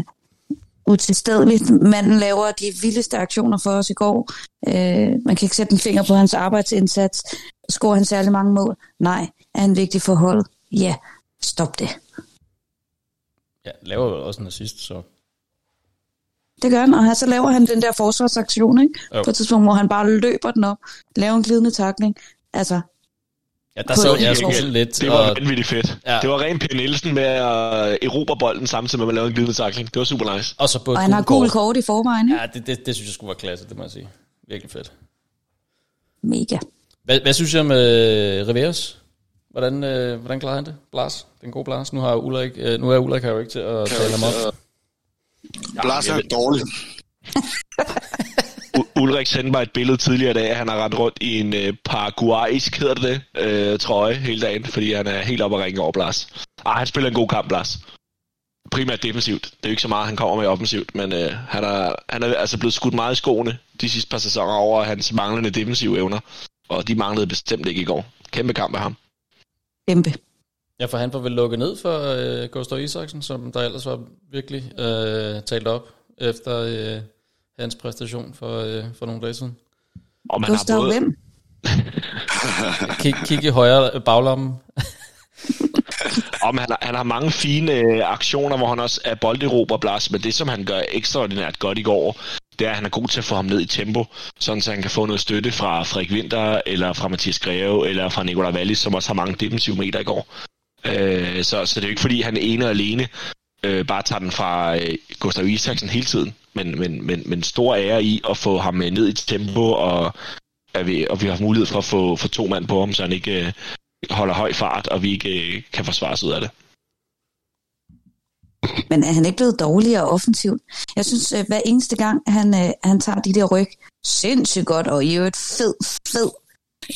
utilstedeligt. 0.87 1.69
Manden 1.69 2.19
laver 2.19 2.51
de 2.51 2.73
vildeste 2.81 3.17
aktioner 3.17 3.57
for 3.57 3.71
os 3.71 3.89
i 3.89 3.93
går. 3.93 4.31
Uh, 4.67 4.73
man 5.25 5.35
kan 5.35 5.45
ikke 5.45 5.55
sætte 5.55 5.73
en 5.73 5.79
finger 5.79 6.03
på 6.03 6.13
hans 6.13 6.33
arbejdsindsats. 6.33 7.23
Scorer 7.69 7.95
han 7.95 8.05
særlig 8.05 8.31
mange 8.31 8.53
mål? 8.53 8.75
Nej. 8.99 9.29
Er 9.55 9.61
han 9.61 9.75
vigtig 9.75 10.01
for 10.01 10.15
holdet? 10.15 10.47
Ja. 10.71 10.95
Stop 11.41 11.79
det. 11.79 11.99
Ja, 13.65 13.71
laver 13.81 14.05
vel 14.05 14.23
også 14.23 14.41
en 14.41 14.47
assist, 14.47 14.79
så... 14.79 15.01
Det 16.61 16.71
gør 16.71 16.79
han, 16.79 16.93
og 16.93 17.17
så 17.17 17.25
laver 17.25 17.51
han 17.51 17.65
den 17.65 17.81
der 17.81 17.91
forsvarsaktion, 17.91 18.81
ikke? 18.81 18.99
Jo. 19.15 19.23
På 19.23 19.29
et 19.29 19.35
tidspunkt, 19.35 19.65
hvor 19.65 19.73
han 19.73 19.89
bare 19.89 20.11
løber 20.11 20.51
den 20.51 20.63
op, 20.63 20.77
laver 21.15 21.33
en 21.35 21.43
glidende 21.43 21.71
takling. 21.71 22.15
Altså, 22.53 22.81
Ja, 23.77 23.81
der 23.81 24.13
et 24.13 24.21
jeg 24.21 24.37
sgu 24.37 24.51
sådan 24.51 24.71
lidt, 24.73 25.01
Det 25.01 25.09
var 25.09 25.29
og 25.29 25.35
vanvittigt 25.39 25.67
fedt. 25.67 25.97
Ja. 26.05 26.19
Det 26.21 26.29
var 26.29 26.41
ren 26.41 26.59
Per 26.59 26.75
Nielsen 26.75 27.13
med 27.13 27.23
at 27.23 27.97
erobre 28.01 28.37
bolden 28.37 28.67
samtidig 28.67 28.99
med 28.99 29.03
at 29.03 29.07
man 29.07 29.15
lavede 29.15 29.27
en 29.29 29.33
glidende 29.33 29.57
takling. 29.57 29.93
Det 29.93 29.99
var 29.99 30.05
super 30.05 30.35
nice. 30.35 30.55
Og 30.57 30.69
så 30.69 30.79
på 30.83 30.91
og 30.91 30.99
han 30.99 31.13
har 31.13 31.21
gul 31.21 31.45
kort. 31.45 31.51
kort 31.51 31.77
i 31.77 31.81
forvejen, 31.81 32.29
ikke? 32.29 32.41
Ja, 32.41 32.47
det, 32.53 32.67
det, 32.67 32.85
det 32.85 32.95
synes 32.95 33.07
jeg 33.07 33.13
skulle 33.13 33.27
være 33.27 33.35
klasse, 33.37 33.65
det 33.69 33.77
må 33.77 33.83
jeg 33.83 33.91
sige. 33.91 34.07
Virkelig 34.47 34.71
fedt. 34.71 34.91
Mega. 36.23 36.57
Hvad, 37.03 37.19
hvad 37.19 37.33
synes 37.33 37.53
jeg 37.53 37.59
om 37.59 37.71
øh, 37.71 38.47
Riveros? 38.47 38.97
Hvordan, 39.49 39.83
øh, 39.83 40.19
hvordan 40.19 40.39
klarede 40.39 40.57
han 40.57 40.65
det? 40.65 40.75
Blas, 40.91 41.25
den 41.41 41.51
gode 41.51 41.65
Blas. 41.65 41.93
Nu, 41.93 41.99
har 41.99 42.15
Ulrik, 42.15 42.51
øh, 42.55 42.79
nu 42.79 42.89
er 42.89 42.97
Ulrik 42.97 43.23
her 43.23 43.31
jo 43.31 43.39
ikke 43.39 43.51
til 43.51 43.59
at 43.59 43.87
tale 43.87 44.11
ham 44.11 44.23
op. 44.23 44.55
Blas 45.81 46.07
er 46.07 46.21
dårlig. 46.31 46.61
Ulrik 48.99 49.27
sendte 49.27 49.51
mig 49.51 49.61
et 49.61 49.71
billede 49.71 49.97
tidligere 49.97 50.31
i 50.31 50.33
dag, 50.33 50.49
at 50.49 50.55
han 50.55 50.67
har 50.67 50.83
rendt 50.83 50.99
rundt 50.99 51.17
i 51.21 51.39
en 51.39 51.53
øh, 51.53 51.73
paraguaysk, 51.85 52.79
hedder 52.79 52.93
det 52.93 53.03
det, 53.03 53.21
øh, 53.43 53.79
trøje 53.79 54.13
hele 54.13 54.41
dagen, 54.41 54.65
fordi 54.65 54.93
han 54.93 55.07
er 55.07 55.21
helt 55.21 55.41
oppe 55.41 55.57
at 55.57 55.63
ringe 55.63 55.81
over 55.81 55.91
Blas. 55.91 56.27
Ej, 56.65 56.77
han 56.77 56.87
spiller 56.87 57.09
en 57.09 57.15
god 57.15 57.27
kamp, 57.27 57.47
Blas. 57.47 57.79
Primært 58.71 59.03
defensivt. 59.03 59.43
Det 59.43 59.65
er 59.65 59.69
jo 59.69 59.69
ikke 59.69 59.81
så 59.81 59.87
meget, 59.87 60.07
han 60.07 60.15
kommer 60.15 60.35
med 60.35 60.47
offensivt, 60.47 60.95
men 60.95 61.13
øh, 61.13 61.31
han, 61.31 61.63
er, 61.63 61.95
han 62.09 62.23
er 62.23 62.33
altså 62.33 62.57
blevet 62.59 62.73
skudt 62.73 62.93
meget 62.93 63.13
i 63.13 63.15
skoene 63.15 63.57
de 63.81 63.89
sidste 63.89 64.09
par 64.09 64.17
sæsoner 64.17 64.53
over 64.53 64.83
hans 64.83 65.13
manglende 65.13 65.49
defensive 65.49 65.97
evner. 65.97 66.19
Og 66.69 66.87
de 66.87 66.95
manglede 66.95 67.27
bestemt 67.27 67.67
ikke 67.67 67.81
i 67.81 67.85
går. 67.85 68.05
Kæmpe 68.31 68.53
kamp 68.53 68.75
af 68.75 68.81
ham. 68.81 68.95
Kæmpe. 69.89 70.13
Ja, 70.79 70.85
for 70.85 70.97
han 70.97 71.11
får 71.11 71.19
vel 71.19 71.31
lukket 71.31 71.59
ned 71.59 71.77
for 71.77 71.99
øh, 72.17 72.49
Gustav 72.49 72.79
Isaksen, 72.79 73.21
som 73.21 73.51
der 73.51 73.61
ellers 73.61 73.85
var 73.85 73.99
virkelig 74.31 74.79
øh, 74.79 75.43
talt 75.43 75.67
op 75.67 75.87
efter 76.17 76.59
øh, 76.59 77.01
hans 77.59 77.75
præstation 77.75 78.33
for, 78.33 78.59
øh, 78.59 78.83
for 78.99 79.05
nogle 79.05 79.21
dage 79.21 79.33
siden. 79.33 79.57
Og 80.29 80.41
man 80.41 80.49
har 80.49 80.57
Gustav, 80.57 80.77
både, 80.77 80.91
hvem? 80.91 81.17
Kig, 83.01 83.15
kig 83.25 83.43
i 83.43 83.47
højre 83.47 84.01
baglommen. 84.01 84.55
Om 86.49 86.57
han, 86.57 86.69
har, 86.69 86.77
han 86.81 86.95
har 86.95 87.03
mange 87.03 87.31
fine 87.31 87.71
øh, 87.71 88.11
aktioner, 88.11 88.57
hvor 88.57 88.67
han 88.67 88.79
også 88.79 89.01
er 89.05 89.15
bolderober 89.15 89.77
Blas, 89.77 90.11
men 90.11 90.21
det, 90.21 90.33
som 90.33 90.47
han 90.47 90.65
gør 90.65 90.81
ekstraordinært 90.91 91.59
godt 91.59 91.77
i 91.77 91.83
går, 91.83 92.19
det 92.59 92.67
er, 92.67 92.69
at 92.69 92.75
han 92.75 92.85
er 92.85 92.89
god 92.89 93.07
til 93.07 93.19
at 93.19 93.23
få 93.23 93.35
ham 93.35 93.45
ned 93.45 93.61
i 93.61 93.65
tempo, 93.65 94.05
sådan 94.39 94.61
så 94.61 94.71
han 94.71 94.81
kan 94.81 94.91
få 94.91 95.05
noget 95.05 95.21
støtte 95.21 95.51
fra 95.51 95.83
Frederik 95.83 96.11
Winter, 96.11 96.61
eller 96.65 96.93
fra 96.93 97.07
Mathias 97.07 97.39
Greve, 97.39 97.89
eller 97.89 98.09
fra 98.09 98.23
Nicolai 98.23 98.53
Wallis, 98.53 98.79
som 98.79 98.95
også 98.95 99.09
har 99.09 99.13
mange 99.13 99.35
defensive 99.39 99.75
meter 99.75 99.99
i 99.99 100.03
går. 100.03 100.27
Øh, 100.85 101.43
så, 101.43 101.65
så 101.65 101.79
det 101.79 101.83
er 101.83 101.87
jo 101.87 101.89
ikke 101.89 102.01
fordi, 102.01 102.21
han 102.21 102.37
ene 102.37 102.65
og 102.65 102.71
alene 102.71 103.07
øh, 103.63 103.85
bare 103.87 104.03
tager 104.03 104.19
den 104.19 104.31
fra 104.31 104.77
øh, 104.77 104.97
Gustav 105.19 105.47
Isaksen 105.47 105.89
hele 105.89 106.05
tiden, 106.05 106.33
men, 106.53 106.79
men, 106.79 107.05
men, 107.05 107.23
men 107.25 107.43
stor 107.43 107.75
ære 107.75 108.03
i 108.03 108.21
at 108.29 108.37
få 108.37 108.57
ham 108.57 108.81
øh, 108.81 108.91
ned 108.91 109.07
i 109.07 109.13
tempo, 109.13 109.71
og, 109.71 110.13
at 110.73 110.87
vi, 110.87 111.07
og 111.09 111.21
vi 111.21 111.27
har 111.27 111.39
mulighed 111.39 111.65
for 111.65 111.77
at 111.77 111.85
få, 111.85 112.15
få 112.15 112.27
to 112.27 112.47
mand 112.47 112.67
på 112.67 112.79
ham, 112.79 112.93
så 112.93 113.01
han 113.03 113.11
ikke... 113.11 113.45
Øh, 113.45 113.53
holder 114.09 114.33
høj 114.33 114.53
fart, 114.53 114.87
og 114.87 115.01
vi 115.01 115.11
ikke 115.11 115.55
øh, 115.55 115.63
kan 115.73 115.85
forsvare 115.85 116.13
os 116.13 116.23
ud 116.23 116.31
af 116.31 116.41
det. 116.41 116.51
Men 118.89 119.03
er 119.03 119.11
han 119.11 119.25
ikke 119.25 119.35
blevet 119.37 119.59
dårligere 119.59 120.09
offensivt? 120.09 120.61
Jeg 120.95 121.05
synes, 121.05 121.31
øh, 121.31 121.45
hver 121.47 121.61
eneste 121.65 121.95
gang, 121.95 122.21
han, 122.27 122.53
øh, 122.53 122.69
han 122.83 122.99
tager 122.99 123.21
de 123.21 123.33
der 123.33 123.45
ryg 123.45 123.67
sindssygt 124.05 124.65
godt, 124.65 124.87
og 124.87 125.05
i 125.05 125.15
øvrigt 125.17 125.37
fed, 125.37 125.73
fed, 126.07 126.29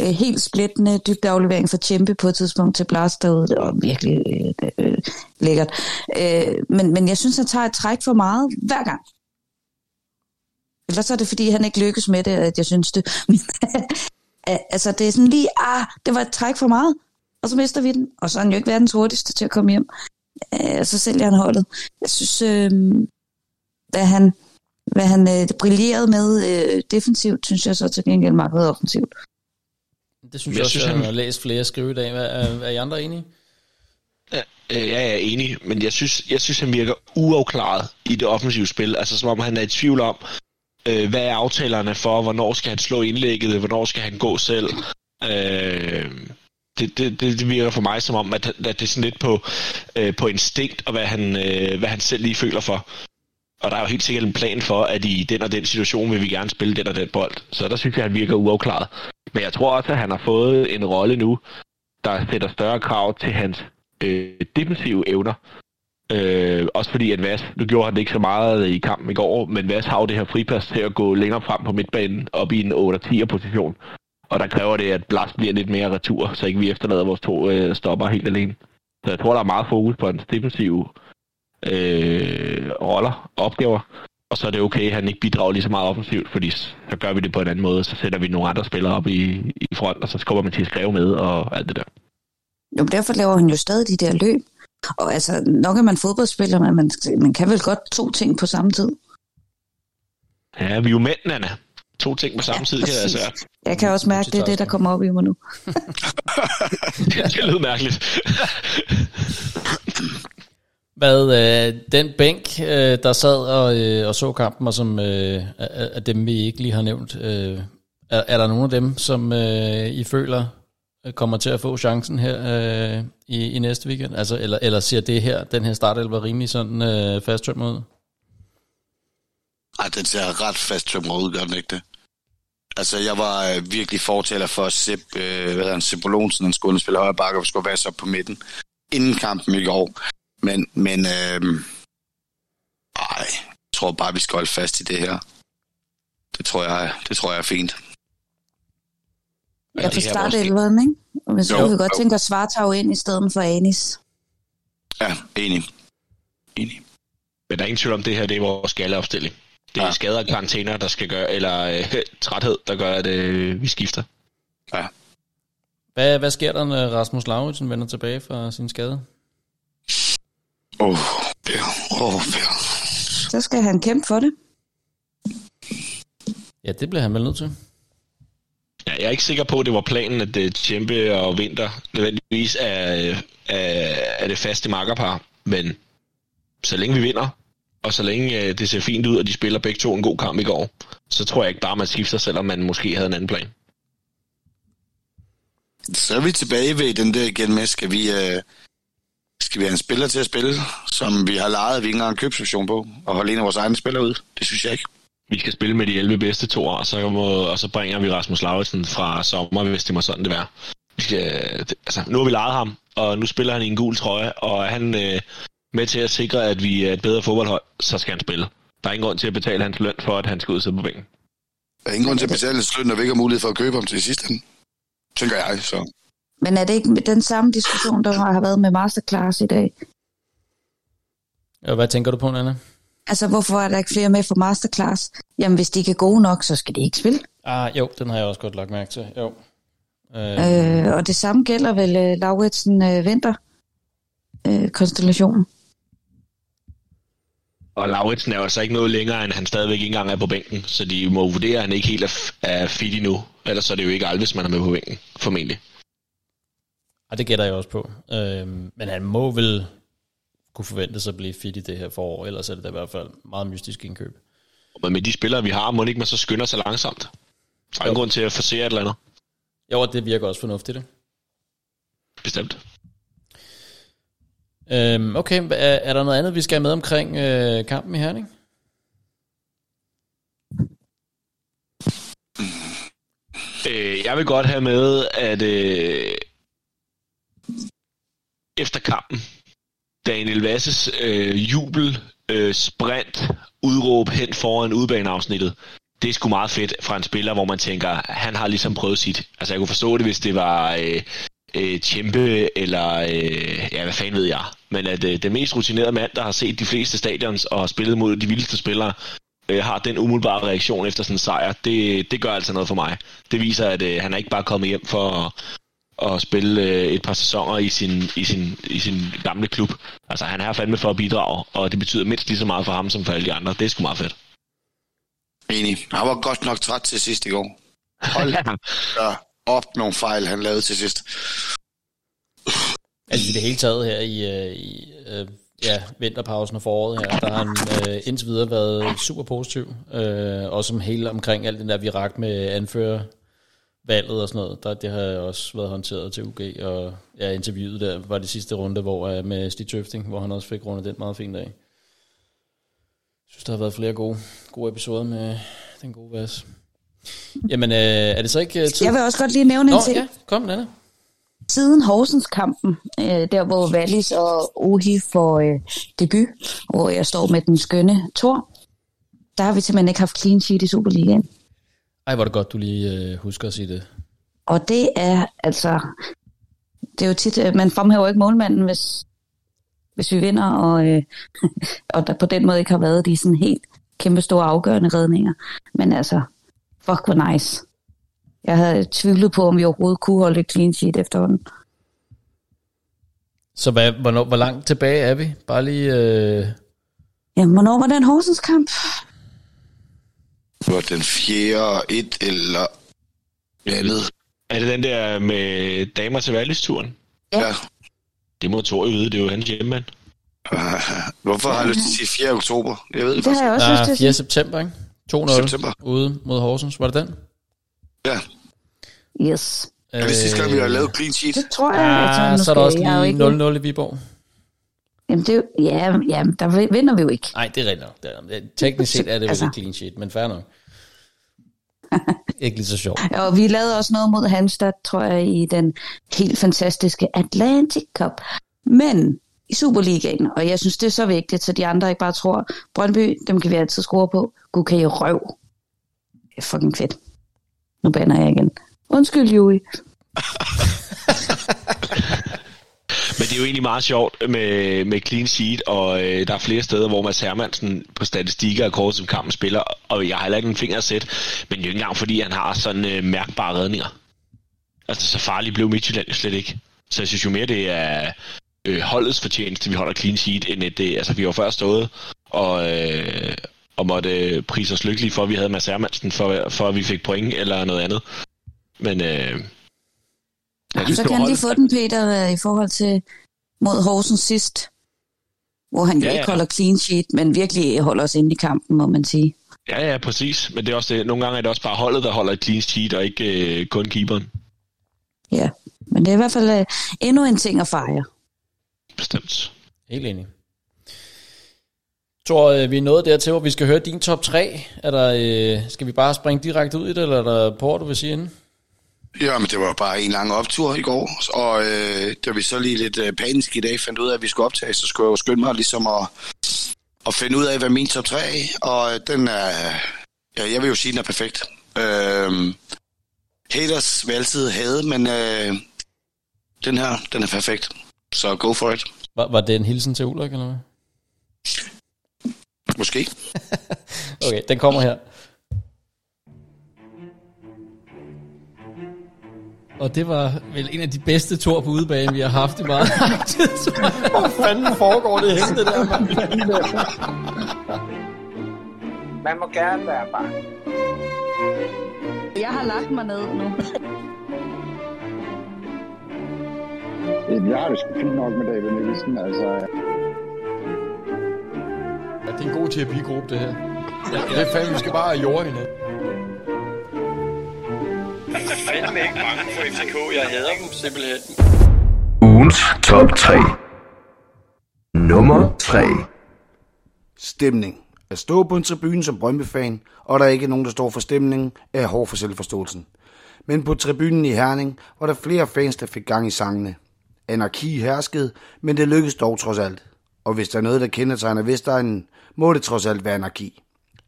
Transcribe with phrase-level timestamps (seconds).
[0.02, 3.48] øh, helt splittende dybdeaflevering for Tjempe på et tidspunkt til Blas derude.
[3.48, 4.24] Det var virkelig
[4.64, 4.98] øh, øh,
[5.40, 5.72] lækkert.
[6.18, 9.02] Øh, men, men jeg synes, han tager et træk for meget hver gang.
[10.90, 13.04] Eller så er det, fordi han ikke lykkes med det, at jeg synes det.
[14.74, 16.96] altså, det er sådan lige, ah, det var et træk for meget,
[17.44, 18.10] og så mister vi den.
[18.18, 19.90] Og så er han jo ikke verdens hurtigste til at komme hjem.
[20.54, 21.66] Øh, så sælger han holdet.
[22.02, 22.72] Jeg synes, øh,
[23.90, 24.34] hvad han,
[24.92, 29.16] hvad han øh, brillerede med øh, defensivt, synes jeg så til gengæld meget offensivt.
[30.32, 31.06] Det synes jeg, jeg også, synes, jeg han...
[31.06, 32.10] har læst flere skrive i dag.
[32.10, 32.16] Er,
[32.64, 33.24] er I andre enige?
[34.34, 38.28] Ja, øh, jeg er enig, men jeg synes, jeg synes, han virker uafklaret i det
[38.28, 38.96] offensive spil.
[38.96, 40.16] Altså som om han er i tvivl om,
[40.88, 44.70] øh, hvad er aftalerne for, hvornår skal han slå indlægget, hvornår skal han gå selv.
[45.24, 46.12] Øh,
[46.80, 49.20] det, det, det, det virker for mig som om, at, at det er sådan lidt
[49.20, 49.42] på,
[49.96, 52.88] øh, på instinkt, og hvad han, øh, hvad han selv lige føler for.
[53.62, 56.12] Og der er jo helt sikkert en plan for, at i den og den situation
[56.12, 57.34] vil vi gerne spille den og den bold.
[57.52, 58.88] Så der synes jeg, han virker uafklaret.
[59.34, 61.40] Men jeg tror også, at han har fået en rolle nu,
[62.04, 63.66] der sætter større krav til hans
[64.04, 65.34] øh, defensive evner.
[66.16, 69.14] Øh, også fordi, at Vas, nu gjorde han det ikke så meget i kampen i
[69.14, 72.28] går, men Vas har jo det her fripas til at gå længere frem på midtbanen,
[72.34, 73.76] op i en 8-10'er position.
[74.30, 77.22] Og der kræver det, at Blast bliver lidt mere retur, så ikke vi efterlader vores
[77.22, 78.56] to øh, stopper helt alene.
[79.06, 80.86] Så jeg tror, der er meget fokus på hans defensive
[81.72, 83.80] øh, roller, opgaver.
[84.32, 86.98] Og så er det okay, at han ikke bidrager lige så meget offensivt, fordi så
[87.00, 87.84] gør vi det på en anden måde.
[87.84, 89.22] Så sætter vi nogle andre spillere op i,
[89.62, 91.84] i front, og så skubber man til at skrive med og alt det der.
[92.80, 94.42] Jo, derfor laver han jo stadig de der løb.
[94.98, 98.46] Og altså, nok er man fodboldspiller, men man, man kan vel godt to ting på
[98.46, 98.90] samme tid.
[100.60, 101.50] Ja, vi er jo mænd, Anna.
[102.00, 103.34] To ting på samme ja, tid kan være svært.
[103.66, 105.36] Jeg kan også mærke, det er det, der kommer op i mig nu.
[107.06, 108.20] det kan lyde mærkeligt.
[111.02, 115.44] Hvad, øh, den bænk, øh, der sad og, øh, og så kampen, og som øh,
[115.58, 117.60] af dem, vi ikke lige har nævnt, øh,
[118.10, 120.46] er, er der nogen af dem, som øh, I føler
[121.06, 122.38] øh, kommer til at få chancen her
[122.98, 124.16] øh, i, i næste weekend?
[124.16, 127.82] Altså, eller, eller ser det her, den her startelver rimelig sådan øh, fasttømmet ud?
[129.80, 131.82] Ej, den ser ret fasttømret ud, gør den ikke det?
[132.78, 136.54] Altså, jeg var øh, virkelig fortaler for Sepp, øh, hvad hedder han, Sepp Olonsen, han
[136.54, 138.38] skulle spille højre bakke og skulle være så på midten,
[138.92, 139.90] inden kampen i går.
[140.42, 141.42] Men, men øh,
[142.96, 145.20] ej, jeg tror bare, vi skal holde fast i det her.
[146.38, 147.76] Det tror jeg, det tror jeg er fint.
[149.76, 150.96] Jeg får starte elveren, ikke?
[151.28, 154.00] Og hvis vi godt tænke at Svartag ind i stedet for Anis.
[155.02, 155.64] Ja, enig.
[156.56, 156.82] Enig.
[157.50, 159.36] Men der er ingen tvivl om, det her det er vores galleopstilling.
[159.76, 159.92] Det er ja.
[159.92, 164.04] skader og karantæner, der skal gøre, eller øh, træthed, der gør, at øh, vi skifter.
[164.74, 164.88] Ja.
[165.94, 169.02] Hvad, hvad sker der, når Rasmus Lauritsen vender tilbage fra sin skade?
[170.80, 170.98] Åh, oh,
[171.46, 171.62] Per.
[171.92, 172.82] Åh, oh, Per.
[173.30, 174.34] Så skal han kæmpe for det.
[176.64, 177.52] Ja, det bliver han vel nødt til.
[178.88, 181.70] Ja, jeg er ikke sikker på, at det var planen, at uh, Tjempe og Vinter
[181.94, 185.22] nødvendigvis er, er, er det faste makkerpar.
[185.44, 185.78] Men
[186.64, 187.28] så længe vi vinder,
[187.84, 190.18] og så længe uh, det ser fint ud, og de spiller begge to en god
[190.18, 190.70] kamp i går,
[191.10, 193.48] så tror jeg ikke bare, man skifter, selvom man måske havde en anden plan.
[195.94, 198.42] Så er vi tilbage ved den der igen med, skal vi, uh,
[199.52, 200.54] skal vi have en spiller til at spille,
[200.92, 203.56] som vi har lejet, vi ikke engang en købsoption på, og holde en af vores
[203.56, 204.14] egne spillere ud?
[204.38, 204.84] Det synes jeg ikke.
[205.30, 208.00] Vi skal spille med de 11 bedste to år, og så, må, og så bringer
[208.00, 210.46] vi Rasmus Lauritsen fra sommer, hvis det må sådan det være.
[210.96, 211.24] Vi skal,
[211.88, 214.66] altså, nu har vi lejet ham, og nu spiller han i en gul trøje, og
[214.66, 215.22] er han øh,
[215.74, 218.46] med til at sikre, at vi er et bedre fodboldhold, så skal han spille.
[218.84, 220.76] Der er ingen grund til at betale hans løn for, at han skal ud sidde
[220.78, 221.06] på bænken.
[221.84, 223.50] Der er ingen grund til at betale hans løn, når vi ikke har mulighed for
[223.50, 224.34] at købe ham til det sidste
[225.16, 225.92] Tænker jeg, så.
[226.42, 229.74] Men er det ikke den samme diskussion, der har været med Masterclass i dag?
[231.68, 232.56] Ja, hvad tænker du på, Anna?
[233.08, 235.12] Altså, hvorfor er der ikke flere med for Masterclass?
[235.40, 237.20] Jamen, hvis de ikke er gode nok, så skal de ikke spille.
[237.44, 239.06] Ah, jo, den har jeg også godt lagt mærke til.
[239.18, 239.34] Jo.
[240.16, 243.34] Øh, øh, og det samme gælder vel uh, Lauritsen uh, Vinter
[244.48, 245.46] uh, konstellationen.
[247.76, 250.28] Og Lauritsen er jo altså ikke noget længere, end han stadigvæk ikke engang er på
[250.28, 253.24] bænken, så de må vurdere, at han ikke helt er, er fit endnu.
[253.46, 255.60] Ellers er det jo ikke Alves, man er med på bænken, formentlig.
[257.12, 257.92] Og det gætter jeg også på.
[258.12, 259.66] Øhm, men han må vel
[260.54, 262.90] kunne forventes at blive fit i det her forår, ellers er det da i hvert
[262.90, 264.18] fald meget mystisk indkøb.
[264.84, 267.10] Men med de spillere, vi har, må ikke man så skynder sig langsomt?
[267.76, 268.96] Der er ingen grund til at forsere et eller andet.
[269.72, 270.86] Jo, det virker også fornuftigt, det.
[272.24, 272.58] Bestemt.
[274.72, 277.98] Øhm, okay, er, er der noget andet, vi skal have med omkring øh, kampen i
[277.98, 278.32] Herning?
[283.70, 286.12] Øh, jeg vil godt have med, at øh,
[288.62, 289.22] efter kampen.
[290.06, 292.00] Daniel Vasses øh, jubel,
[292.32, 293.28] øh, sprint,
[293.64, 295.54] udråb hen foran udbaneafsnittet.
[296.02, 299.00] Det er sgu meget fedt fra en spiller, hvor man tænker, han har ligesom prøvet
[299.00, 299.28] sit.
[299.40, 301.02] Altså jeg kunne forstå det, hvis det var øh,
[301.56, 304.44] øh, Tjempe, eller øh, ja, hvad fanden ved jeg.
[304.70, 307.98] Men at øh, den mest rutinerede mand, der har set de fleste stadions og spillet
[307.98, 308.94] mod de vildeste spillere,
[309.50, 312.76] øh, har den umiddelbare reaktion efter sådan en sejr, det, det gør altså noget for
[312.76, 312.98] mig.
[313.32, 315.32] Det viser, at øh, han er ikke bare kommet hjem for at,
[316.02, 319.70] at spille øh, et par sæsoner i sin, i, sin, i sin gamle klub.
[320.10, 322.72] Altså han er fandme for at bidrage, og det betyder mindst lige så meget for
[322.72, 323.56] ham som for alle de andre.
[323.60, 324.16] Det er sgu meget fedt.
[325.50, 325.78] Enig.
[325.92, 327.60] Han var godt nok træt til sidst i går.
[328.02, 328.34] Hold
[328.98, 331.04] da op nogle fejl, han lavede til sidst.
[333.12, 335.28] Altså i det hele taget her i, øh, i øh,
[335.64, 337.56] ja, vinterpausen og foråret her, der har han
[337.90, 339.74] øh, indtil videre været super positiv.
[339.94, 343.00] Øh, også som hele omkring alt den der virak med anfører
[343.88, 347.82] valget og sådan noget, der, det har også været håndteret til UG, og ja, interviewet
[347.82, 350.86] der var det sidste runde, hvor øh, med Stig Tøfting, hvor han også fik rundet
[350.86, 351.44] den meget fint af.
[351.44, 354.18] Jeg synes, der har været flere gode,
[354.52, 355.38] gode episoder med
[355.82, 356.46] den gode Vas.
[357.50, 358.86] Jamen, øh, er det så ikke uh, tid?
[358.86, 359.98] Jeg vil også godt lige nævne Nå, en ting.
[359.98, 360.66] ja, kom, Nana.
[361.50, 365.60] Siden Horsens-kampen, øh, der hvor Wallis og Ohi får øh,
[366.00, 366.28] debut,
[366.70, 368.50] hvor jeg står med den skønne Tor,
[369.38, 371.30] der har vi simpelthen ikke haft clean sheet i Superligaen.
[372.12, 373.88] Ej, hvor det godt, du lige øh, husker at sige det.
[374.46, 375.80] Og det er altså,
[377.00, 379.06] det er jo tit, øh, man fremhæver ikke målmanden, hvis,
[379.96, 381.04] hvis vi vinder, og, øh,
[381.96, 383.64] og der på den måde ikke har været de sådan helt
[383.98, 385.34] kæmpe store afgørende redninger.
[385.74, 386.22] Men altså,
[386.80, 387.66] fuck hvor nice.
[388.44, 391.48] Jeg havde tvivlet på, om vi overhovedet kunne holde et clean sheet efterhånden.
[393.56, 395.34] Så hvad, hvornår, hvor langt tilbage er vi?
[395.48, 395.96] Bare lige...
[395.96, 396.46] Øh...
[397.38, 398.70] Jamen, hvornår var den Horsens kamp?
[400.72, 402.66] Det var den fjerde, et eller
[403.66, 404.10] andet.
[404.50, 406.96] Er det den der med damer til valgsturen?
[407.34, 407.40] Ja.
[407.40, 407.54] Ja.
[408.42, 409.84] Det må Thor jo vide, det er jo hans hjemmemand.
[411.24, 412.32] Hvorfor har jeg lyst til at sige 4.
[412.32, 412.88] oktober?
[412.94, 414.14] Jeg ved det, Det har jeg også Ah, lyst til at 4.
[414.14, 414.14] sige.
[414.14, 414.72] september, ikke?
[415.14, 415.74] 2-0 September.
[415.84, 416.80] ude mod Horsens.
[416.80, 417.16] Var det den?
[418.06, 418.20] Ja,
[419.22, 419.70] Yes.
[419.94, 421.36] er det sidste gang, vi har lavet clean sheet?
[421.36, 421.84] Det tror jeg.
[422.32, 423.98] Ah, så er der også lige ikke- 0-0 i Viborg.
[425.10, 427.28] Jamen, det er jo, ja, ja, der vinder vi jo ikke.
[427.36, 427.88] Nej, det er rigtigt
[428.32, 428.52] nok.
[428.58, 429.46] Teknisk set er det vel Altså.
[429.46, 430.44] et clean sheet, men fair nok.
[432.40, 433.00] ikke lige så sjovt.
[433.12, 435.74] Og vi lavede også noget mod Hanstad, tror jeg, i den
[436.18, 438.22] helt fantastiske Atlantic Cup.
[438.66, 439.20] Men
[439.50, 442.48] i Superligaen, og jeg synes, det er så vigtigt, så de andre ikke bare tror,
[442.76, 444.34] Brøndby, dem kan vi altid score på.
[444.52, 445.20] Gud kan I røv.
[446.14, 446.98] Det er fucking fedt.
[447.84, 448.52] Nu bander jeg igen.
[448.90, 449.60] Undskyld, Jui.
[453.22, 456.38] Men det er jo egentlig meget sjovt med, med clean sheet, og øh, der er
[456.38, 460.24] flere steder, hvor Mads Hermansen på statistikker er kort som kampen spiller, og jeg har
[460.24, 461.08] heller ikke en finger at sætte,
[461.50, 463.96] men det er jo ikke engang fordi, han har sådan øh, mærkbare redninger.
[464.88, 466.58] Altså, så farligt blev Midtjylland jo slet ikke.
[466.92, 468.12] Så jeg synes jo mere, det er
[468.68, 471.90] øh, holdets fortjeneste, vi holder clean sheet, end at det, altså vi var før stået
[472.26, 473.36] og, øh,
[473.78, 476.84] og måtte prise os lykkelige for, at vi havde Mads Hermansen, for, for at vi
[476.84, 478.02] fik point eller noget andet.
[478.80, 479.40] Men øh,
[480.76, 483.02] jeg Så det var kan han lige få den, Peter, øh, i forhold til
[483.62, 484.68] mod Horsens sidst.
[485.72, 486.26] Hvor han Ja, ikke ja.
[486.26, 489.36] holder clean sheet, men virkelig holder os inde i kampen, må man sige.
[489.70, 490.52] Ja, ja, præcis.
[490.56, 491.08] Men det er også det.
[491.08, 493.66] Nogle gange er det også bare holdet, der holder et clean sheet, og ikke øh,
[493.66, 494.32] kun keeperen.
[495.32, 495.50] Ja,
[495.88, 496.66] men det er i hvert fald øh,
[497.02, 498.04] endnu en ting at fejre.
[498.98, 499.52] Bestemt.
[499.90, 500.28] Helt enig.
[502.28, 504.62] Tror øh, vi er nået dertil, hvor vi skal høre din top 3.
[504.84, 505.14] Er der,
[505.64, 507.96] øh, skal vi bare springe direkte ud i det, eller er der på, du vil
[507.96, 508.32] sige inden?
[509.20, 512.60] Ja, men det var bare en lang optur i går, og øh, da vi så
[512.60, 515.06] lige lidt øh, panisk i dag fandt ud af, at vi skulle optage, så skulle
[515.06, 516.08] jeg jo skynde mig ligesom at,
[517.08, 519.74] at finde ud af, hvad min top 3 er, og den er,
[520.38, 521.44] ja, jeg vil jo sige, den er perfekt.
[521.78, 522.54] Øh,
[523.52, 525.56] haters vil altid have, men øh,
[526.66, 527.70] den her, den er perfekt.
[528.14, 528.84] Så go for it.
[529.16, 530.58] Var, var det en hilsen til Ulrik, eller hvad?
[532.78, 533.08] Måske.
[534.28, 534.98] Okay, den kommer her.
[539.82, 542.64] Og det var vel en af de bedste tor på udebane, vi har haft i
[542.64, 543.72] meget lang tid.
[544.14, 546.06] Hvor fanden foregår det henne, det der, mand?
[549.24, 550.46] Man må gerne være bange.
[552.40, 553.44] Jeg har lagt mig ned nu.
[557.50, 559.48] Jeg har det sgu fint nok med David Nielsen, altså.
[562.26, 563.54] Ja, det er en god terapigruppe, det her.
[564.14, 565.28] Ja, det er fandme, vi skal bare have
[568.32, 568.56] jord hende.
[568.68, 569.96] fandme ikke bange for FCK.
[570.16, 571.20] Jeg hader dem simpelthen.
[572.22, 573.34] Ugens top 3.
[574.94, 575.84] Nummer 3.
[577.18, 577.78] Stemning.
[578.10, 581.00] At stå på en tribune som Brøndby-fan, og der er ikke nogen, der står for
[581.00, 582.88] stemningen, er hård for selvforståelsen.
[583.46, 586.76] Men på tribunen i Herning var der flere fans, der fik gang i sangene.
[587.28, 589.84] Anarki herskede, men det lykkedes dog trods alt.
[590.24, 593.64] Og hvis der er noget, der kendetegner Vestegnen, må det trods alt være anarki.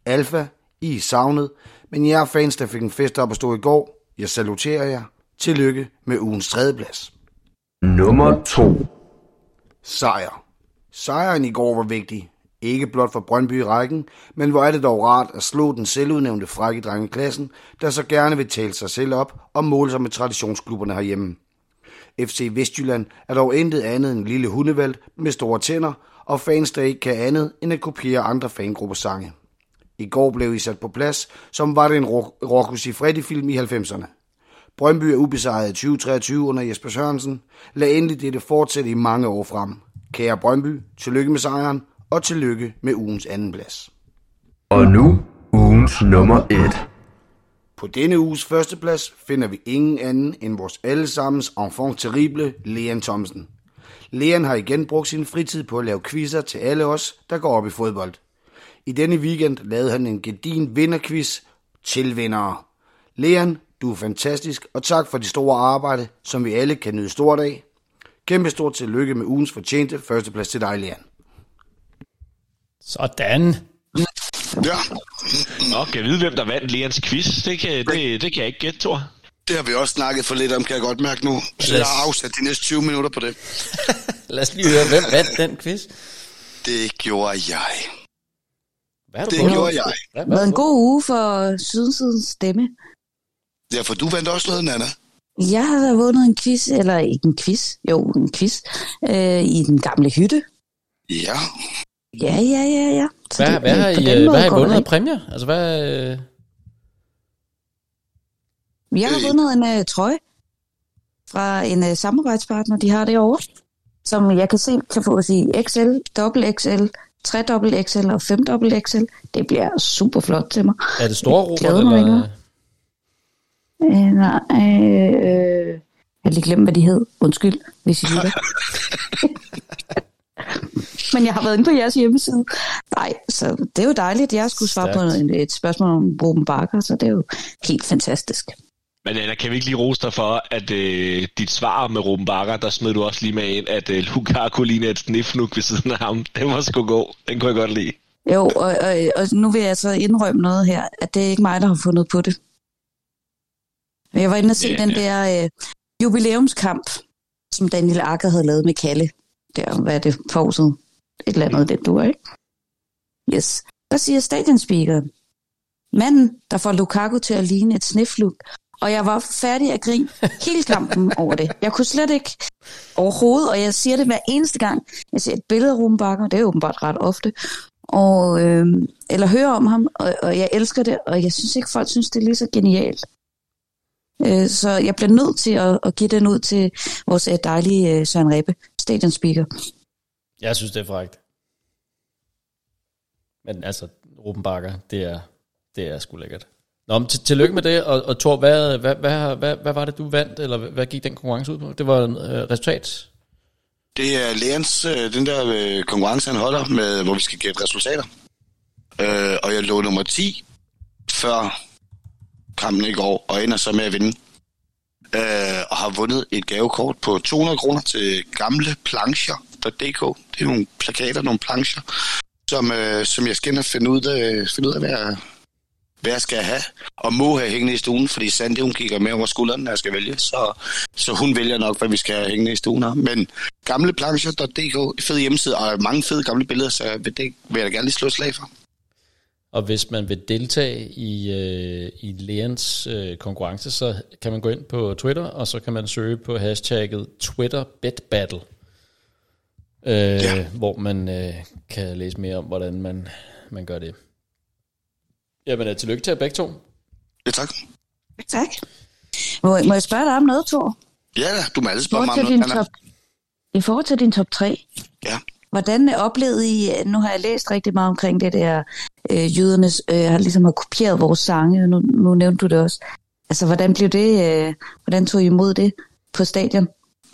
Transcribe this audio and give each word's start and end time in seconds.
Alfa, 0.06 0.46
I 0.82 0.96
er 0.96 1.02
savnet, 1.02 1.50
men 1.90 2.08
jer 2.08 2.26
fans, 2.26 2.56
der 2.56 2.66
fik 2.66 2.82
en 2.82 2.92
fest 2.92 3.20
op 3.20 3.32
at 3.32 3.36
stå 3.36 3.56
i 3.56 3.58
går, 3.58 4.03
jeg 4.18 4.30
saluterer 4.30 4.84
jer. 4.84 5.02
Tillykke 5.40 5.90
med 6.06 6.20
ugens 6.20 6.50
tredjeplads. 6.50 7.14
Nummer 7.82 8.44
2. 8.44 8.86
Sejr. 9.84 10.44
Sejren 10.92 11.46
i 11.46 11.52
går 11.52 11.76
var 11.76 11.84
vigtig. 11.84 12.30
Ikke 12.62 12.88
blot 12.88 13.12
for 13.12 13.20
Brøndby 13.20 13.60
i 13.60 13.64
rækken, 13.64 14.06
men 14.36 14.50
hvor 14.50 14.64
er 14.64 14.72
det 14.72 14.84
dog 14.84 15.04
rart 15.04 15.32
at 15.34 15.44
slå 15.44 15.72
den 15.72 15.86
selvudnævnte 15.86 16.48
frække 16.48 16.82
dreng 16.82 17.06
i 17.06 17.08
klassen, 17.08 17.52
der 17.82 17.90
så 17.90 18.04
gerne 18.04 18.38
vil 18.38 18.50
tale 18.50 18.74
sig 18.74 18.90
selv 18.90 19.14
op 19.14 19.42
og 19.54 19.64
måle 19.64 19.92
sig 19.92 20.02
med 20.02 20.10
traditionsklubberne 20.10 20.94
herhjemme. 20.94 21.36
FC 22.20 22.50
Vestjylland 22.52 23.06
er 23.28 23.34
dog 23.34 23.56
intet 23.56 23.82
andet 23.82 24.12
end 24.12 24.20
en 24.20 24.26
lille 24.26 24.48
hundevalg 24.48 24.98
med 25.18 25.32
store 25.32 25.60
tænder, 25.60 25.94
og 26.26 26.40
fans 26.40 26.72
der 26.72 26.82
ikke 26.82 27.00
kan 27.00 27.16
andet 27.16 27.54
end 27.62 27.74
at 27.74 27.82
kopiere 27.82 28.22
andre 28.22 28.50
fangruppers 28.50 28.98
sange. 28.98 29.34
I 30.04 30.10
går 30.10 30.32
blev 30.32 30.54
I 30.54 30.60
sat 30.60 30.80
på 30.80 30.88
plads, 30.88 31.28
som 31.52 31.76
var 31.76 31.88
det 31.88 31.98
en 31.98 32.06
Rocco 32.06 32.76
Siffredi-film 32.76 33.50
i 33.50 33.58
90'erne. 33.58 34.06
Brøndby 34.78 35.04
er 35.04 35.16
ubesejret 35.16 35.70
i 35.70 35.74
2023 35.74 36.48
under 36.48 36.64
Jesper 36.64 36.90
Sørensen. 36.90 37.42
Lad 37.74 37.92
endelig 37.92 38.22
dette 38.22 38.40
fortsætte 38.40 38.90
i 38.90 38.94
mange 38.94 39.28
år 39.28 39.44
frem. 39.44 39.76
Kære 40.14 40.38
Brøndby, 40.38 40.80
tillykke 40.98 41.32
med 41.32 41.40
sejren, 41.40 41.82
og 42.10 42.24
tillykke 42.24 42.74
med 42.82 42.94
ugens 42.94 43.26
anden 43.26 43.52
plads. 43.52 43.90
Og 44.70 44.86
nu 44.86 45.20
ugens 45.52 46.02
nummer 46.02 46.46
1. 46.50 46.88
På 47.78 47.88
denne 47.88 48.20
uges 48.20 48.46
førsteplads 48.46 49.14
finder 49.28 49.48
vi 49.48 49.62
ingen 49.66 50.00
anden 50.00 50.36
end 50.42 50.58
vores 50.58 50.80
allesammens 50.84 51.54
enfant 51.60 52.00
terrible, 52.00 52.54
Leon 52.66 53.02
Thomsen. 53.02 53.48
Leon 54.12 54.44
har 54.44 54.56
igen 54.56 54.86
brugt 54.86 55.08
sin 55.08 55.26
fritid 55.26 55.64
på 55.64 55.80
at 55.80 55.86
lave 55.86 56.02
quizzer 56.02 56.42
til 56.42 56.58
alle 56.58 56.86
os, 56.86 57.16
der 57.30 57.38
går 57.38 57.58
op 57.58 57.68
i 57.68 57.70
fodbold. 57.70 58.14
I 58.86 58.92
denne 58.92 59.16
weekend 59.16 59.58
lavede 59.64 59.92
han 59.92 60.08
en 60.08 60.22
gedin 60.22 60.76
vinderquiz 60.76 61.40
til 61.84 62.16
vindere. 62.16 62.58
Leon, 63.16 63.58
du 63.82 63.92
er 63.92 63.96
fantastisk, 63.96 64.66
og 64.74 64.84
tak 64.84 65.08
for 65.08 65.18
det 65.18 65.28
store 65.28 65.60
arbejde, 65.60 66.08
som 66.24 66.46
vi 66.46 66.54
alle 66.54 66.76
kan 66.76 66.96
nyde 66.96 67.10
stort 67.10 67.40
af. 67.40 67.64
Kæmpe 68.28 68.50
stort 68.50 68.74
tillykke 68.74 69.16
med 69.16 69.26
ugens 69.26 69.52
fortjente 69.52 70.00
førsteplads 70.08 70.48
til 70.48 70.62
dig, 70.62 70.80
Leon. 70.80 71.04
Sådan. 72.82 73.56
Ja. 74.56 74.78
Nå, 75.72 75.86
kan 75.86 75.96
jeg 75.96 76.04
vide, 76.04 76.18
hvem 76.18 76.36
der 76.36 76.46
vandt 76.46 76.72
Leons 76.72 77.02
quiz? 77.04 77.44
Det 77.44 77.60
kan, 77.60 77.86
det, 77.86 78.22
det 78.22 78.34
kan 78.34 78.40
jeg 78.40 78.48
ikke 78.48 78.60
gætte, 78.60 78.80
Thor. 78.80 79.04
Det 79.48 79.56
har 79.56 79.64
vi 79.64 79.74
også 79.74 79.94
snakket 79.94 80.26
for 80.26 80.36
lidt 80.36 80.52
om, 80.52 80.64
kan 80.64 80.74
jeg 80.74 80.82
godt 80.82 81.00
mærke 81.00 81.26
nu. 81.26 81.42
Så 81.60 81.76
jeg 81.76 81.86
har 81.86 82.08
afsat 82.08 82.32
de 82.40 82.44
næste 82.44 82.64
20 82.64 82.82
minutter 82.82 83.10
på 83.10 83.20
det. 83.20 83.38
Lad 84.30 84.44
os 84.44 84.54
lige 84.54 84.70
høre, 84.70 84.88
hvem 84.90 85.04
vandt 85.12 85.38
den 85.38 85.58
quiz? 85.58 85.82
Det 86.66 86.98
gjorde 86.98 87.40
jeg. 87.50 88.03
Hvad 89.14 89.26
du 89.26 89.30
Det 89.30 89.40
fået? 89.40 89.52
gjorde 89.52 89.76
jeg. 89.76 89.94
Hvad, 90.14 90.22
Det 90.24 90.30
var 90.30 90.36
hvad, 90.38 90.48
en 90.48 90.54
god 90.54 90.74
uge 90.76 91.02
for 91.04 91.58
Sydsidens 91.58 92.26
stemme. 92.28 92.70
Ja, 93.74 93.82
for 93.82 93.94
du 93.94 94.10
vandt 94.10 94.28
også 94.28 94.48
noget, 94.52 94.64
Nana. 94.66 94.86
Jeg 95.52 95.68
har 95.68 95.94
vundet 95.94 96.26
en 96.26 96.36
quiz, 96.36 96.68
eller 96.68 96.98
ikke 96.98 97.26
en 97.26 97.38
quiz, 97.38 97.76
jo 97.90 98.02
en 98.04 98.32
quiz, 98.32 98.62
øh, 99.10 99.44
i 99.44 99.64
den 99.68 99.82
gamle 99.82 100.10
hytte. 100.10 100.44
Ja. 101.10 101.38
Ja, 102.22 102.36
ja, 102.36 102.64
ja, 102.76 102.86
ja. 103.00 103.08
Så 103.32 103.44
hvad, 103.44 103.52
det- 103.54 103.62
hvad, 103.62 103.76
har 103.76 103.94
på 103.96 104.02
I, 104.02 104.12
øh, 104.12 104.18
måde 104.26 104.30
hvad 104.30 104.40
har 104.42 104.46
I 104.48 104.50
det 104.50 104.60
vundet 104.60 104.76
af 104.76 104.84
præmier? 104.86 105.20
Altså, 105.32 105.46
hvad... 105.46 105.84
øh, 105.84 106.18
Jeg 109.02 109.10
har 109.10 109.18
Øh. 109.18 109.24
vundet 109.28 109.54
en 109.54 109.80
uh, 109.80 109.86
trøje 109.86 110.18
fra 111.32 111.62
en 111.64 111.80
uh, 111.84 111.94
samarbejdspartner, 111.94 112.78
de 112.78 112.90
har 112.90 113.06
derovre, 113.06 113.44
som 114.06 114.38
jeg 114.38 114.50
kan 114.50 114.60
se 114.60 114.80
kan 114.94 115.04
fås 115.04 115.30
i 115.30 115.46
XL, 115.68 115.90
dobbelt 116.18 116.60
XL, 116.62 116.86
3 117.24 117.42
dobbelt 117.42 117.90
XL 117.90 118.10
og 118.10 118.22
5 118.22 118.46
dobbelt 118.46 118.88
XL. 118.88 119.04
Det 119.34 119.48
bliver 119.48 119.78
super 119.78 120.20
flot 120.20 120.48
til 120.52 120.66
mig. 120.66 120.76
Er 121.00 121.08
det 121.08 121.18
store 121.18 121.84
mig 121.84 122.00
eller... 122.00 122.28
Øh, 123.84 124.14
nej, 124.14 124.40
øh, 124.52 125.68
jeg 126.24 126.30
har 126.30 126.32
lige 126.32 126.42
glemt, 126.44 126.64
hvad 126.64 126.74
de 126.74 126.82
hed. 126.82 127.06
Undskyld, 127.20 127.54
hvis 127.84 128.04
I 128.04 128.06
lytter. 128.06 128.32
Men 131.14 131.26
jeg 131.26 131.34
har 131.34 131.44
været 131.44 131.54
inde 131.58 131.66
på 131.66 131.72
jeres 131.72 131.94
hjemmeside. 131.94 132.46
Nej, 132.96 133.14
så 133.30 133.56
det 133.76 133.84
er 133.84 133.88
jo 133.88 133.94
dejligt, 133.94 134.34
at 134.34 134.38
jeg 134.38 134.52
skulle 134.52 134.70
svare 134.70 134.94
Stærkt. 134.94 135.30
på 135.30 135.34
et, 135.34 135.42
et 135.42 135.52
spørgsmål 135.52 135.90
om 135.90 136.18
Ruben 136.22 136.46
Bakker, 136.46 136.80
så 136.80 136.94
det 136.94 137.08
er 137.08 137.12
jo 137.12 137.24
helt 137.68 137.86
fantastisk. 137.86 138.50
Men 139.06 139.18
Anna, 139.18 139.36
kan 139.36 139.50
vi 139.52 139.56
ikke 139.56 139.66
lige 139.66 139.76
rose 139.76 140.02
dig 140.02 140.14
for, 140.14 140.42
at 140.52 140.72
øh, 140.72 141.28
dit 141.38 141.52
svar 141.52 141.88
med 141.88 142.02
Ruben 142.02 142.26
Bakker, 142.26 142.58
der 142.58 142.70
smed 142.70 142.94
du 142.94 143.04
også 143.04 143.20
lige 143.22 143.34
med 143.34 143.48
ind, 143.48 143.70
at 143.70 143.90
øh, 143.90 144.04
Lukaku 144.04 144.64
ligner 144.64 144.90
et 144.90 145.00
snifnuk 145.00 145.56
ved 145.56 145.64
siden 145.64 145.92
af 145.92 145.98
ham. 145.98 146.26
Den 146.36 146.48
var 146.50 146.62
sgu 146.62 146.86
god. 146.86 147.14
Den 147.28 147.40
kunne 147.40 147.48
jeg 147.48 147.56
godt 147.56 147.72
lide. 147.74 147.92
Jo, 148.34 148.42
og, 148.56 148.76
og, 148.82 149.12
og 149.16 149.28
nu 149.34 149.52
vil 149.52 149.62
jeg 149.62 149.78
så 149.78 149.92
indrømme 149.92 150.42
noget 150.42 150.66
her, 150.68 150.88
at 151.02 151.14
det 151.14 151.24
er 151.26 151.28
ikke 151.28 151.42
mig, 151.42 151.62
der 151.62 151.68
har 151.68 151.80
fundet 151.84 152.08
på 152.12 152.22
det. 152.22 152.42
Jeg 154.14 154.30
var 154.30 154.36
inde 154.36 154.50
og 154.52 154.56
se 154.56 154.68
Ja. 154.68 154.86
den 154.86 154.90
der 154.90 155.44
øh, 155.44 155.50
jubilæumskamp, 156.04 156.90
som 157.54 157.70
Daniel 157.70 158.00
Akker 158.02 158.30
havde 158.30 158.46
lavet 158.46 158.66
med 158.66 158.74
Kalle. 158.74 159.10
Der, 159.56 159.82
hvad 159.82 159.96
er 159.96 160.00
det, 160.00 160.18
forset? 160.32 160.76
Et 161.28 161.34
eller 161.34 161.46
andet, 161.46 161.70
det 161.70 161.80
du 161.86 162.00
ikke? 162.02 162.20
Yes. 163.34 163.64
Der 163.92 163.98
siger 163.98 164.20
stadionspeakeren, 164.20 165.12
manden, 165.94 166.36
der 166.52 166.58
får 166.58 166.72
Lukaku 166.72 167.20
til 167.20 167.34
at 167.34 167.44
ligne 167.44 167.76
et 167.76 167.86
snifluk. 167.86 168.36
Og 168.84 168.92
jeg 168.92 169.06
var 169.06 169.20
færdig 169.20 169.72
at 169.72 169.82
grine 169.82 170.10
hele 170.46 170.64
kampen 170.64 171.12
over 171.18 171.36
det. 171.36 171.52
Jeg 171.62 171.74
kunne 171.74 171.86
slet 171.86 172.10
ikke 172.10 172.30
overhovedet, 172.96 173.50
og 173.50 173.62
jeg 173.62 173.74
siger 173.74 173.98
det 173.98 174.06
hver 174.06 174.20
eneste 174.30 174.60
gang, 174.60 174.88
jeg 175.14 175.22
ser 175.22 175.34
et 175.34 175.44
billede 175.50 175.72
af 175.72 175.78
Ruben 175.78 175.98
Bakker, 175.98 176.28
det 176.28 176.40
er 176.40 176.44
åbenbart 176.44 176.84
ret 176.84 176.98
ofte, 177.00 177.34
og, 177.84 178.42
øh, 178.42 178.66
eller 179.10 179.28
hører 179.28 179.52
om 179.52 179.68
ham, 179.68 179.88
og, 179.96 180.16
og 180.24 180.38
jeg 180.38 180.50
elsker 180.54 180.84
det, 180.84 181.00
og 181.08 181.24
jeg 181.24 181.34
synes 181.34 181.56
ikke, 181.56 181.70
folk 181.70 181.90
synes, 181.90 182.10
det 182.10 182.20
er 182.20 182.24
lige 182.24 182.36
så 182.36 182.48
genialt. 182.54 183.06
Øh, 184.26 184.48
så 184.48 184.70
jeg 184.70 184.96
bliver 184.96 185.12
nødt 185.12 185.38
til 185.38 185.54
at, 185.54 185.80
at 185.84 185.96
give 185.96 186.08
den 186.08 186.28
ud 186.28 186.40
til 186.40 186.72
vores 187.08 187.28
øh, 187.28 187.38
dejlige 187.44 188.00
øh, 188.00 188.08
Søren 188.08 188.34
Rebbe, 188.34 188.56
stadionspeaker. 188.82 189.46
Jeg 190.42 190.56
synes, 190.56 190.72
det 190.72 190.80
er 190.80 190.86
frækt. 190.86 191.20
Men 193.46 193.64
altså, 193.64 193.88
Ruben 194.26 194.44
Bakker, 194.44 194.74
det 194.92 195.04
er, 195.04 195.20
det 195.76 195.88
er 195.88 196.00
sgu 196.00 196.18
lækkert. 196.18 196.48
Nå, 196.88 197.00
men 197.00 197.08
til, 197.08 197.20
tillykke 197.20 197.54
med 197.54 197.62
det, 197.62 197.84
og, 197.84 198.06
og 198.06 198.20
Thor, 198.20 198.38
hvad, 198.38 198.78
hvad, 198.78 198.96
hvad, 198.96 199.36
hvad, 199.36 199.56
hvad 199.56 199.74
var 199.74 199.86
det, 199.86 199.98
du 199.98 200.10
vandt, 200.10 200.40
eller 200.40 200.58
hvad, 200.58 200.86
gik 200.86 201.04
den 201.04 201.16
konkurrence 201.16 201.54
ud 201.54 201.58
på? 201.58 201.74
Det 201.78 201.88
var 201.88 202.06
en 202.06 202.18
øh, 202.18 202.50
resultat. 202.50 203.08
Det 203.98 204.16
er 204.16 204.34
Leons, 204.34 204.86
øh, 204.86 205.14
den 205.14 205.26
der 205.26 205.54
øh, 205.56 205.84
konkurrence, 205.84 206.30
han 206.32 206.40
holder, 206.40 206.66
med, 206.66 207.04
hvor 207.04 207.14
vi 207.14 207.20
skal 207.20 207.40
gætte 207.40 207.64
resultater. 207.64 208.04
Øh, 209.02 209.38
og 209.44 209.54
jeg 209.54 209.64
lå 209.64 209.82
nummer 209.82 210.04
10 210.04 210.44
før 211.12 211.62
kampen 212.58 212.86
i 212.86 212.94
går, 212.94 213.26
og 213.28 213.44
ender 213.44 213.58
så 213.58 213.72
med 213.72 213.84
at 213.84 213.94
vinde. 213.94 214.18
Øh, 215.16 215.64
og 215.72 215.78
har 215.78 215.90
vundet 215.96 216.26
et 216.32 216.46
gavekort 216.46 216.98
på 216.98 217.20
200 217.20 217.58
kroner 217.58 217.82
til 217.82 218.24
gamle 218.32 218.76
plancher.dk. 218.84 220.18
Det 220.32 220.42
er 220.42 220.46
nogle 220.46 220.68
plakater, 220.80 221.22
nogle 221.22 221.40
plancher, 221.40 221.82
som, 222.50 222.72
øh, 222.72 223.06
som 223.06 223.28
jeg 223.28 223.36
skal 223.36 223.64
finde 223.64 223.90
ud 223.90 224.02
af, 224.02 224.48
finde 224.56 224.70
ud 224.70 224.74
af 224.74 224.80
hvad, 224.80 224.90
jeg, 224.90 225.18
hvad 226.04 226.12
jeg 226.12 226.22
skal 226.22 226.38
have. 226.38 226.62
Og 226.98 227.14
må 227.14 227.38
have 227.38 227.52
hængende 227.52 227.74
i 227.74 227.78
stuen, 227.78 228.08
fordi 228.08 228.30
Sandy, 228.30 228.60
hun 228.60 228.74
kigger 228.74 229.00
med 229.00 229.12
over 229.12 229.26
skulderen, 229.26 229.62
når 229.62 229.72
jeg 229.72 229.78
skal 229.78 229.94
vælge. 229.94 230.18
Så, 230.18 230.60
så 230.96 231.14
hun 231.14 231.36
vælger 231.36 231.58
nok, 231.58 231.78
hvad 231.78 231.90
vi 231.90 231.98
skal 231.98 232.16
have 232.16 232.30
hængende 232.30 232.52
i 232.52 232.56
stuen 232.56 232.84
her. 232.84 232.94
Men 232.94 233.28
gamleplancher.dk, 233.66 235.04
fed 235.04 235.20
hjemmeside, 235.20 235.58
og 235.58 235.82
mange 235.82 236.04
fede 236.04 236.24
gamle 236.24 236.46
billeder, 236.46 236.70
så 236.70 236.84
det 237.04 237.18
vil 237.50 237.60
jeg 237.60 237.64
da 237.64 237.76
gerne 237.76 237.86
lige 237.86 237.94
slå 237.94 238.10
slag 238.10 238.36
for. 238.36 238.50
Og 239.52 239.62
hvis 239.62 239.92
man 239.92 240.10
vil 240.10 240.22
deltage 240.28 240.90
i, 240.90 241.32
øh, 241.32 241.92
i 242.02 242.12
Leons 242.12 242.88
øh, 242.88 243.18
konkurrence, 243.18 243.72
så 243.72 243.96
kan 244.22 244.32
man 244.32 244.42
gå 244.42 244.50
ind 244.50 244.64
på 244.64 244.94
Twitter, 244.98 245.24
og 245.24 245.48
så 245.48 245.60
kan 245.60 245.74
man 245.74 245.88
søge 245.88 246.18
på 246.18 246.38
hashtagget 246.38 247.08
TwitterBetBattle, 247.20 248.40
øh, 249.86 249.94
ja. 249.96 250.46
hvor 250.54 250.78
man 250.78 251.10
øh, 251.10 251.34
kan 251.70 251.98
læse 251.98 252.22
mere 252.22 252.36
om, 252.36 252.46
hvordan 252.46 252.82
man, 252.82 253.08
man 253.50 253.66
gør 253.66 253.80
det. 253.80 253.96
Jamen, 255.48 255.68
øh, 255.68 255.76
tillykke 255.78 256.04
til 256.04 256.12
jer 256.12 256.18
begge 256.20 256.34
to. 256.34 256.52
Ja, 257.26 257.32
tak. 257.32 257.54
Tak. 258.28 258.48
Må, 259.44 259.50
må 259.68 259.74
jeg 259.74 259.84
spørge 259.84 260.06
dig 260.06 260.18
om 260.18 260.24
noget, 260.24 260.46
Thor? 260.48 260.78
Ja, 261.18 261.30
du 261.56 261.62
må 261.62 261.70
I 261.70 261.82
spørge 261.82 262.06
mig 262.06 262.12
om 262.14 262.18
til 262.18 262.24
noget. 262.24 262.36
din 262.36 262.44
Anna. 262.44 262.56
top, 262.56 262.68
I 263.54 263.62
forhold 263.62 263.86
til 263.86 264.00
din 264.00 264.12
top 264.12 264.32
3, 264.32 264.66
Ja. 265.06 265.20
hvordan 265.52 265.90
øh, 265.90 265.96
oplevede 265.96 266.48
I, 266.50 266.84
nu 266.86 267.00
har 267.00 267.12
jeg 267.12 267.20
læst 267.20 267.52
rigtig 267.52 267.74
meget 267.74 267.90
omkring 267.90 268.20
det 268.22 268.34
der, 268.34 268.64
øh, 269.12 269.38
jødernes 269.38 269.82
øh, 269.92 269.96
har 270.12 270.18
ligesom 270.18 270.44
har 270.46 270.52
kopieret 270.52 271.00
vores 271.00 271.20
sange, 271.20 271.64
og 271.64 271.70
nu, 271.70 271.80
nu 271.80 272.16
nævnte 272.16 272.38
du 272.38 272.56
det 272.56 272.60
også. 272.64 272.80
Altså, 273.30 273.46
hvordan 273.46 273.74
blev 273.74 273.90
det, 273.90 274.26
øh, 274.48 274.54
hvordan 274.86 275.06
tog 275.06 275.24
I 275.24 275.26
imod 275.26 275.54
det 275.54 275.74
på 276.14 276.26
stadion? 276.26 276.68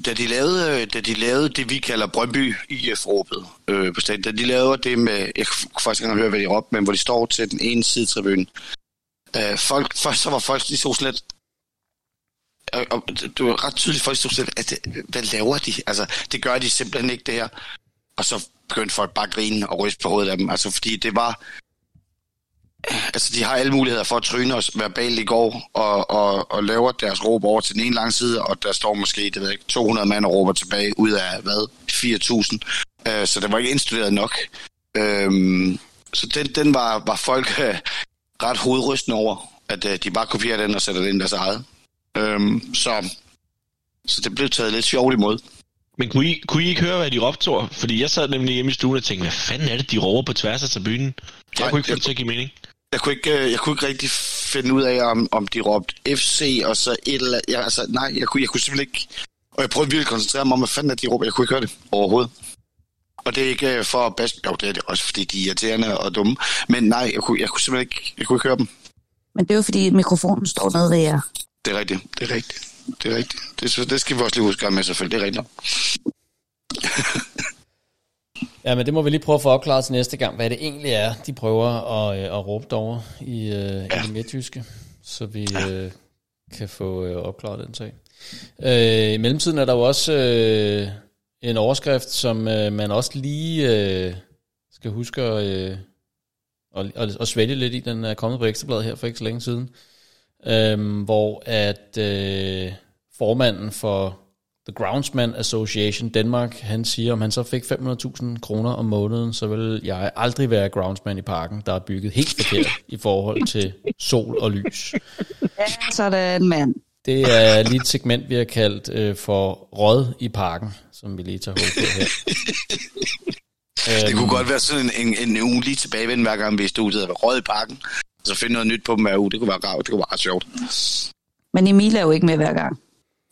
Da 0.06 0.14
de, 0.14 0.28
lavede, 0.28 0.82
øh, 0.82 0.88
da 0.94 1.02
de 1.02 1.14
lavede 1.14 1.50
det, 1.50 1.70
vi 1.70 1.80
kalder 1.80 2.08
Brøndby 2.08 2.56
IF-råbet 2.70 3.46
øh, 3.68 3.94
på 3.94 4.02
stadion, 4.02 4.22
da 4.22 4.32
de 4.32 4.46
lavede 4.46 4.78
det 4.78 5.00
med, 5.00 5.20
jeg 5.36 5.46
kan 5.48 5.70
faktisk 5.80 6.02
ikke 6.02 6.04
engang 6.04 6.20
høre, 6.20 6.30
hvad 6.30 6.40
de 6.40 6.46
råbte, 6.46 6.76
men 6.76 6.84
hvor 6.84 6.94
de 6.94 7.00
står 7.00 7.26
til 7.26 7.52
den 7.52 7.60
ene 7.62 7.84
side 7.84 8.06
tribunen. 8.06 8.50
Øh, 9.38 9.58
folk, 9.58 9.98
først 9.98 10.22
så 10.22 10.30
var 10.30 10.40
folk, 10.40 10.68
de 10.68 10.78
så 10.78 10.94
slet, 10.94 11.24
og, 12.74 12.86
og 12.90 13.04
det 13.10 13.46
var 13.46 13.66
ret 13.66 13.76
tydeligt 13.76 14.04
folk 14.04 14.18
stod 14.18 14.32
slet, 14.32 14.50
at 14.58 14.70
det, 14.70 15.04
hvad 15.10 15.24
laver 15.24 15.58
de? 15.58 15.74
Altså, 15.88 16.06
det 16.32 16.42
gør 16.42 16.58
de 16.58 16.70
simpelthen 16.70 17.10
ikke 17.10 17.24
det 17.24 17.34
her. 17.34 17.48
Og 18.18 18.26
så 18.26 18.48
begyndte 18.70 18.96
folk 18.96 19.14
bare 19.14 19.28
at 19.28 19.34
grine 19.34 19.70
og 19.70 19.80
ryste 19.80 20.02
på 20.04 20.10
hovedet 20.10 20.32
af 20.32 20.38
dem. 20.38 20.50
Altså, 20.50 20.72
fordi 20.72 20.96
det 20.96 21.16
var... 21.16 21.44
Altså, 22.88 23.32
de 23.36 23.44
har 23.44 23.56
alle 23.56 23.72
muligheder 23.72 24.04
for 24.04 24.18
at 24.18 24.24
tryne 24.24 24.56
os 24.56 24.72
verbalt 24.76 25.20
i 25.20 25.24
går, 25.24 25.70
og, 25.74 26.10
og, 26.10 26.52
og 26.52 26.64
laver 26.64 26.92
deres 26.92 27.26
råb 27.26 27.44
over 27.44 27.62
til 27.62 27.76
den 27.76 27.84
ene 27.84 27.96
lange 27.96 28.12
side, 28.12 28.42
og 28.42 28.64
der 28.64 28.72
står 28.72 28.94
måske, 28.94 29.22
det 29.22 29.36
ved 29.36 29.44
jeg 29.44 29.54
ikke, 29.54 29.66
200 29.68 30.08
mand 30.08 30.26
og 30.26 30.34
råber 30.34 30.54
tilbage 30.54 31.00
ud 31.00 31.12
af, 31.12 31.42
hvad, 31.42 31.68
4.000. 31.92 33.12
Øh, 33.12 33.28
så 33.28 33.40
det 33.40 33.52
var 33.52 33.58
ikke 33.58 33.72
indstuderet 33.72 34.14
nok. 34.14 34.38
Øhm, 34.98 35.80
så 36.14 36.28
den, 36.28 36.46
den 36.46 36.74
var, 36.74 37.04
var 37.06 37.16
folk 37.16 37.60
øh, 37.60 37.78
ret 38.44 38.58
hovedrystende 38.58 39.18
over, 39.18 39.52
at 39.70 39.86
øh, 39.86 40.00
de 40.04 40.12
bare 40.12 40.26
kopierer 40.26 40.58
den 40.58 40.76
og 40.76 40.82
sætter 40.82 41.02
det 41.02 41.10
ind 41.10 41.20
deres 41.20 41.34
eget. 41.34 41.64
Øhm, 42.18 42.74
så, 42.74 43.10
så 44.06 44.22
det 44.22 44.36
blev 44.36 44.50
taget 44.50 44.74
lidt 44.74 44.86
sjovt 44.86 45.14
imod. 45.14 45.40
Men 45.98 46.10
kunne 46.10 46.28
I, 46.28 46.42
kunne 46.48 46.64
I 46.64 46.68
ikke 46.68 46.82
høre, 46.82 46.98
hvad 46.98 47.12
de 47.12 47.20
råbte? 47.20 47.52
Fordi 47.72 48.02
jeg 48.02 48.10
sad 48.10 48.28
nemlig 48.28 48.54
hjemme 48.54 48.72
i 48.72 48.74
stuen 48.74 48.98
og 48.98 49.04
tænkte, 49.04 49.24
hvad 49.24 49.32
fanden 49.32 49.70
er 49.70 49.78
det, 49.78 49.92
de 49.92 49.98
råber 49.98 50.26
på 50.26 50.34
tværs 50.34 50.64
af 50.64 50.70
tribunen? 50.70 51.00
Jeg 51.00 51.14
Nej, 51.60 51.70
kunne 51.70 51.80
ikke 51.80 51.90
få 51.90 51.96
det 51.96 52.04
til 52.04 52.12
at 52.12 52.18
give 52.18 52.28
mening. 52.28 52.52
Jeg 52.92 53.02
kunne 53.02 53.16
ikke, 53.16 53.38
øh, 53.38 53.52
jeg 53.52 53.60
kunne 53.60 53.74
ikke 53.74 53.88
rigtig 53.88 54.10
finde 54.54 54.74
ud 54.74 54.82
af, 54.82 55.04
om, 55.12 55.28
om 55.32 55.48
de 55.48 55.62
råbte 55.62 55.96
FC 56.16 56.62
og 56.66 56.78
så 56.78 56.96
et 57.06 57.16
eller 57.16 57.40
ja, 57.50 57.62
altså, 57.62 57.86
nej, 57.90 58.14
jeg 58.18 58.28
kunne, 58.28 58.42
jeg 58.42 58.50
kunne 58.50 58.62
simpelthen 58.62 58.88
ikke... 58.88 59.08
Og 59.52 59.62
jeg 59.62 59.70
prøvede 59.70 59.92
virkelig 59.92 60.06
at 60.06 60.10
koncentrere 60.10 60.46
mig 60.46 60.54
om, 60.54 60.60
hvad 60.60 60.68
fanden 60.68 60.92
er 60.92 60.96
de 60.96 61.08
råber. 61.08 61.26
Jeg 61.26 61.34
kunne 61.34 61.44
ikke 61.44 61.54
høre 61.54 61.62
det 61.62 61.78
overhovedet. 61.92 62.32
Og 63.18 63.36
det 63.36 63.44
er 63.44 63.48
ikke 63.48 63.78
øh, 63.78 63.86
for 63.86 64.06
at 64.06 64.16
bas... 64.16 64.36
Jo, 64.46 64.56
det 64.60 64.70
er 64.70 64.74
det 64.74 64.84
også, 64.88 65.04
fordi 65.04 65.24
de 65.24 65.42
er 65.42 65.46
irriterende 65.46 65.98
og 65.98 66.16
dumme. 66.16 66.36
Men 66.70 66.84
nej, 66.84 67.12
jeg 67.14 67.22
kunne, 67.22 67.42
jeg 67.42 67.50
kunne 67.50 67.62
simpelthen 67.62 67.90
ikke, 67.92 68.14
jeg 68.18 68.28
kunne 68.28 68.36
ikke 68.36 68.48
høre 68.48 68.58
dem. 68.58 68.68
Men 69.36 69.46
det 69.46 69.52
er 69.52 69.56
jo 69.56 69.62
fordi, 69.62 69.90
mikrofonen 69.90 70.46
står 70.46 70.78
nede 70.78 70.90
ved 70.90 70.98
jer. 70.98 71.22
Det 71.66 71.74
er 71.74 71.80
rigtigt, 71.80 72.04
det 72.20 72.32
er 72.32 72.36
rigtigt. 72.36 72.68
Det 73.04 73.12
er 73.12 73.16
rigtigt. 73.16 73.44
Det, 73.60 73.90
det 73.90 74.02
skal 74.02 74.18
vi 74.18 74.22
også 74.22 74.36
lige 74.36 74.44
huske 74.44 74.72
med 74.72 74.84
selvfølgelig, 74.84 75.20
det 75.20 75.22
er 75.22 75.26
rigtigt. 75.26 75.48
Ja, 78.70 78.76
men 78.76 78.86
det 78.86 78.94
må 78.94 79.02
vi 79.02 79.10
lige 79.10 79.22
prøve 79.22 79.36
at 79.36 79.42
få 79.42 79.50
opklaret 79.50 79.86
til 79.86 79.94
næste 79.94 80.18
gang, 80.18 80.36
hvad 80.36 80.50
det 80.50 80.58
egentlig 80.62 80.92
er, 80.92 81.14
de 81.26 81.34
prøver 81.34 81.68
at, 81.68 82.20
øh, 82.20 82.26
at 82.26 82.48
råbe 82.48 82.66
derovre 82.70 83.02
i, 83.22 83.46
øh, 83.46 83.52
ja. 83.52 83.84
i 83.84 83.88
det 84.04 84.14
midtjyske, 84.14 84.64
så 85.04 85.26
vi 85.26 85.48
øh, 85.70 85.92
kan 86.58 86.70
få 86.70 87.14
opklaret 87.16 87.66
den 87.66 87.74
sag. 87.74 87.94
Øh, 88.64 89.14
I 89.14 89.18
mellemtiden 89.18 89.58
er 89.58 89.66
der 89.66 89.74
jo 89.74 89.82
også 89.82 90.14
øh, 90.14 90.88
en 91.50 91.58
overskrift, 91.58 92.10
som 92.10 92.48
øh, 92.48 92.74
man 92.74 92.92
også 92.92 93.12
lige 93.14 93.76
øh, 94.08 94.14
skal 94.72 94.92
huske 94.92 95.22
at, 95.22 95.44
øh, 95.44 95.78
at, 96.78 96.86
at, 96.96 97.22
at 97.22 97.28
svælge 97.28 97.56
lidt 97.56 97.74
i. 97.74 97.80
Den 97.80 98.04
er 98.04 98.14
kommet 98.14 98.40
på 98.40 98.46
Ekstrabladet 98.46 98.84
her 98.84 98.96
for 98.96 99.08
ikke 99.08 99.20
så 99.20 99.24
længe 99.24 99.42
siden, 99.42 99.70
øh, 100.46 101.04
hvor 101.04 101.44
at 101.46 101.98
øh, 101.98 102.74
formanden 103.18 103.72
for 103.72 104.20
The 104.70 104.74
Groundsman 104.74 105.36
Association 105.36 106.10
Danmark, 106.10 106.60
han 106.60 106.86
siger, 106.86 107.14
om 107.14 107.22
han 107.22 107.32
så 107.32 107.44
fik 107.44 107.64
500.000 107.64 108.40
kroner 108.40 108.72
om 108.72 108.86
måneden, 108.86 109.34
så 109.34 109.48
vil 109.48 109.82
jeg 109.84 110.12
aldrig 110.16 110.50
være 110.50 110.70
groundsman 110.70 111.18
i 111.18 111.22
parken, 111.22 111.64
der 111.66 111.74
er 111.74 111.80
bygget 111.80 112.12
helt 112.12 112.36
forkert 112.44 112.68
i 112.88 112.98
forhold 112.98 113.48
til 113.48 113.74
sol 114.00 114.38
og 114.40 114.52
lys. 114.52 114.94
Sådan, 115.92 116.48
mand. 116.48 116.76
Det 117.06 117.22
er 117.22 117.64
lige 117.64 117.82
et 117.82 117.88
segment, 117.88 118.30
vi 118.30 118.36
har 118.36 118.44
kaldt 118.44 118.90
øh, 118.90 119.16
for 119.16 119.52
råd 119.54 120.14
i 120.20 120.30
parken, 120.30 120.74
som 120.92 121.18
vi 121.18 121.24
lige 121.24 121.40
tager 121.40 121.56
hul 121.60 121.84
på 121.84 121.90
her. 122.00 122.06
Det 124.08 124.16
kunne 124.16 124.30
godt 124.30 124.50
være 124.50 124.60
sådan 124.60 124.92
en, 124.98 125.16
en, 125.18 125.36
en 125.36 125.42
uge 125.42 125.64
lige 125.64 125.76
tilbagevend, 125.76 126.22
hver 126.22 126.36
gang 126.36 126.58
vi 126.58 126.64
er 126.64 126.66
i 126.66 126.70
studiet 126.70 127.08
og 127.08 127.24
rød 127.24 127.38
i 127.38 127.42
parken. 127.42 127.80
Og 128.20 128.28
så 128.28 128.36
finde 128.36 128.54
noget 128.54 128.68
nyt 128.68 128.84
på 128.86 128.96
dem 128.96 129.04
hver 129.04 129.18
uge. 129.18 129.32
Det 129.32 129.40
kunne 129.40 129.50
være 129.50 129.58
rart. 129.58 129.78
Det 129.78 129.90
kunne 129.90 130.00
være 130.00 130.12
ret 130.12 130.20
sjovt. 130.20 130.48
Men 131.54 131.68
Emil 131.68 131.96
er 131.96 132.02
jo 132.02 132.12
ikke 132.12 132.26
med 132.26 132.36
hver 132.36 132.54
gang. 132.54 132.80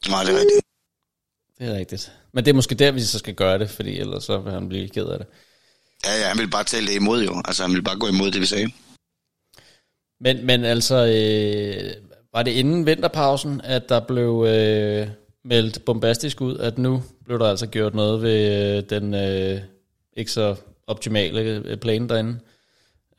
Nej, 0.09 0.23
det 0.23 0.33
er 0.33 0.39
rigtigt. 0.39 0.66
Det 1.60 1.68
er 1.68 1.74
rigtigt. 1.74 2.12
Men 2.34 2.45
det 2.45 2.51
er 2.51 2.55
måske 2.55 2.76
der, 2.76 2.91
vi 2.91 3.01
så 3.01 3.20
skal 3.20 3.34
gøre 3.34 3.60
det, 3.60 3.70
fordi 3.70 3.99
ellers 3.99 4.24
så 4.24 4.38
vil 4.38 4.53
han 4.53 4.70
blive 4.70 4.89
ked 4.89 5.05
af 5.05 5.18
det. 5.18 5.28
Ja, 6.05 6.20
ja, 6.22 6.28
han 6.28 6.38
ville 6.38 6.51
bare 6.51 6.64
tale 6.64 6.88
det 6.88 6.95
imod 6.95 7.24
jo. 7.24 7.41
Altså, 7.45 7.64
han 7.64 7.72
ville 7.72 7.84
bare 7.84 7.99
gå 7.99 8.08
imod 8.08 8.32
det, 8.32 8.41
vi 8.41 8.45
sagde. 8.45 8.72
Men, 10.20 10.45
men 10.45 10.66
altså, 10.66 10.95
øh, 10.95 11.93
var 12.34 12.43
det 12.43 12.51
inden 12.51 12.86
vinterpausen, 12.86 13.62
at 13.64 13.89
der 13.89 13.99
blev 13.99 14.45
øh, 14.47 15.08
meldt 15.45 15.86
bombastisk 15.86 16.41
ud, 16.41 16.58
at 16.58 16.78
nu 16.78 17.03
blev 17.26 17.39
der 17.39 17.49
altså 17.49 17.68
gjort 17.68 17.95
noget 17.95 18.22
ved 18.22 18.78
øh, 18.78 18.84
den 18.89 19.14
øh, 19.14 19.62
ikke 20.18 20.32
så 20.32 20.55
optimale 20.88 21.41
øh, 21.41 21.78
plan 21.78 22.10
derinde? 22.10 22.39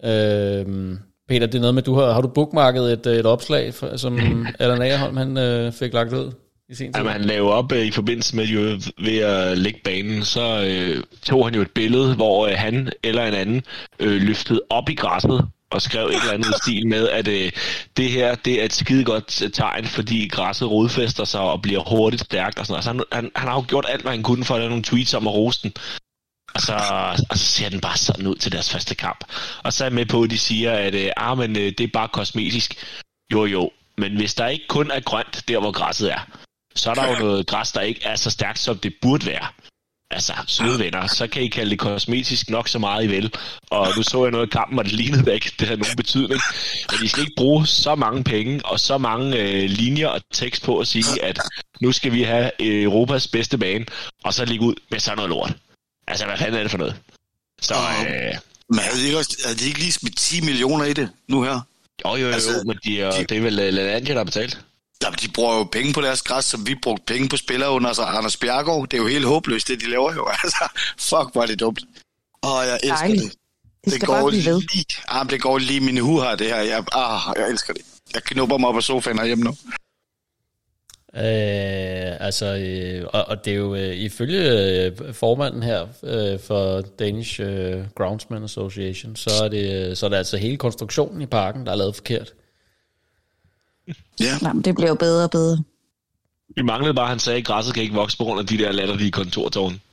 Øh, 0.05 0.97
Peter, 1.29 1.47
det 1.47 1.55
er 1.55 1.61
noget 1.61 1.75
med, 1.75 1.83
du 1.83 1.95
har, 1.95 2.13
har 2.13 2.21
du 2.21 2.29
bookmarket 2.29 2.93
et, 2.93 3.07
øh, 3.07 3.17
et 3.17 3.27
opslag, 3.27 3.75
som 3.97 4.19
Allan 4.59 4.83
Agerholm 4.83 5.17
han, 5.17 5.37
øh, 5.37 5.73
fik 5.73 5.93
lagt 5.93 6.13
ud 6.13 6.33
i 6.69 6.75
sin 6.75 6.93
tid? 6.93 7.01
Jamen, 7.01 7.13
han 7.13 7.25
lavede 7.25 7.53
op 7.53 7.73
øh, 7.73 7.87
i 7.87 7.91
forbindelse 7.91 8.37
med 8.37 8.45
jo, 8.45 8.81
ved 8.99 9.19
at 9.19 9.59
lægge 9.59 9.81
banen, 9.85 10.25
så 10.25 10.65
øh, 10.65 11.05
tog 11.23 11.47
han 11.47 11.55
jo 11.55 11.63
et 11.63 11.71
billede, 11.71 12.15
hvor 12.15 12.47
øh, 12.47 12.55
han 12.57 12.93
eller 13.03 13.25
en 13.27 13.35
anden 13.35 13.63
øh, 13.99 14.23
løftede 14.23 14.61
op 14.71 14.89
i 14.89 14.95
græsset 14.95 15.49
og 15.71 15.83
skrev 15.83 16.07
et 16.07 16.15
eller 16.15 16.33
andet 16.33 16.55
stil 16.63 16.89
med, 16.89 17.09
at 17.09 17.29
øh, 17.29 17.53
det 17.97 18.11
her 18.11 18.35
det 18.35 18.61
er 18.61 18.65
et 18.65 18.73
skide 18.73 19.05
godt 19.05 19.43
øh, 19.43 19.51
tegn, 19.53 19.85
fordi 19.85 20.29
græsset 20.29 20.71
rodfæster 20.71 21.25
sig 21.25 21.41
og 21.41 21.63
bliver 21.63 21.89
hurtigt 21.89 22.23
stærkt 22.23 22.59
og 22.59 22.67
sådan 22.67 22.73
noget. 22.73 22.85
Så 22.85 22.91
han, 22.91 23.03
han, 23.13 23.31
han 23.37 23.49
har 23.49 23.55
jo 23.55 23.65
gjort 23.69 23.87
alt, 23.89 24.03
hvad 24.03 24.13
han 24.13 24.23
kunne 24.23 24.45
for 24.45 24.55
at 24.55 24.61
lave 24.61 24.69
nogle 24.71 24.85
tweets 24.85 25.15
om 25.15 25.27
at 25.27 25.35
rose 25.35 25.63
den. 25.63 25.73
Og 26.55 26.61
så, 26.61 26.75
og 27.31 27.39
så 27.39 27.45
ser 27.45 27.69
den 27.69 27.81
bare 27.81 27.97
sådan 27.97 28.27
ud 28.27 28.37
til 28.37 28.53
deres 28.53 28.71
første 28.71 28.95
kamp. 28.95 29.25
Og 29.65 29.73
så 29.73 29.85
er 29.85 29.89
jeg 29.89 29.95
med 29.95 30.07
på, 30.07 30.23
at 30.23 30.31
de 30.31 30.39
siger, 30.39 30.73
at 30.73 30.95
øh, 30.95 31.11
ah, 31.17 31.39
men, 31.39 31.57
øh, 31.57 31.73
det 31.79 31.81
er 31.81 31.89
bare 31.93 32.09
kosmetisk. 32.09 32.85
Jo 33.33 33.45
jo, 33.45 33.71
men 33.99 34.17
hvis 34.17 34.35
der 34.35 34.47
ikke 34.47 34.67
kun 34.69 34.91
er 34.91 35.01
grønt 35.01 35.45
der, 35.49 35.59
hvor 35.61 35.73
græsset 35.73 36.13
er, 36.13 36.21
så 36.79 36.91
er 36.91 36.95
der 36.95 37.09
jo 37.09 37.19
noget 37.19 37.47
græs, 37.47 37.73
der 37.73 37.81
ikke 37.81 38.01
er 38.05 38.17
så 38.17 38.31
stærkt, 38.31 38.59
som 38.59 38.79
det 38.79 38.95
burde 39.03 39.27
være. 39.27 39.47
Altså, 40.11 40.33
søde 40.47 40.79
venner, 40.79 41.07
så 41.07 41.27
kan 41.27 41.43
I 41.43 41.49
kalde 41.49 41.71
det 41.71 41.79
kosmetisk 41.79 42.51
nok 42.51 42.69
så 42.69 42.79
meget 42.79 43.05
I 43.05 43.07
vil. 43.07 43.35
Og 43.71 43.89
nu 43.97 44.03
så 44.03 44.25
jeg 44.25 44.31
noget 44.31 44.47
af 44.47 44.51
kampen, 44.51 44.79
og 44.79 44.85
det 44.85 44.93
lignede 44.93 45.25
da 45.25 45.31
ikke, 45.31 45.53
det 45.59 45.69
havde 45.69 45.81
nogen 45.81 45.97
betydning. 45.97 46.41
Men 46.91 47.05
I 47.05 47.09
skal 47.09 47.21
ikke 47.21 47.35
bruge 47.37 47.67
så 47.67 47.95
mange 47.95 48.25
penge 48.25 48.67
og 48.67 48.81
så 48.81 48.99
mange 48.99 49.39
øh, 49.39 49.71
linjer 49.71 50.09
og 50.09 50.21
tekst 50.33 50.63
på 50.63 50.79
at 50.79 50.89
sige, 50.89 51.25
at 51.25 51.39
nu 51.81 51.93
skal 51.93 52.13
vi 52.13 52.23
have 52.23 52.51
øh, 52.61 52.83
Europas 52.83 53.29
bedste 53.29 53.59
bane, 53.59 53.87
og 54.25 54.35
så 54.35 54.45
ligge 54.45 54.65
ud 54.65 54.75
med 54.91 55.01
sådan 55.01 55.17
noget 55.17 55.29
lort. 55.31 55.57
Altså, 56.07 56.27
hvad 56.27 56.39
fanden 56.39 56.55
er 56.55 56.63
det 56.63 56.71
for 56.71 56.79
noget? 56.79 56.97
Så, 57.61 57.75
øh, 57.75 58.35
Men 58.69 58.79
havde 58.79 59.01
de 59.01 59.07
ikke, 59.07 59.19
også, 59.19 59.41
havde 59.45 59.59
de 59.59 59.67
ikke 59.67 59.79
lige 59.79 59.93
smidt 59.93 60.17
10 60.17 60.41
millioner 60.41 60.85
i 60.85 60.93
det 60.93 61.11
nu 61.29 61.43
her? 61.43 61.61
jo, 62.05 62.17
jo, 62.17 62.27
jo, 62.27 62.33
Altså, 62.33 62.63
men 62.67 62.79
de, 62.85 62.91
de, 62.91 63.25
det 63.29 63.37
er 63.37 63.41
vel 63.41 63.59
uh, 63.59 63.75
Lalandia, 63.75 64.13
der 64.13 64.21
har 64.21 64.25
betalt. 64.25 64.61
Jamen, 65.09 65.19
de 65.23 65.29
bruger 65.35 65.57
jo 65.57 65.65
penge 65.65 65.93
på 65.93 66.01
deres 66.01 66.23
græs, 66.23 66.45
som 66.45 66.67
vi 66.67 66.75
brugte 66.83 67.05
penge 67.07 67.29
på 67.29 67.37
spillere 67.37 67.71
under 67.71 67.93
så 67.93 68.03
Anders 68.03 68.37
Bjergaard. 68.37 68.89
Det 68.89 68.97
er 68.97 69.03
jo 69.03 69.07
helt 69.07 69.25
håbløst, 69.25 69.69
det 69.69 69.81
de 69.81 69.91
laver 69.91 70.13
jo. 70.15 70.29
Altså, 70.45 70.65
fuck, 70.99 71.33
hvor 71.33 71.43
er 71.43 71.47
det 71.47 71.61
dumt. 71.61 71.81
Åh, 72.43 72.63
jeg 72.67 72.79
elsker 72.83 72.97
Dejligt. 72.97 73.23
det. 73.23 73.33
Det 73.85 73.93
skal 73.93 74.07
bare 74.07 74.31
blive 74.31 74.45
ved. 74.47 74.61
lige, 74.61 74.85
ah, 75.09 75.31
det 75.31 75.43
går 75.43 75.59
lige 75.59 75.81
mine 75.81 76.01
hu 76.01 76.21
her, 76.21 76.37
det 76.37 76.47
her. 76.47 76.61
Jeg, 76.61 76.85
ah, 76.93 77.21
jeg 77.37 77.51
elsker 77.51 77.73
det. 77.73 77.83
Jeg 78.15 78.23
knupper 78.23 78.59
mig 78.59 78.69
op 78.69 78.75
på 78.75 78.81
sofaen 78.81 79.19
herhjemme 79.19 79.45
nu. 79.45 79.51
Øh, 81.15 82.27
altså, 82.27 82.47
øh, 82.47 83.07
og, 83.13 83.25
og 83.29 83.45
det 83.45 83.53
er 83.53 83.57
jo 83.57 83.75
øh, 83.75 83.95
ifølge 83.95 84.41
øh, 84.85 85.15
formanden 85.15 85.63
her 85.63 85.87
øh, 86.03 86.41
for 86.41 86.81
Danish 86.81 87.41
øh, 87.41 87.85
Groundsman 87.95 88.45
Association, 88.45 89.17
så 89.17 89.31
er, 89.45 89.49
det, 89.49 89.99
så 89.99 90.07
er 90.07 90.11
det 90.11 90.17
altså 90.17 90.37
hele 90.37 90.57
konstruktionen 90.57 91.23
i 91.23 91.27
parken, 91.27 91.67
der 91.67 91.73
er 91.73 91.77
lavet 91.77 91.97
forkert. 91.97 92.33
Ja. 94.21 94.39
Nej, 94.43 94.53
men 94.53 94.63
det 94.63 94.75
bliver 94.75 94.89
jo 94.89 94.95
bedre 94.95 95.25
og 95.25 95.31
bedre. 95.31 95.63
Vi 96.57 96.63
manglede 96.63 96.95
bare, 96.95 97.05
at 97.05 97.11
han 97.11 97.19
sagde, 97.19 97.39
at 97.39 97.45
græsset 97.45 97.75
kan 97.75 97.83
ikke 97.83 97.95
vokse 97.95 98.19
på 98.19 98.25
grund 98.25 98.41
af 98.41 98.47
de 98.47 98.59
der 98.59 98.73
latterlige 98.73 99.11
kontortårne. 99.11 99.81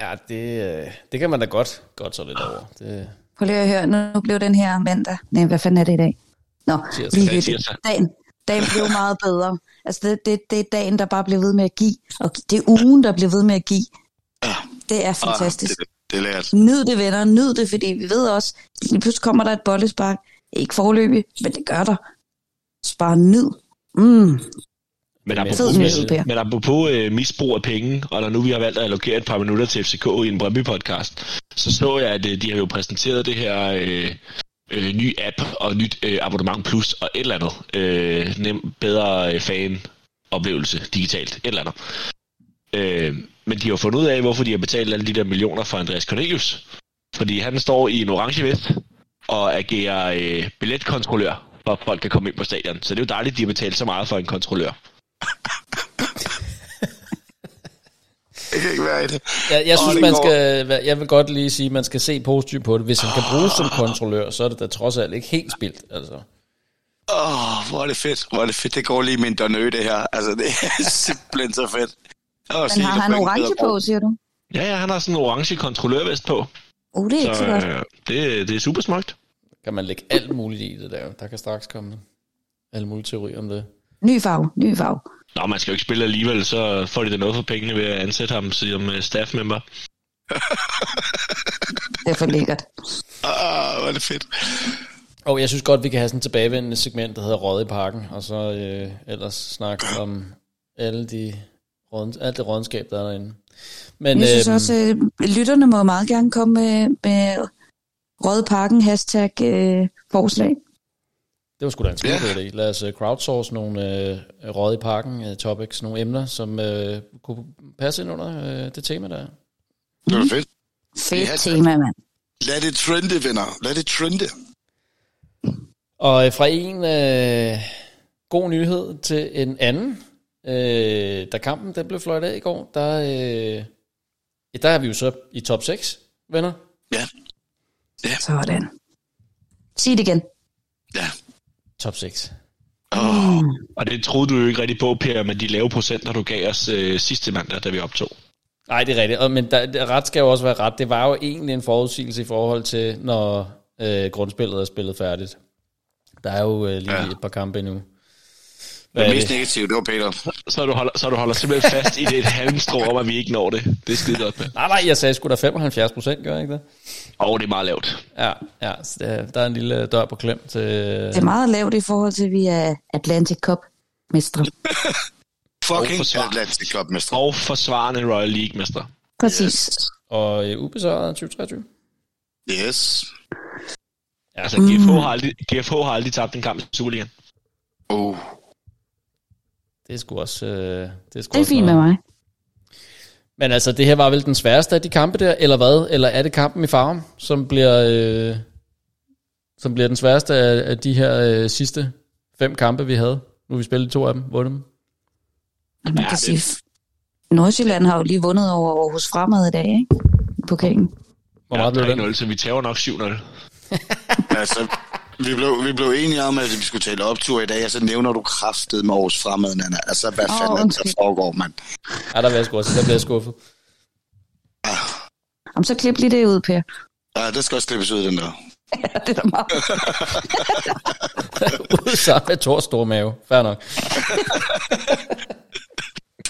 Ja, 0.00 0.14
det, 0.28 0.78
øh, 0.86 0.92
det 1.12 1.20
kan 1.20 1.30
man 1.30 1.40
da 1.40 1.46
godt, 1.46 1.82
godt 1.96 2.16
så 2.16 2.24
lidt 2.24 2.40
over. 2.40 2.64
Det, 2.78 3.08
Prøv 3.38 3.46
lige 3.46 3.58
at 3.58 3.68
høre, 3.68 3.86
nu 4.14 4.20
blev 4.20 4.40
den 4.40 4.54
her 4.54 4.78
mandag. 4.78 5.16
Nej, 5.30 5.44
hvad 5.44 5.58
fanden 5.58 5.78
er 5.78 5.84
det 5.84 5.92
i 5.92 5.96
dag? 5.96 6.16
Nå, 6.66 6.78
Tirsdag. 6.92 7.20
lige 7.20 7.24
Det 7.24 7.30
er 7.30 7.34
lidt. 7.34 7.44
tirsdag. 7.44 7.76
Dagen, 7.84 8.08
dagen 8.48 8.64
blev 8.72 8.88
meget 8.92 9.16
bedre. 9.22 9.58
Altså, 9.84 10.00
det, 10.08 10.18
det, 10.26 10.40
det 10.50 10.60
er 10.60 10.64
dagen, 10.72 10.98
der 10.98 11.04
bare 11.04 11.24
bliver 11.24 11.40
ved 11.40 11.52
med 11.52 11.64
at 11.64 11.74
give. 11.74 11.94
Og 12.20 12.30
det 12.50 12.58
er 12.58 12.62
ugen, 12.68 13.04
der 13.04 13.12
bliver 13.12 13.30
ved 13.30 13.42
med 13.42 13.54
at 13.54 13.64
give. 13.64 13.86
Det 14.88 15.06
er 15.06 15.12
fantastisk. 15.12 15.78
Det, 16.10 16.18
er 16.18 16.22
lært. 16.22 16.52
Nyd 16.52 16.84
det, 16.84 16.98
venner. 16.98 17.24
Nyd 17.24 17.54
det, 17.54 17.68
fordi 17.68 17.86
vi 17.86 18.10
ved 18.10 18.28
også, 18.28 18.54
lige 18.82 19.00
pludselig 19.00 19.22
kommer 19.22 19.44
der 19.44 19.52
et 19.52 19.62
bollespark. 19.64 20.18
Ikke 20.52 20.74
forløbig, 20.74 21.24
men 21.42 21.52
det 21.52 21.62
gør 21.66 21.84
der. 21.84 21.96
Så 22.86 22.96
bare 22.98 23.16
nyd. 23.16 23.50
Mm. 23.94 24.40
Men 25.26 25.38
apropos, 25.38 25.76
Per. 26.08 26.22
men 26.26 26.38
apropos 26.38 26.90
øh, 26.90 27.12
misbrug 27.12 27.54
af 27.54 27.62
penge, 27.62 28.02
og 28.10 28.20
når 28.20 28.28
nu 28.28 28.40
vi 28.40 28.50
har 28.50 28.58
valgt 28.58 28.78
at 28.78 28.84
allokere 28.84 29.16
et 29.16 29.24
par 29.24 29.38
minutter 29.38 29.66
til 29.66 29.84
FCK 29.84 30.06
i 30.06 30.28
en 30.28 30.38
Brøndby-podcast, 30.38 31.42
så 31.56 31.72
så 31.76 31.98
jeg, 31.98 32.10
at 32.10 32.26
øh, 32.26 32.42
de 32.42 32.50
har 32.50 32.58
jo 32.58 32.64
præsenteret 32.64 33.26
det 33.26 33.34
her 33.34 33.72
øh, 33.80 34.14
øh, 34.70 34.94
nye 34.94 35.14
app 35.18 35.42
og 35.60 35.76
nyt 35.76 35.98
øh, 36.02 36.18
abonnement 36.22 36.64
plus 36.64 36.92
og 36.92 37.10
et 37.14 37.20
eller 37.20 37.34
andet. 37.34 37.52
Øh, 37.74 38.38
nem, 38.38 38.72
bedre 38.80 39.34
øh, 39.34 39.40
fan-oplevelse 39.40 40.80
digitalt. 40.94 41.36
Et 41.36 41.46
eller 41.46 41.60
andet. 41.60 41.74
Øh, 42.74 43.16
men 43.50 43.58
de 43.58 43.68
har 43.68 43.76
fundet 43.76 43.98
ud 43.98 44.06
af, 44.06 44.20
hvorfor 44.20 44.44
de 44.44 44.50
har 44.50 44.58
betalt 44.58 44.92
alle 44.94 45.06
de 45.06 45.12
der 45.12 45.24
millioner 45.24 45.64
for 45.64 45.78
Andreas 45.78 46.02
Cornelius. 46.02 46.66
Fordi 47.16 47.38
han 47.38 47.60
står 47.60 47.88
i 47.88 48.00
en 48.02 48.08
orange 48.08 48.42
vest, 48.42 48.70
at 49.32 49.48
agere 49.60 50.20
øh, 50.20 50.50
billetkontrollør, 50.60 51.34
for 51.66 51.80
folk 51.84 52.00
kan 52.00 52.10
komme 52.10 52.28
ind 52.30 52.36
på 52.36 52.44
stadion. 52.44 52.82
Så 52.82 52.94
det 52.94 53.00
er 53.00 53.04
jo 53.04 53.06
dejligt, 53.06 53.32
at 53.32 53.36
de 53.36 53.42
har 53.42 53.46
betalt 53.46 53.76
så 53.76 53.84
meget 53.84 54.08
for 54.08 54.18
en 54.18 54.26
kontrollør. 54.26 54.72
Det 58.52 58.60
kan 58.62 58.70
ikke 58.70 58.84
være 58.84 59.04
i 59.04 59.06
det. 59.06 59.22
Jeg, 59.50 59.62
jeg 59.66 59.78
synes, 59.78 60.00
man 60.00 60.14
skal, 60.16 60.68
være- 60.68 60.80
jeg 60.84 61.00
vil 61.00 61.06
godt 61.08 61.30
lige 61.30 61.50
sige, 61.50 61.66
at 61.66 61.72
man 61.72 61.84
skal 61.84 62.00
se 62.00 62.20
positivt 62.20 62.64
på 62.64 62.78
det. 62.78 62.84
Hvis 62.86 63.00
han 63.00 63.10
kan 63.14 63.22
bruges 63.30 63.52
som 63.52 63.68
kontrollør, 63.68 64.30
så 64.30 64.44
er 64.44 64.48
det 64.48 64.58
da 64.58 64.66
trods 64.66 64.96
alt 64.96 65.14
ikke 65.14 65.26
helt 65.26 65.52
spildt. 65.52 65.80
Altså. 65.90 66.14
Åh, 67.12 67.58
oh, 67.58 67.68
hvor 67.68 67.82
er 67.82 67.86
det 67.86 67.96
fedt. 67.96 68.26
Hvor 68.32 68.42
er 68.42 68.46
det 68.46 68.54
fedt. 68.54 68.74
Det 68.74 68.84
går 68.84 69.02
lige 69.02 69.14
i 69.14 69.20
min 69.20 69.34
dernø, 69.34 69.68
det 69.70 69.84
her. 69.84 70.06
Altså, 70.12 70.30
det 70.30 70.46
er 70.46 70.90
simpelthen 71.08 71.52
så 71.52 71.66
fedt. 71.66 71.90
Men 72.76 72.84
har 72.84 73.00
han 73.00 73.14
orange 73.14 73.54
på, 73.60 73.80
siger 73.80 73.98
du? 73.98 74.16
Ja, 74.54 74.62
ja, 74.70 74.76
han 74.76 74.90
har 74.90 74.98
sådan 74.98 75.14
en 75.14 75.20
orange 75.20 75.56
kontrollørvest 75.56 76.26
på. 76.26 76.46
Uh, 76.94 77.10
det 77.10 77.16
er 77.18 77.22
ikke 77.22 77.34
så, 77.34 77.44
Så 77.44 77.50
godt. 77.50 77.64
øh, 77.64 77.82
det, 78.08 78.48
det 78.48 78.56
er 78.56 78.60
super 78.60 78.80
smukt. 78.80 79.16
Kan 79.64 79.74
man 79.74 79.84
lægge 79.84 80.02
alt 80.10 80.30
muligt 80.36 80.60
i 80.62 80.76
det 80.82 80.90
der. 80.90 81.12
Der 81.12 81.26
kan 81.26 81.38
straks 81.38 81.66
komme 81.66 81.98
alle 82.72 82.88
mulige 82.88 83.04
teorier 83.04 83.38
om 83.38 83.48
det. 83.48 83.64
Ny 84.04 84.20
farve, 84.20 84.50
ny 84.56 84.76
farve. 84.76 85.00
Nå, 85.36 85.46
man 85.46 85.58
skal 85.58 85.72
jo 85.72 85.74
ikke 85.74 85.82
spille 85.82 86.04
alligevel, 86.04 86.44
så 86.44 86.86
får 86.86 87.04
de 87.04 87.10
da 87.10 87.16
noget 87.16 87.34
for 87.34 87.42
pengene 87.42 87.74
ved 87.74 87.84
at 87.84 87.98
ansætte 87.98 88.34
ham 88.34 88.52
som 88.52 88.88
øh, 88.90 89.00
staff 89.02 89.34
member. 89.34 89.60
Det 92.04 92.10
er 92.10 92.14
for 92.14 92.26
lækkert. 92.26 92.64
Ah, 93.24 93.78
hvor 93.80 93.88
er 93.88 93.92
det 93.92 94.02
fedt. 94.02 94.26
Og 95.24 95.40
jeg 95.40 95.48
synes 95.48 95.62
godt, 95.62 95.82
vi 95.82 95.88
kan 95.88 95.98
have 95.98 96.08
sådan 96.08 96.18
et 96.18 96.22
tilbagevendende 96.22 96.76
segment, 96.76 97.16
der 97.16 97.22
hedder 97.22 97.36
Råd 97.36 97.62
i 97.62 97.64
Parken, 97.64 98.06
og 98.10 98.22
så 98.22 98.34
øh, 98.34 98.90
ellers 99.06 99.34
snakke 99.34 99.84
om 99.98 100.24
alle 100.78 101.06
de 101.06 101.34
råden, 101.92 102.14
alt 102.20 102.36
det 102.36 102.46
rådenskab, 102.46 102.86
der 102.90 102.98
er 102.98 103.02
derinde. 103.02 103.34
Men 103.98 104.20
Jeg 104.20 104.28
synes 104.28 104.48
øhm, 104.48 104.54
også, 104.54 104.74
øh, 105.22 105.28
lytterne 105.28 105.66
må 105.66 105.82
meget 105.82 106.08
gerne 106.08 106.30
komme 106.30 106.54
med, 106.54 106.88
med 107.04 107.46
Røde 108.24 108.44
Parken 108.44 108.82
hashtag 108.82 109.32
øh, 109.42 109.88
forslag. 110.12 110.48
det 111.60 111.64
var 111.66 111.70
sgu 111.70 111.84
da 111.84 111.90
en 111.90 111.96
skide 111.96 112.12
yeah. 112.12 112.36
idé. 112.36 112.56
Lad 112.56 112.70
os 112.70 112.82
øh, 112.82 112.92
crowdsource 112.92 113.54
nogle 113.54 114.08
øh, 114.10 114.18
Råd 114.56 114.74
i 114.74 114.76
Parken 114.76 115.24
øh, 115.24 115.36
topics, 115.36 115.82
nogle 115.82 116.00
emner, 116.00 116.26
som 116.26 116.60
øh, 116.60 117.02
kunne 117.22 117.44
passe 117.78 118.02
ind 118.02 118.10
under 118.10 118.38
øh, 118.66 118.74
det 118.74 118.84
tema 118.84 119.08
der. 119.08 119.26
Det 120.08 120.18
var 120.18 120.26
fedt. 120.30 120.48
Fedt 120.98 121.28
Ja, 121.28 121.36
tema, 121.36 121.76
mand. 121.78 121.94
Lad 122.46 122.60
det 122.60 122.74
trende, 122.74 123.24
venner. 123.28 123.56
Lad 123.64 123.74
det 123.74 123.86
trende. 123.86 124.24
Og 125.98 126.26
øh, 126.26 126.32
fra 126.32 126.46
en 126.46 126.76
øh, 126.84 127.58
god 128.28 128.48
nyhed 128.50 128.98
til 128.98 129.30
en 129.42 129.56
anden, 129.60 130.04
øh, 130.46 131.26
da 131.32 131.38
kampen 131.38 131.74
den 131.74 131.88
blev 131.88 132.00
fløjt 132.00 132.24
af 132.24 132.36
i 132.36 132.40
går, 132.40 132.70
der, 132.74 133.00
øh, 133.00 133.64
ja, 134.54 134.58
der 134.62 134.68
er 134.68 134.78
vi 134.78 134.86
jo 134.86 134.92
så 134.92 135.12
i 135.32 135.40
top 135.40 135.62
6, 135.62 135.98
venner. 136.32 136.52
Ja. 136.92 137.06
Sådan. 138.20 138.68
Sig 139.76 139.98
det 139.98 140.00
igen. 140.00 140.22
Ja. 140.94 141.04
Top 141.78 141.96
6. 141.96 142.32
Oh, 142.92 143.44
Og 143.76 143.86
det 143.86 144.04
troede 144.04 144.28
du 144.28 144.38
jo 144.40 144.46
ikke 144.46 144.62
rigtig 144.62 144.78
på, 144.78 144.96
Per, 145.00 145.22
med 145.22 145.34
de 145.34 145.46
lave 145.46 145.68
procenter, 145.70 146.12
du 146.12 146.22
gav 146.22 146.48
os 146.48 146.68
øh, 146.68 146.98
sidste 146.98 147.32
mandag, 147.32 147.64
da 147.64 147.70
vi 147.70 147.78
optog. 147.78 148.08
Nej, 148.68 148.84
det 148.84 148.98
er 148.98 149.02
rigtigt. 149.02 149.20
Og, 149.20 149.30
men 149.30 149.50
der, 149.50 149.86
ret 149.86 150.06
skal 150.06 150.20
jo 150.20 150.30
også 150.30 150.44
være 150.44 150.54
ret. 150.54 150.74
Det 150.78 150.88
var 150.88 151.06
jo 151.08 151.14
egentlig 151.22 151.52
en 151.52 151.62
forudsigelse 151.62 152.22
i 152.22 152.24
forhold 152.24 152.62
til, 152.62 152.98
når 153.00 153.50
øh, 153.80 154.10
grundspillet 154.10 154.60
er 154.60 154.64
spillet 154.64 154.96
færdigt. 154.96 155.38
Der 156.24 156.30
er 156.30 156.42
jo 156.42 156.66
øh, 156.66 156.78
lige 156.78 156.92
Ja. 156.92 157.02
ja. 157.02 157.10
et 157.10 157.20
par 157.22 157.28
kampe 157.28 157.58
endnu. 157.58 157.82
Det 158.94 159.06
er 159.06 159.14
mest 159.14 159.28
det? 159.28 159.34
negative, 159.34 159.68
det 159.68 159.74
var 159.74 159.80
Peter. 159.80 160.30
Så 160.48 160.66
du 160.66 160.72
holder, 160.72 160.92
så 160.96 161.10
du 161.10 161.16
holder 161.16 161.34
simpelthen 161.34 161.70
fast 161.70 161.98
i 161.98 162.04
det 162.04 162.18
et 162.18 162.24
halmstrå 162.24 162.80
om, 162.80 162.96
at 162.96 163.06
vi 163.06 163.16
ikke 163.16 163.32
når 163.32 163.50
det. 163.50 163.64
Det 163.86 163.92
er 163.92 163.96
skide 163.96 164.18
godt 164.18 164.38
med. 164.38 164.46
Nej, 164.54 164.68
nej, 164.68 164.82
jeg 164.86 164.96
sagde 164.96 165.14
sgu 165.14 165.28
da 165.28 165.34
75 165.34 165.92
procent, 165.92 166.24
gør 166.24 166.32
jeg 166.32 166.42
ikke 166.42 166.52
det? 166.52 166.60
Og 167.18 167.40
det 167.40 167.44
er 167.44 167.48
meget 167.48 167.66
lavt. 167.66 168.06
Ja, 168.18 168.32
ja 168.62 168.72
så 168.82 168.96
der, 169.00 169.26
der 169.26 169.40
er 169.40 169.46
en 169.46 169.54
lille 169.54 169.86
dør 169.86 170.04
på 170.04 170.16
klem 170.16 170.40
til... 170.48 170.60
Det 170.60 171.16
er 171.16 171.20
meget 171.20 171.48
lavt 171.48 171.74
i 171.74 171.80
forhold 171.80 172.12
til, 172.12 172.24
at 172.24 172.30
vi 172.30 172.46
er 172.46 172.74
Atlantic 172.94 173.36
Cup 173.38 173.58
mestre. 174.12 174.44
Fucking 175.64 175.96
forsvar. 175.96 176.28
Atlantic 176.28 176.72
Cup, 176.72 176.90
mester. 176.90 177.16
Og 177.16 177.34
forsvarende 177.34 178.14
Royal 178.14 178.28
League-mester. 178.28 178.84
Præcis. 179.18 179.70
Og 180.10 180.50
øh, 180.50 180.58
ubesejret 180.58 181.16
2023. 181.16 181.64
Yes. 182.50 183.04
Altså, 184.34 184.56
GFH 184.56 184.90
har, 184.90 185.08
aldrig, 185.08 185.34
GFH 185.52 185.72
har 185.72 185.92
aldrig 185.92 186.12
tabt 186.12 186.34
en 186.34 186.42
kamp 186.42 186.60
i 186.60 186.64
Superligaen. 186.72 187.10
Oh. 187.88 188.16
Det 189.90 189.94
er 189.96 189.98
sgu 189.98 190.18
også... 190.20 190.46
Øh, 190.46 190.52
det 191.12 191.16
er, 191.16 191.22
sgu 191.22 191.30
Det 191.32 191.36
er 191.36 191.40
også 191.40 191.48
fint 191.48 191.66
med 191.66 191.74
mig. 191.74 191.96
Men 193.38 193.52
altså, 193.52 193.72
det 193.72 193.86
her 193.86 193.94
var 193.94 194.10
vel 194.10 194.24
den 194.24 194.34
sværeste 194.34 194.74
af 194.74 194.82
de 194.82 194.88
kampe 194.88 195.18
der, 195.18 195.34
eller 195.38 195.56
hvad? 195.56 195.86
Eller 195.90 196.08
er 196.08 196.22
det 196.22 196.32
kampen 196.32 196.64
i 196.64 196.66
Farum, 196.66 197.02
som 197.18 197.48
bliver, 197.48 197.84
øh, 198.30 198.36
som 199.58 199.74
bliver 199.74 199.88
den 199.88 199.96
sværeste 199.96 200.34
af, 200.34 200.70
af 200.70 200.78
de 200.78 200.92
her 200.92 201.20
øh, 201.20 201.50
sidste 201.50 201.92
fem 202.38 202.54
kampe, 202.54 202.86
vi 202.86 202.94
havde? 202.94 203.20
Nu 203.50 203.56
vi 203.56 203.62
spillet 203.62 203.90
to 203.92 204.06
af 204.06 204.14
dem, 204.14 204.24
vundet 204.30 204.50
dem. 204.52 204.62
Man 205.84 205.96
Ja, 205.98 206.02
kan 206.02 206.10
det- 206.10 206.18
sige, 206.42 206.62
Nordsjælland 207.30 207.86
har 207.86 207.96
jo 207.96 208.02
lige 208.02 208.22
vundet 208.22 208.50
over 208.52 208.82
Aarhus 208.84 209.08
Fremad 209.08 209.48
i 209.48 209.50
dag, 209.50 209.64
ikke? 209.66 209.86
På 210.42 210.46
pokalen. 210.48 210.90
Hvor 211.48 211.56
meget 211.56 211.72
blev 211.72 211.86
den? 211.86 212.00
3-0, 212.00 212.12
så 212.14 212.26
vi 212.26 212.34
tager 212.34 212.60
nok 212.62 212.76
7-0. 212.76 213.20
Altså, 214.40 214.60
vi 215.24 215.34
blev, 215.34 215.64
vi 215.64 215.72
blev 215.72 215.88
enige 215.90 216.22
om, 216.24 216.38
at 216.38 216.44
vi 216.58 216.64
skulle 216.64 216.82
tale 216.82 217.04
optur 217.04 217.40
i 217.40 217.46
dag, 217.46 217.64
og 217.64 217.70
så 217.70 217.84
nævner 217.84 218.12
du 218.12 218.22
kraftet 218.22 218.84
med 218.84 218.94
års 218.94 219.22
fremad, 219.22 219.54
Nana. 219.54 219.76
Altså, 219.86 220.10
hvad 220.10 220.24
Åh, 220.30 220.38
fanden 220.38 220.58
er 220.58 220.64
det, 220.66 220.78
der 220.84 220.92
foregår, 221.00 221.32
mand? 221.32 221.52
Ja, 222.14 222.22
der 222.22 222.28
bliver 222.28 222.42
jeg 222.44 222.54
også, 222.54 222.74
der 222.74 222.82
bliver 222.82 222.94
jeg 222.94 223.00
skuffet. 223.00 223.34
Om 225.56 225.64
så 225.64 225.74
klip 225.74 225.98
lige 225.98 226.10
det 226.10 226.26
ud, 226.26 226.40
Per. 226.40 226.60
Ja, 227.16 227.30
det 227.30 227.44
skal 227.44 227.56
også 227.56 227.68
klippes 227.68 227.90
ud, 227.90 228.04
den 228.04 228.16
der. 228.18 228.32
Ja, 228.82 228.98
det 229.06 229.18
er 229.18 229.22
da 229.22 229.28
meget. 229.28 229.52
Ud 231.86 231.96
sammen 231.96 232.28
med 232.28 232.36
Thors 232.36 232.64
store 232.64 232.86
mave. 232.86 233.14
Fair 233.28 233.42
nok. 233.42 233.62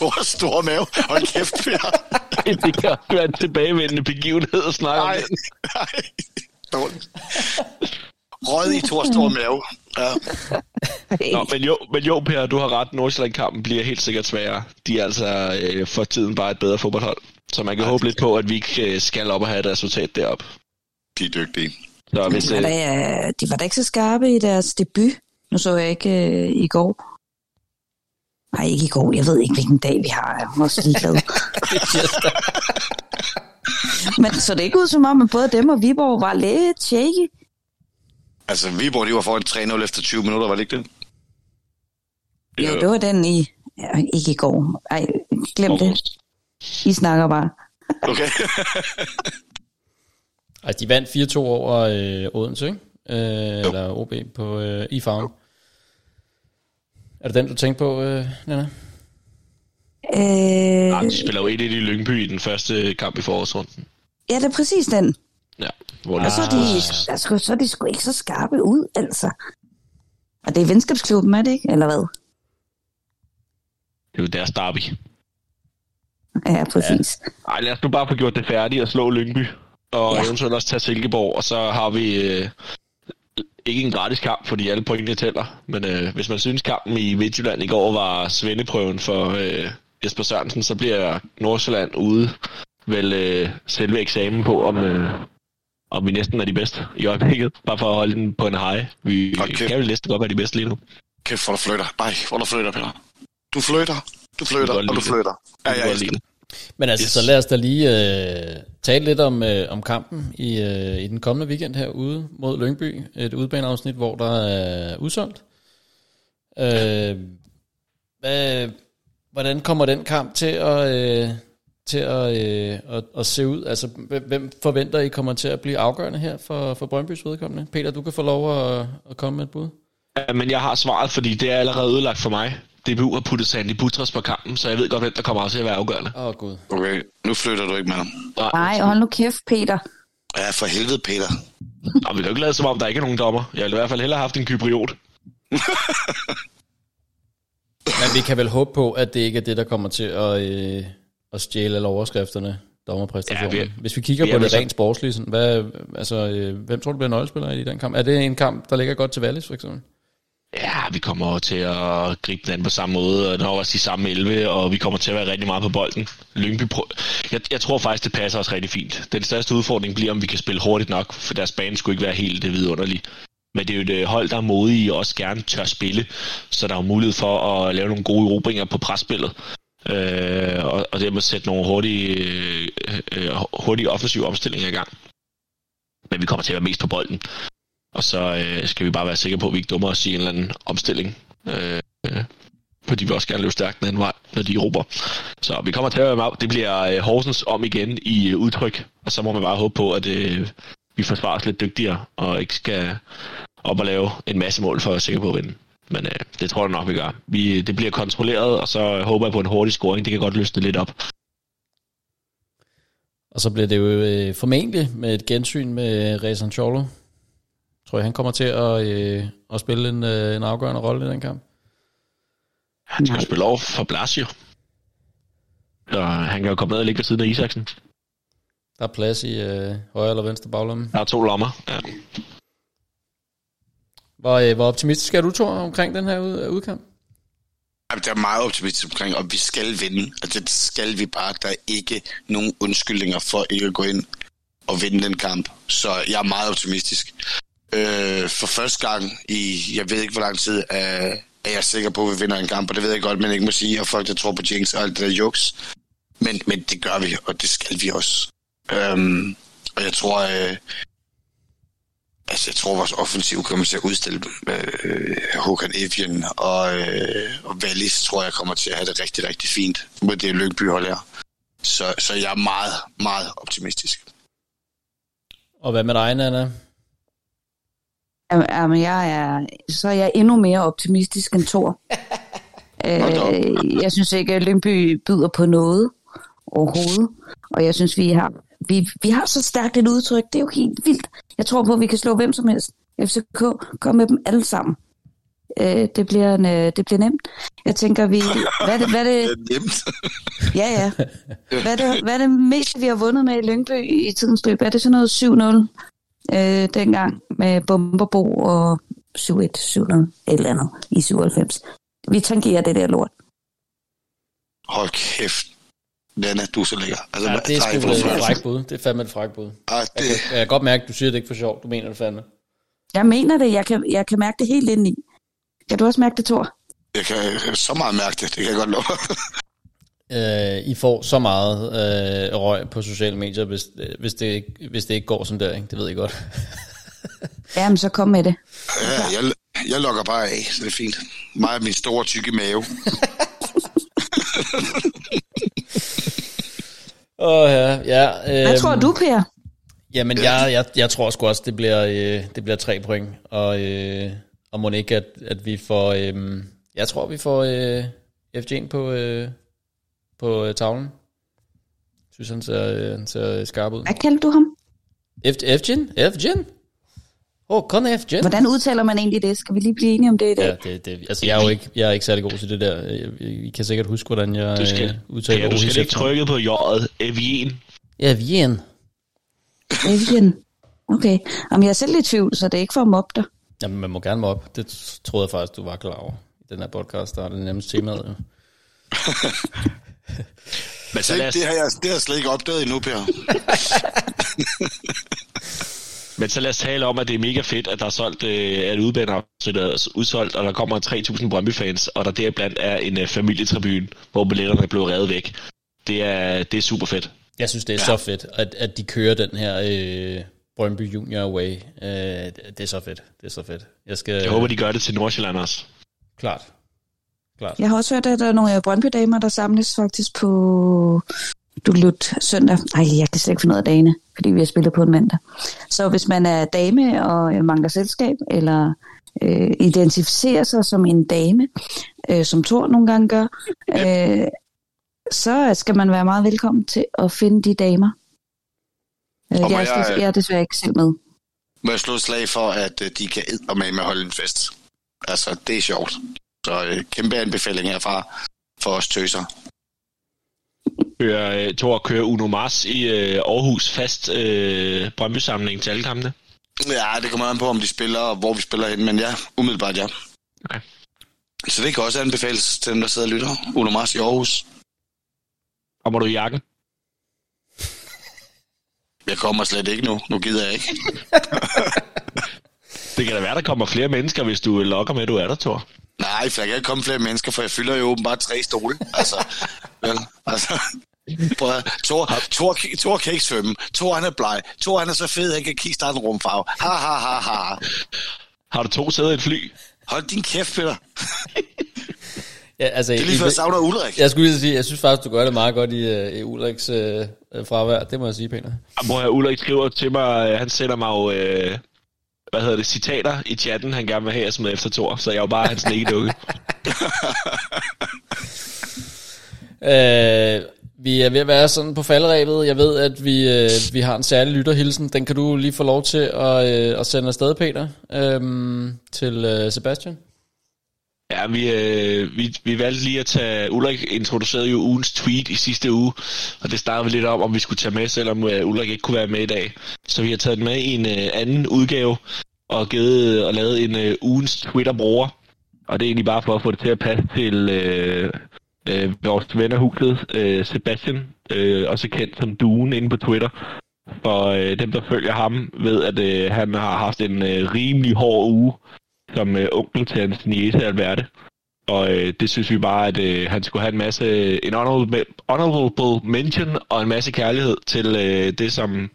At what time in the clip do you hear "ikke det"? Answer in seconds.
40.62-40.86, 335.54-335.78, 470.52-473.06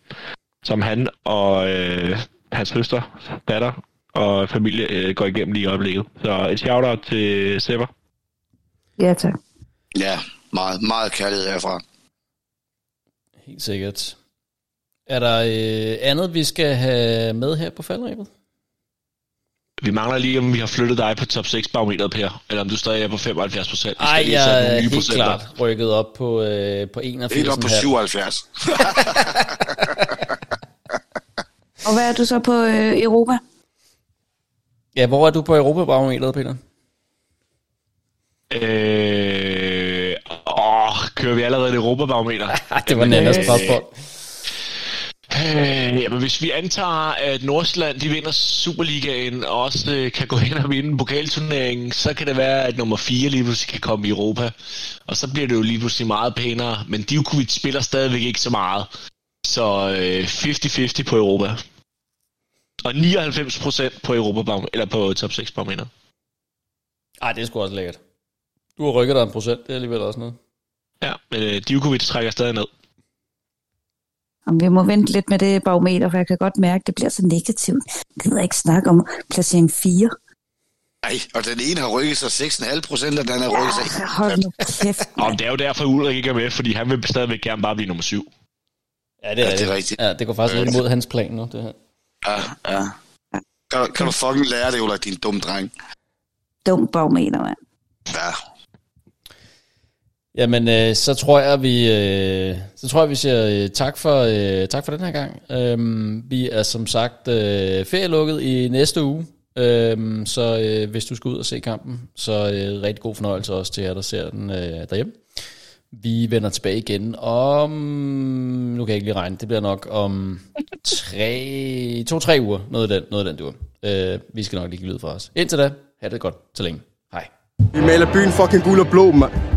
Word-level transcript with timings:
som 0.63 0.81
han 0.81 1.07
og 1.23 1.69
øh, 1.69 2.17
hans 2.51 2.69
søster, 2.69 3.01
datter 3.47 3.83
og 4.13 4.49
familie 4.49 4.87
øh, 4.91 5.15
går 5.15 5.25
igennem 5.25 5.53
lige 5.53 5.63
i 5.63 5.67
øjeblikket. 5.67 6.05
Så 6.23 6.49
et 6.51 6.59
shout-out 6.59 6.99
til 6.99 7.61
Sepper. 7.61 7.85
Ja, 8.99 9.13
tak. 9.13 9.33
Ja, 9.99 10.19
meget, 10.53 10.81
meget 10.81 11.11
kærlighed 11.11 11.45
herfra. 11.45 11.81
Helt 13.45 13.61
sikkert. 13.61 14.17
Er 15.07 15.19
der 15.19 15.39
øh, 15.39 15.97
andet, 16.01 16.33
vi 16.33 16.43
skal 16.43 16.75
have 16.75 17.33
med 17.33 17.57
her 17.57 17.69
på 17.69 17.81
faldrebet? 17.83 18.27
Vi 19.81 19.91
mangler 19.91 20.17
lige, 20.17 20.39
om 20.39 20.53
vi 20.53 20.59
har 20.59 20.67
flyttet 20.67 20.97
dig 20.97 21.15
på 21.17 21.25
top 21.25 21.45
6 21.45 21.67
barometeret, 21.67 22.11
Per, 22.11 22.41
eller 22.49 22.61
om 22.61 22.69
du 22.69 22.77
stadig 22.77 23.03
er 23.03 23.07
på 23.07 23.17
75 23.17 23.69
procent. 23.69 23.97
Ej, 23.99 24.25
jeg 24.29 24.75
er 24.75 24.81
helt 24.81 25.11
klart 25.11 25.41
rykket 25.59 25.91
op 25.91 26.13
på, 26.13 26.41
øh, 26.41 26.89
på 26.89 26.99
81. 26.99 27.37
Helt 27.37 27.49
op 27.49 27.59
på 27.59 27.67
77. 27.67 28.45
Og 31.87 31.93
hvad 31.93 32.09
er 32.09 32.13
du 32.13 32.25
så 32.25 32.39
på 32.39 32.53
øh, 32.53 33.03
Europa? 33.03 33.37
Ja, 34.95 35.07
hvor 35.07 35.27
er 35.27 35.31
du 35.31 35.41
på 35.41 35.55
Europabarometeret, 35.55 36.33
Peter? 36.33 36.55
Øh, 38.53 40.15
åh, 40.47 41.09
kører 41.15 41.35
vi 41.35 41.41
allerede 41.41 41.69
et 41.69 41.75
Europabarometer? 41.75 42.47
det 42.87 42.97
var 42.97 43.05
Nannas 43.05 43.35
spørgsmål. 43.35 43.83
Øh, 43.91 44.14
jamen, 46.01 46.19
hvis 46.19 46.41
vi 46.41 46.51
antager, 46.51 47.11
at 47.31 47.43
Nordsjælland 47.43 47.99
de 47.99 48.09
vinder 48.09 48.31
Superligaen 48.31 49.43
og 49.43 49.61
også 49.61 49.95
øh, 49.95 50.11
kan 50.11 50.27
gå 50.27 50.37
hen 50.37 50.57
og 50.57 50.69
vinde 50.69 50.97
pokalturneringen, 50.97 51.91
så 51.91 52.13
kan 52.13 52.27
det 52.27 52.37
være, 52.37 52.63
at 52.63 52.77
nummer 52.77 52.97
4 52.97 53.29
lige 53.29 53.43
pludselig 53.43 53.71
kan 53.71 53.81
komme 53.81 54.07
i 54.07 54.09
Europa. 54.09 54.51
Og 55.07 55.17
så 55.17 55.31
bliver 55.33 55.47
det 55.47 55.55
jo 55.55 55.61
lige 55.61 55.79
pludselig 55.79 56.07
meget 56.07 56.35
pænere. 56.35 56.85
Men 56.87 57.03
Divkovic 57.03 57.51
spiller 57.51 57.81
stadigvæk 57.81 58.21
ikke 58.21 58.41
så 58.41 58.49
meget. 58.49 58.85
Så 59.45 59.63
øh, 59.99 60.23
50-50 60.23 61.03
på 61.09 61.15
Europa. 61.15 61.49
Og 62.83 62.91
99% 62.91 63.99
på 64.03 64.13
Europa 64.13 64.67
eller 64.73 64.85
på 64.85 65.13
top 65.13 65.31
6 65.31 65.51
barometer. 65.51 65.85
Ej, 67.21 67.33
det 67.33 67.41
er 67.41 67.45
sgu 67.45 67.61
også 67.61 67.75
lækkert. 67.75 67.99
Du 68.77 68.85
har 68.85 68.91
rykket 68.91 69.15
dig 69.15 69.23
en 69.23 69.31
procent, 69.31 69.63
det 69.63 69.69
er 69.69 69.75
alligevel 69.75 70.01
også 70.01 70.19
noget. 70.19 70.33
Ja, 71.03 71.13
men 71.31 71.43
øh, 71.43 71.61
Divkovic 71.67 72.01
trækker 72.01 72.31
stadig 72.31 72.53
ned. 72.53 72.65
Om 74.47 74.59
vi 74.61 74.67
må 74.67 74.83
vente 74.83 75.11
lidt 75.11 75.29
med 75.29 75.39
det 75.39 75.63
barometer, 75.63 76.09
for 76.09 76.17
jeg 76.17 76.27
kan 76.27 76.37
godt 76.37 76.57
mærke, 76.57 76.81
at 76.81 76.87
det 76.87 76.95
bliver 76.95 77.09
så 77.09 77.25
negativt. 77.25 77.83
Jeg 77.87 78.23
gider 78.23 78.41
ikke 78.41 78.55
snakke 78.57 78.89
om 78.89 79.05
placering 79.31 79.71
4. 79.71 80.09
Nej, 81.05 81.19
og 81.35 81.45
den 81.45 81.59
ene 81.69 81.79
har 81.81 81.87
rykket 81.87 82.17
sig 82.17 82.47
6,5 82.47 82.81
procent, 82.87 83.19
og 83.19 83.27
den 83.27 83.41
har 83.41 83.49
rykket 83.49 83.73
sig... 83.75 84.07
Hold 84.07 84.37
nu 84.43 84.51
kæft. 84.81 85.09
Og 85.23 85.31
det 85.31 85.41
er 85.47 85.49
jo 85.49 85.55
derfor, 85.55 85.85
Ulrik 85.85 86.15
ikke 86.17 86.29
er 86.29 86.33
med, 86.33 86.51
fordi 86.51 86.73
han 86.73 86.89
vil 86.89 87.03
stadigvæk 87.07 87.41
gerne 87.41 87.61
bare 87.61 87.75
blive 87.75 87.87
nummer 87.87 88.03
7. 88.03 88.31
Ja, 89.23 89.35
det 89.35 89.39
er, 89.43 89.49
Ja, 89.49 89.51
det 89.57 89.67
er 89.69 89.73
rigtigt. 89.75 90.01
Ja, 90.01 90.13
det 90.13 90.27
går 90.27 90.33
faktisk 90.33 90.59
lidt 90.63 90.75
imod 90.75 90.89
hans 90.89 91.05
plan 91.05 91.31
nu, 91.31 91.49
det 91.51 91.63
her. 91.63 91.71
Ja, 92.27 92.41
ja. 92.77 92.83
Kan, 93.71 93.79
du- 93.85 93.91
kan 93.91 94.05
du 94.05 94.11
fucking 94.11 94.45
lære 94.49 94.71
det, 94.71 94.79
Ulrik, 94.79 95.03
din 95.03 95.15
dumme 95.15 95.39
dreng? 95.39 95.71
Dum 96.65 96.87
barometer, 96.87 97.41
mand. 97.43 97.57
Ja. 98.13 98.29
Jamen, 100.37 100.67
øh, 100.67 100.95
så 100.95 101.13
tror 101.13 101.39
jeg, 101.39 101.61
vi, 101.61 101.91
øh, 101.91 102.57
så 102.75 102.87
tror 102.87 102.99
jeg, 102.99 103.09
vi 103.09 103.15
siger 103.15 103.63
øh, 103.63 103.69
tak, 103.69 103.97
for, 103.97 104.21
øh, 104.21 104.67
tak 104.67 104.85
for 104.85 104.91
den 104.91 105.05
her 105.05 105.11
gang. 105.11 105.41
Øhm, 105.51 106.23
vi 106.29 106.49
er 106.49 106.63
som 106.63 106.87
sagt 106.87 107.27
øh, 107.27 107.85
ferielukket 107.85 108.41
i 108.41 108.67
næste 108.67 109.03
uge, 109.03 109.25
øhm, 109.57 110.25
så 110.25 110.59
øh, 110.59 110.89
hvis 110.89 111.05
du 111.05 111.15
skal 111.15 111.29
ud 111.29 111.37
og 111.37 111.45
se 111.45 111.59
kampen, 111.59 112.01
så 112.15 112.31
øh, 112.31 112.81
rigtig 112.81 113.01
god 113.01 113.15
fornøjelse 113.15 113.53
også 113.53 113.71
til 113.71 113.83
jer, 113.83 113.93
der 113.93 114.01
ser 114.01 114.29
den 114.29 114.49
øh, 114.49 114.89
derhjemme. 114.89 115.11
Vi 115.91 116.27
vender 116.29 116.49
tilbage 116.49 116.77
igen 116.77 117.15
om, 117.17 117.71
nu 117.71 118.85
kan 118.85 118.89
jeg 118.89 118.95
ikke 118.95 119.05
lige 119.05 119.15
regne, 119.15 119.37
det 119.39 119.47
bliver 119.47 119.61
nok 119.61 119.87
om 119.91 120.39
tre, 120.83 122.03
to-tre 122.07 122.37
uger, 122.41 122.59
noget 122.71 122.91
af 122.91 123.01
den, 123.01 123.07
noget 123.11 123.27
af 123.27 123.33
den 123.33 123.39
dur. 123.39 123.55
Øh, 123.85 124.19
vi 124.33 124.43
skal 124.43 124.59
nok 124.59 124.69
lige 124.69 124.79
give 124.79 124.91
lyd 124.91 124.99
fra 124.99 125.15
os. 125.15 125.31
Indtil 125.35 125.57
da, 125.57 125.71
have 126.01 126.09
det 126.09 126.19
godt 126.19 126.35
så 126.53 126.63
længe. 126.63 126.81
Hej. 127.11 127.27
Vi 127.73 127.81
maler 127.81 128.13
byen 128.13 128.31
fucking 128.31 128.63
gul 128.63 128.79
og 128.79 128.87
blå, 128.87 129.11
mand. 129.11 129.54